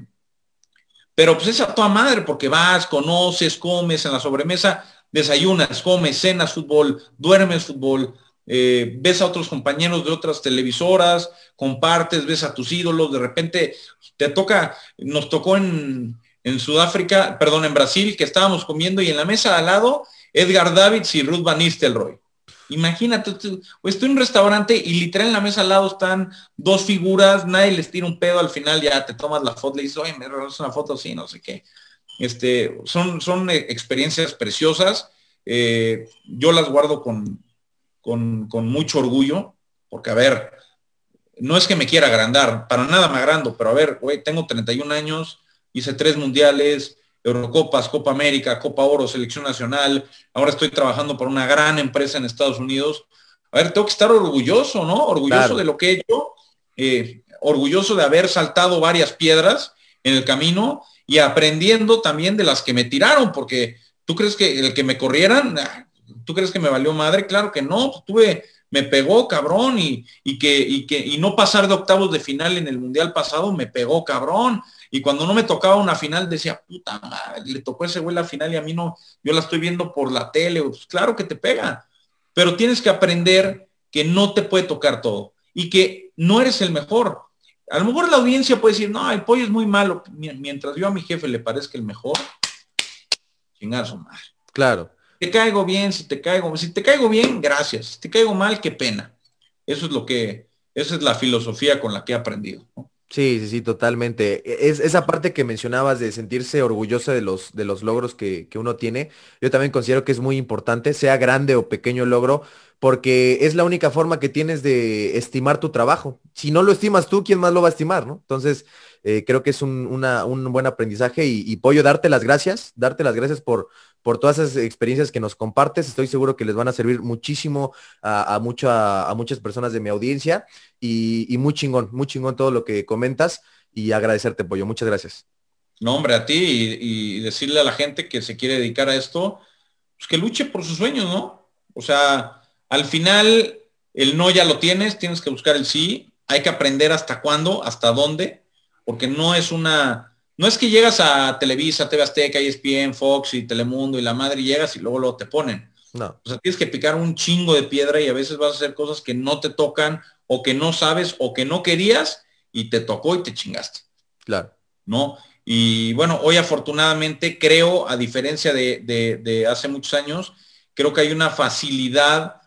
pero 1.16 1.36
pues 1.36 1.48
es 1.48 1.60
a 1.62 1.74
toda 1.74 1.90
madre 1.90 2.22
porque 2.22 2.48
vas, 2.48 2.86
conoces, 2.86 3.58
comes 3.58 4.06
en 4.06 4.14
la 4.14 4.20
sobremesa, 4.20 4.86
desayunas, 5.12 5.82
comes, 5.82 6.18
cenas 6.18 6.54
fútbol, 6.54 7.02
duermes 7.18 7.66
fútbol, 7.66 8.14
eh, 8.46 8.98
ves 9.00 9.22
a 9.22 9.28
otros 9.28 9.48
compañeros 9.48 10.06
de 10.06 10.12
otras 10.12 10.42
televisoras, 10.42 11.30
compartes, 11.56 12.26
ves 12.26 12.44
a 12.44 12.54
tus 12.54 12.72
ídolos, 12.72 13.12
de 13.12 13.20
repente 13.20 13.76
te 14.18 14.30
toca, 14.30 14.76
nos 14.98 15.30
tocó 15.30 15.58
en, 15.58 16.20
en 16.44 16.60
Sudáfrica, 16.60 17.38
perdón, 17.38 17.66
en 17.66 17.74
Brasil, 17.74 18.18
que 18.18 18.24
estábamos 18.24 18.66
comiendo 18.66 19.02
y 19.02 19.10
en 19.10 19.18
la 19.18 19.26
mesa 19.26 19.58
al 19.58 19.68
lado, 19.68 20.06
Edgar 20.34 20.74
Davids 20.74 21.14
y 21.16 21.24
Ruth 21.24 21.44
Van 21.44 21.60
Nistelrooy. 21.60 22.20
Imagínate, 22.70 23.32
estoy 23.32 24.06
en 24.06 24.12
un 24.12 24.18
restaurante 24.18 24.76
y 24.76 25.00
literal 25.00 25.28
en 25.28 25.34
la 25.34 25.42
mesa 25.42 25.62
al 25.62 25.70
lado 25.70 25.88
están 25.88 26.32
dos 26.56 26.84
figuras, 26.84 27.46
nadie 27.48 27.72
les 27.72 27.90
tira 27.90 28.06
un 28.06 28.20
pedo, 28.20 28.40
al 28.40 28.50
final 28.50 28.80
ya 28.82 29.06
te 29.06 29.16
tomas 29.16 29.44
la 29.44 29.56
foto, 29.56 29.78
le 29.78 29.84
dices, 29.84 29.98
oye, 29.98 30.14
me 30.14 30.28
regalas 30.28 30.60
una 30.60 30.72
foto 30.72 30.94
así, 30.94 31.16
no 31.16 31.28
sé 31.28 31.42
qué. 31.42 31.64
Este, 32.20 32.78
son, 32.84 33.22
son 33.22 33.50
eh, 33.50 33.66
experiencias 33.70 34.34
preciosas. 34.34 35.10
Eh, 35.46 36.08
yo 36.26 36.52
las 36.52 36.70
guardo 36.70 37.02
con, 37.02 37.44
con, 38.02 38.48
con, 38.48 38.68
mucho 38.68 39.00
orgullo, 39.00 39.56
porque 39.90 40.12
a 40.12 40.16
ver, 40.16 40.52
no 41.38 41.58
es 41.58 41.66
que 41.66 41.78
me 41.78 41.88
quiera 41.88 42.08
agrandar, 42.08 42.68
para 42.68 42.84
nada 42.84 43.08
me 43.08 43.18
agrando, 43.18 43.56
pero 43.56 43.70
a 43.70 43.74
ver, 43.74 43.98
güey, 44.02 44.22
tengo 44.22 44.46
31 44.46 44.94
años, 44.94 45.40
hice 45.74 45.94
tres 45.94 46.18
mundiales, 46.18 46.98
Eurocopas, 47.24 47.90
Copa 47.90 48.12
América, 48.12 48.60
Copa 48.60 48.84
Oro, 48.84 49.08
Selección 49.08 49.44
Nacional. 49.44 50.08
Ahora 50.34 50.52
estoy 50.52 50.70
trabajando 50.70 51.18
para 51.18 51.30
una 51.30 51.46
gran 51.48 51.80
empresa 51.80 52.18
en 52.18 52.26
Estados 52.26 52.60
Unidos. 52.60 53.06
A 53.52 53.58
ver, 53.58 53.72
tengo 53.72 53.86
que 53.86 53.92
estar 53.92 54.12
orgulloso, 54.12 54.86
¿no? 54.86 55.06
Orgulloso 55.08 55.56
de 55.56 55.64
lo 55.64 55.78
que 55.78 55.90
he 55.90 55.94
hecho, 55.94 56.34
eh, 56.78 57.24
orgulloso 57.42 57.96
de 57.96 58.04
haber 58.04 58.28
saltado 58.28 58.80
varias 58.80 59.14
piedras 59.14 59.74
en 60.04 60.16
el 60.16 60.24
camino 60.24 60.84
y 61.10 61.18
aprendiendo 61.18 62.02
también 62.02 62.38
de 62.38 62.44
las 62.44 62.62
que 62.62 62.72
me 62.72 62.84
tiraron, 62.84 63.32
porque 63.32 63.78
tú 64.06 64.14
crees 64.14 64.36
que 64.36 64.60
el 64.60 64.76
que 64.76 64.84
me 64.84 64.96
corrieran, 64.96 65.58
tú 66.24 66.36
crees 66.36 66.52
que 66.52 66.60
me 66.60 66.70
valió 66.70 66.94
madre, 66.94 67.26
claro 67.26 67.52
que 67.52 67.64
no, 67.64 67.90
pues 67.92 68.06
tuve, 68.06 68.44
me 68.70 68.84
pegó 68.84 69.28
cabrón 69.28 69.80
y, 69.80 70.06
y 70.24 70.38
que, 70.38 70.60
y 70.60 70.86
que, 70.86 71.00
y 71.00 71.18
no 71.18 71.36
pasar 71.36 71.68
de 71.68 71.74
octavos 71.74 72.12
de 72.12 72.20
final 72.20 72.60
en 72.60 72.68
el 72.68 72.78
mundial 72.78 73.12
pasado 73.12 73.52
me 73.52 73.66
pegó 73.66 74.06
cabrón 74.06 74.62
y 74.92 75.02
cuando 75.02 75.26
no 75.26 75.34
me 75.34 75.42
tocaba 75.42 75.78
una 75.78 75.96
final 75.96 76.30
decía, 76.30 76.62
puta 76.68 77.00
madre, 77.00 77.42
le 77.44 77.62
tocó 77.62 77.86
ese 77.86 78.02
güey 78.02 78.16
la 78.16 78.24
final 78.24 78.54
y 78.54 78.58
a 78.58 78.62
mí 78.62 78.76
no, 78.76 78.96
yo 79.24 79.34
la 79.34 79.40
estoy 79.40 79.58
viendo 79.58 79.92
por 79.92 80.12
la 80.12 80.32
tele. 80.32 80.62
Pues 80.62 80.86
claro 80.86 81.16
que 81.16 81.24
te 81.24 81.36
pega, 81.36 81.88
pero 82.36 82.56
tienes 82.56 82.84
que 82.84 82.90
aprender 82.90 83.68
que 83.90 84.06
no 84.06 84.36
te 84.36 84.44
puede 84.44 84.66
tocar 84.66 85.02
todo 85.02 85.34
y 85.56 85.72
que 85.72 86.12
no 86.18 86.40
eres 86.40 86.62
el 86.62 86.72
mejor. 86.72 87.29
A 87.70 87.80
lo 87.80 87.86
mejor 87.86 88.10
la 88.10 88.18
audiencia 88.18 88.60
puede 88.60 88.74
decir, 88.74 88.90
no, 88.90 89.12
el 89.12 89.24
pollo 89.24 89.44
es 89.44 89.50
muy 89.50 89.66
malo. 89.66 90.04
Mientras 90.12 90.76
yo 90.76 90.88
a 90.88 90.92
mi 90.92 91.02
jefe 91.02 91.28
le 91.28 91.40
parezca 91.40 91.78
el 91.78 91.84
mejor, 91.84 92.18
chingar 93.54 93.86
su 93.86 93.98
madre. 93.98 94.20
Claro. 94.52 94.92
Te 95.20 95.30
caigo 95.30 95.66
bien, 95.66 95.94
si 95.94 96.06
te 96.06 96.22
caigo, 96.22 96.56
si 96.58 96.72
te 96.72 96.82
caigo 96.82 97.10
bien, 97.10 97.42
gracias. 97.42 97.86
Si 97.88 98.00
te 98.00 98.10
caigo 98.10 98.34
mal, 98.34 98.60
qué 98.62 98.72
pena. 98.72 99.14
Eso 99.66 99.86
es 99.86 99.92
lo 99.92 100.06
que, 100.06 100.48
esa 100.74 100.96
es 100.96 101.04
la 101.04 101.14
filosofía 101.14 101.80
con 101.80 101.94
la 101.94 102.06
que 102.06 102.14
he 102.14 102.16
aprendido. 102.16 102.66
Sí, 103.10 103.40
sí, 103.40 103.50
sí, 103.50 103.62
totalmente. 103.62 104.68
Es, 104.68 104.80
esa 104.80 105.08
parte 105.08 105.34
que 105.34 105.44
mencionabas 105.44 106.00
de 106.00 106.12
sentirse 106.12 106.62
orgullosa 106.62 107.12
de 107.12 107.22
los, 107.22 107.54
de 107.54 107.66
los 107.66 107.82
logros 107.82 108.14
que, 108.14 108.48
que, 108.48 108.60
uno 108.60 108.76
tiene, 108.76 109.10
yo 109.42 109.50
también 109.50 109.72
considero 109.72 110.06
que 110.06 110.12
es 110.12 110.20
muy 110.20 110.38
importante, 110.38 110.94
sea 110.94 111.18
grande 111.18 111.56
o 111.56 111.70
pequeño 111.70 112.06
logro, 112.06 112.44
porque 112.80 113.40
es 113.42 113.56
la 113.56 113.66
única 113.66 113.92
forma 113.92 114.20
que 114.20 114.30
tienes 114.30 114.64
de 114.64 115.18
estimar 115.18 115.60
tu 115.60 115.70
trabajo. 115.70 116.20
Si 116.34 116.50
no 116.50 116.64
lo 116.64 116.72
estimas 116.72 117.08
tú, 117.08 117.24
¿quién 117.24 117.38
más 117.38 117.54
lo 117.54 117.62
va 117.62 117.68
a 117.68 117.72
estimar, 117.72 118.08
no? 118.08 118.20
Entonces, 118.22 118.66
eh, 119.04 119.26
creo 119.28 119.44
que 119.44 119.50
es 119.50 119.62
un, 119.62 119.86
un, 119.88 120.52
buen 120.52 120.66
aprendizaje 120.66 121.26
y, 121.26 121.56
Pollo, 121.58 121.84
darte 121.84 122.08
las 122.08 122.24
gracias, 122.24 122.72
darte 122.76 123.04
las 123.04 123.16
gracias 123.16 123.42
por, 123.42 123.68
por 124.02 124.18
todas 124.18 124.40
esas 124.40 124.64
experiencias 124.64 125.12
que 125.12 125.20
nos 125.20 125.36
compartes. 125.36 125.90
Estoy 125.90 126.08
seguro 126.08 126.38
que 126.38 126.46
les 126.46 126.56
van 126.56 126.70
a 126.70 126.74
servir 126.74 127.02
muchísimo 127.02 127.74
a, 128.02 128.40
mucha, 128.42 129.10
a 129.10 129.14
muchas 129.14 129.40
personas 129.40 129.74
de 129.74 129.82
mi 129.82 129.90
audiencia 129.90 130.46
y, 130.80 131.34
y, 131.34 131.38
muy 131.38 131.54
chingón, 131.54 131.90
muy 131.92 132.08
chingón 132.08 132.38
todo 132.38 132.50
lo 132.50 132.64
que 132.64 132.86
comentas 132.86 133.42
y 133.74 133.92
agradecerte, 133.92 134.46
Pollo. 134.46 134.66
Muchas 134.66 134.88
gracias. 134.88 135.26
No, 135.82 135.96
hombre, 135.96 136.14
a 136.14 136.26
ti 136.26 136.78
y, 136.80 137.18
y 137.18 137.20
decirle 137.20 137.60
a 137.60 137.64
la 137.66 137.72
gente 137.74 138.08
que 138.08 138.22
se 138.22 138.38
quiere 138.38 138.56
dedicar 138.56 138.88
a 138.88 138.96
esto, 138.96 139.40
pues 139.98 140.08
que 140.08 140.18
luche 140.18 140.46
por 140.46 140.64
sus 140.64 140.78
sueños, 140.78 141.06
¿no? 141.06 141.50
O 141.74 141.82
sea, 141.82 142.39
al 142.70 142.86
final 142.86 143.60
el 143.94 144.16
no 144.18 144.30
ya 144.30 144.46
lo 144.46 144.60
tienes, 144.60 145.00
tienes 145.00 145.22
que 145.22 145.30
buscar 145.30 145.56
el 145.56 145.66
sí 145.66 146.10
hay 146.30 146.44
que 146.44 146.50
aprender 146.50 146.92
hasta 146.92 147.22
cuándo, 147.22 147.64
hasta 147.64 147.92
dónde, 147.92 148.44
porque 148.86 149.08
no 149.08 149.34
es 149.34 149.52
una, 149.52 150.16
no 150.38 150.48
es 150.48 150.60
que 150.60 150.70
llegas 150.70 151.00
a 151.00 151.38
Televisa, 151.40 151.90
TV 151.90 152.04
Azteca, 152.04 152.40
ESPN, 152.40 152.94
Fox 152.94 153.34
y 153.34 153.48
Telemundo 153.48 153.98
y 153.98 154.04
la 154.04 154.14
madre 154.14 154.42
y 154.42 154.46
llegas 154.46 154.76
y 154.76 154.80
luego 154.80 155.00
lo 155.00 155.18
te 155.18 155.26
ponen. 155.26 155.74
No. 155.94 156.22
O 156.24 156.30
sea, 156.30 156.38
tienes 156.38 156.58
que 156.58 156.68
picar 156.68 156.94
un 156.94 157.16
chingo 157.16 157.56
de 157.56 157.64
piedra 157.64 158.00
y 158.00 158.08
a 158.08 158.14
veces 158.14 158.38
vas 158.38 158.54
a 158.54 158.56
hacer 158.58 158.76
cosas 158.76 159.02
que 159.02 159.16
no 159.16 159.40
te 159.40 159.50
tocan 159.50 160.04
o 160.28 160.44
que 160.44 160.54
no 160.54 160.72
sabes 160.72 161.16
o 161.18 161.34
que 161.34 161.46
no 161.46 161.64
querías 161.64 162.24
y 162.52 162.70
te 162.70 162.80
tocó 162.80 163.16
y 163.16 163.24
te 163.24 163.34
chingaste. 163.34 163.80
Claro. 164.24 164.54
¿No? 164.86 165.18
Y 165.44 165.94
bueno, 165.94 166.20
hoy 166.22 166.38
afortunadamente 166.38 167.40
creo, 167.40 167.90
a 167.90 167.98
diferencia 167.98 168.54
de, 168.54 168.84
de 168.86 169.48
hace 169.48 169.68
muchos 169.68 169.96
años, 169.96 170.34
creo 170.76 170.94
que 170.94 171.02
hay 171.02 171.12
una 171.12 171.32
facilidad 171.32 172.40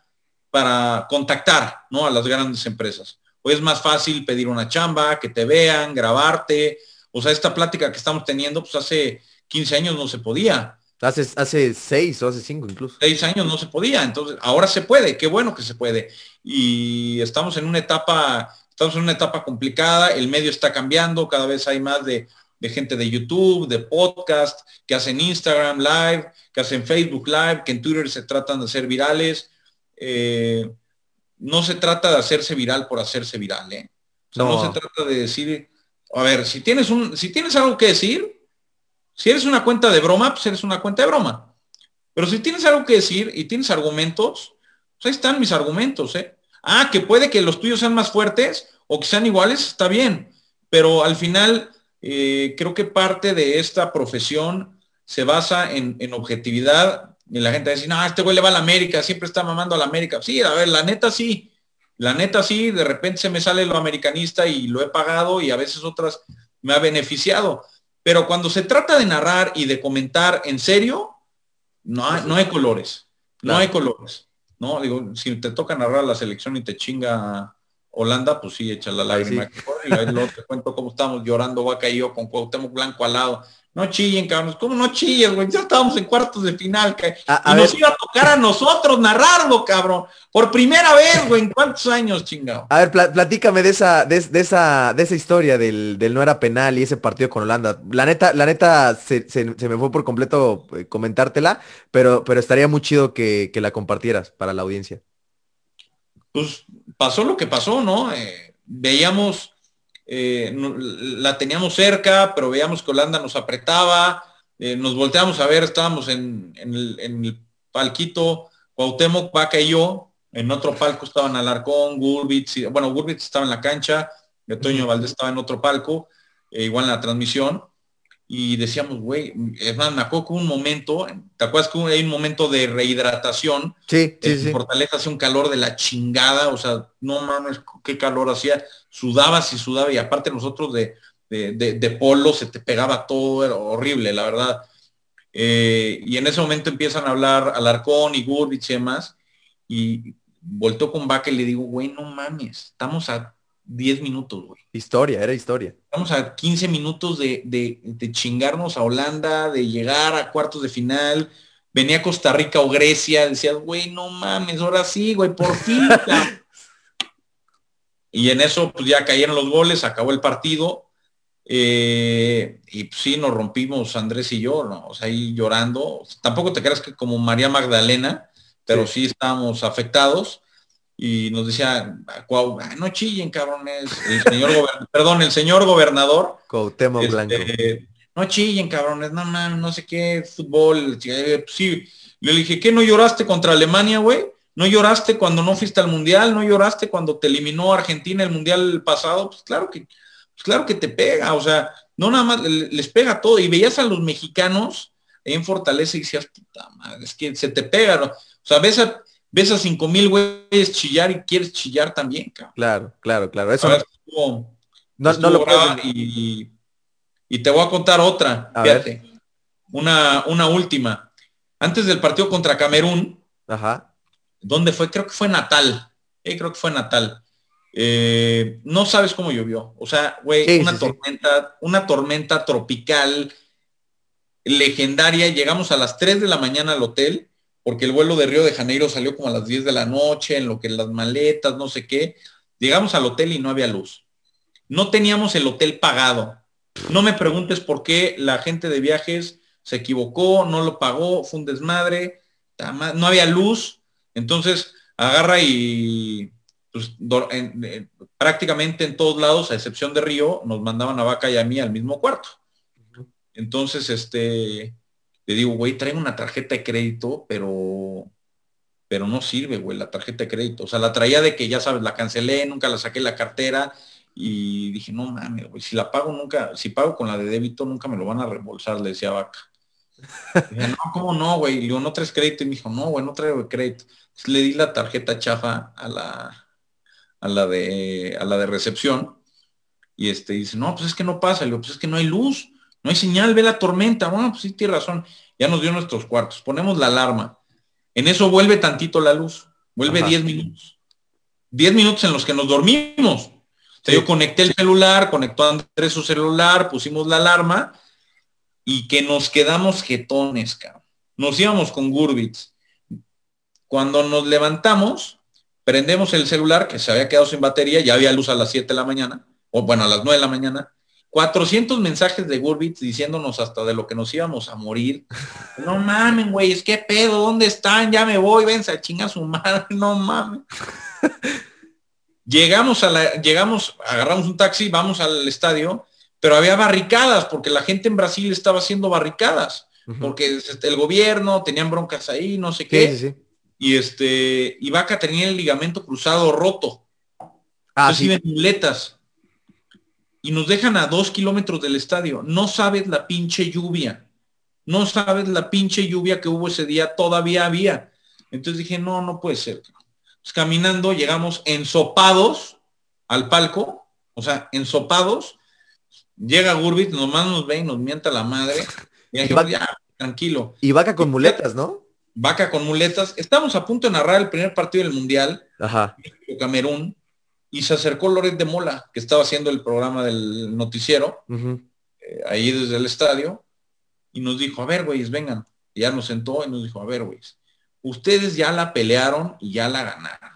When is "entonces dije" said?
358.30-358.78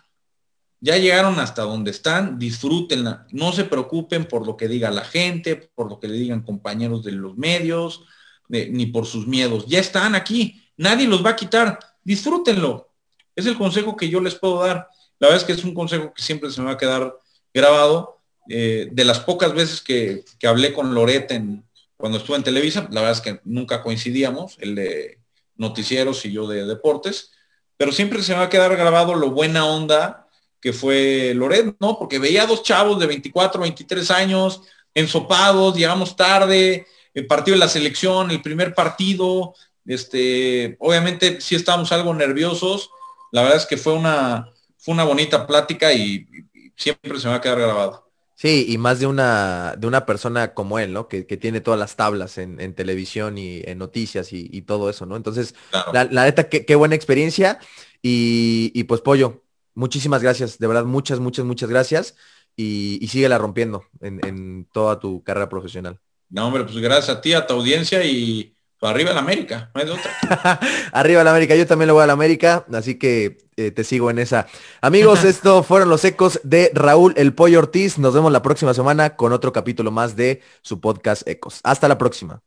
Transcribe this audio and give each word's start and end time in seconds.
Ya 0.81 0.99
llegaron 0.99 1.41
hasta 1.41 1.63
donde 1.63 1.91
están, 1.91 2.39
disfrútenla. 2.39 3.27
No 3.31 3.51
se 3.53 3.65
preocupen 3.65 4.27
por 4.27 4.47
lo 4.47 4.59
que 4.59 4.69
diga 4.69 4.91
la 4.91 5.05
gente, 5.05 5.57
por 5.57 5.89
lo 5.89 5.99
que 5.99 6.09
le 6.09 6.19
digan 6.19 6.43
compañeros 6.43 7.03
de 7.03 7.13
los 7.13 7.39
medios, 7.39 8.05
ni 8.49 8.87
por 8.87 9.07
sus 9.07 9.27
miedos. 9.27 9.65
Ya 9.67 9.79
están 9.79 10.15
aquí, 10.15 10.63
nadie 10.77 11.09
los 11.09 11.25
va 11.25 11.31
a 11.31 11.37
quitar. 11.37 11.79
Disfrútenlo. 12.05 12.91
Es 13.35 13.47
el 13.47 13.57
consejo 13.57 13.97
que 13.97 14.11
yo 14.11 14.21
les 14.21 14.35
puedo 14.35 14.63
dar. 14.63 14.91
La 15.19 15.29
verdad 15.29 15.43
es 15.43 15.47
que 15.47 15.53
es 15.53 15.65
un 15.65 15.75
consejo 15.75 16.13
que 16.15 16.23
siempre 16.23 16.51
se 16.51 16.61
me 16.61 16.67
va 16.67 16.73
a 16.73 16.79
quedar 16.79 17.17
grabado. 17.53 18.17
Eh, 18.49 18.89
de 18.93 19.05
las 19.05 19.21
pocas 19.21 19.53
veces 19.55 19.81
que, 19.81 20.25
hablé 20.47 20.73
con 20.73 20.95
Loret 20.95 21.31
en, 21.33 21.65
cuando 21.97 22.19
estuve 22.19 22.37
en 22.37 22.45
Televisa, 22.45 22.89
la 22.93 23.01
verdad 23.01 23.17
es 23.17 23.21
que 23.21 23.41
nunca 23.45 23.83
coincidíamos, 23.83 24.57
el 24.61 24.75
de 24.75 25.19
noticieros 25.57 26.25
y 26.25 26.33
yo 26.33 26.47
de 26.47 26.65
deportes, 26.65 27.33
pero 27.77 27.93
siempre 27.93 28.23
se 28.23 28.33
me 28.33 28.39
va 28.39 28.45
a 28.45 28.51
quedar 28.51 28.77
grabado 28.77 29.15
lo 29.15 29.31
buena 29.31 29.67
onda 29.67 30.29
que 30.61 30.73
fue 30.73 31.33
Loret, 31.35 31.77
¿no? 31.81 31.99
Porque 31.99 32.19
veía 32.19 32.47
dos 32.47 32.63
chavos 32.63 32.99
de 32.99 33.07
24, 33.07 33.61
23 33.61 34.11
años, 34.11 34.63
ensopados, 34.95 35.77
llegamos 35.77 36.17
tarde, 36.17 36.87
el 37.15 37.27
partido 37.27 37.55
de 37.55 37.61
la 37.61 37.69
selección, 37.69 38.31
el 38.31 38.43
primer 38.43 38.75
partido, 38.75 39.55
este, 39.87 40.77
obviamente 40.81 41.41
sí 41.41 41.55
estábamos 41.55 41.93
algo 41.93 42.15
nerviosos, 42.15 42.91
la 43.33 43.43
verdad 43.43 43.59
es 43.59 43.67
que 43.67 43.77
fue 43.77 43.93
una, 43.93 44.53
fue 44.87 44.95
una 44.95 45.03
bonita 45.03 45.49
plática 45.49 45.93
y, 45.93 46.29
siempre 46.77 47.19
se 47.19 47.27
me 47.27 47.33
va 47.33 47.39
a 47.39 47.41
quedar 47.41 47.59
grabado. 47.59 48.09
Sí, 48.35 48.67
y 48.69 48.79
más 48.79 49.01
de 49.01 49.07
una, 49.07 49.75
de 49.77 49.87
una 49.87 50.07
persona 50.07 50.55
como 50.55 50.79
él, 50.79 50.93
¿no? 50.93 51.09
Que, 51.09 51.25
tiene 51.25 51.61
todas 51.61 51.81
las 51.81 51.97
tablas 51.97 52.39
en, 52.39 52.75
televisión 52.75 53.37
y 53.37 53.63
en 53.65 53.79
noticias 53.79 54.33
y, 54.33 54.63
todo 54.63 54.89
eso, 54.89 55.05
¿no? 55.05 55.17
Entonces, 55.17 55.57
la, 55.93 56.05
neta, 56.05 56.49
qué, 56.49 56.75
buena 56.77 56.95
experiencia. 56.95 57.59
Y, 58.01 58.85
pues, 58.85 59.01
Pollo, 59.01 59.43
muchísimas 59.75 60.23
gracias, 60.23 60.59
de 60.59 60.67
verdad, 60.69 60.85
muchas, 60.85 61.19
muchas, 61.19 61.45
muchas 61.45 61.69
gracias. 61.69 62.15
Y, 62.55 62.99
y 63.03 63.09
síguela 63.09 63.39
rompiendo 63.39 63.85
en, 64.01 64.25
en 64.25 64.67
toda 64.67 65.01
tu 65.01 65.25
carrera 65.25 65.49
profesional. 65.49 65.99
No, 66.29 66.47
hombre, 66.47 66.65
pues 66.65 66.77
gracias 66.79 67.17
a 67.17 67.21
ti, 67.21 67.33
a 67.33 67.47
tu 67.47 67.55
audiencia 67.55 68.05
y 68.05 68.56
arriba 68.89 69.13
la 69.13 69.21
América, 69.21 69.71
no 69.75 69.81
hay 69.81 69.87
de 69.87 69.93
otra. 69.93 70.61
arriba 70.93 71.25
la 71.25 71.31
América, 71.31 71.55
yo 71.55 71.67
también 71.67 71.89
lo 71.89 71.95
voy 71.95 72.05
a 72.05 72.07
la 72.07 72.13
América, 72.13 72.65
así 72.73 72.99
que 72.99 73.39
eh, 73.57 73.71
te 73.71 73.85
sigo 73.85 74.11
en 74.11 74.19
esa. 74.19 74.47
Amigos, 74.81 75.25
esto 75.25 75.63
fueron 75.63 75.89
los 75.89 76.05
ecos 76.05 76.41
de 76.43 76.71
Raúl 76.75 77.15
El 77.17 77.35
Pollo 77.35 77.59
Ortiz. 77.59 77.99
Nos 77.99 78.15
vemos 78.15 78.33
la 78.33 78.43
próxima 78.43 78.75
semana 78.75 79.17
con 79.17 79.33
otro 79.33 79.53
capítulo 79.53 79.91
más 79.91 80.17
de 80.17 80.43
su 80.63 80.81
podcast 80.81 81.27
Ecos. 81.27 81.61
Hasta 81.63 81.89
la 81.89 81.99
próxima. 81.99 82.43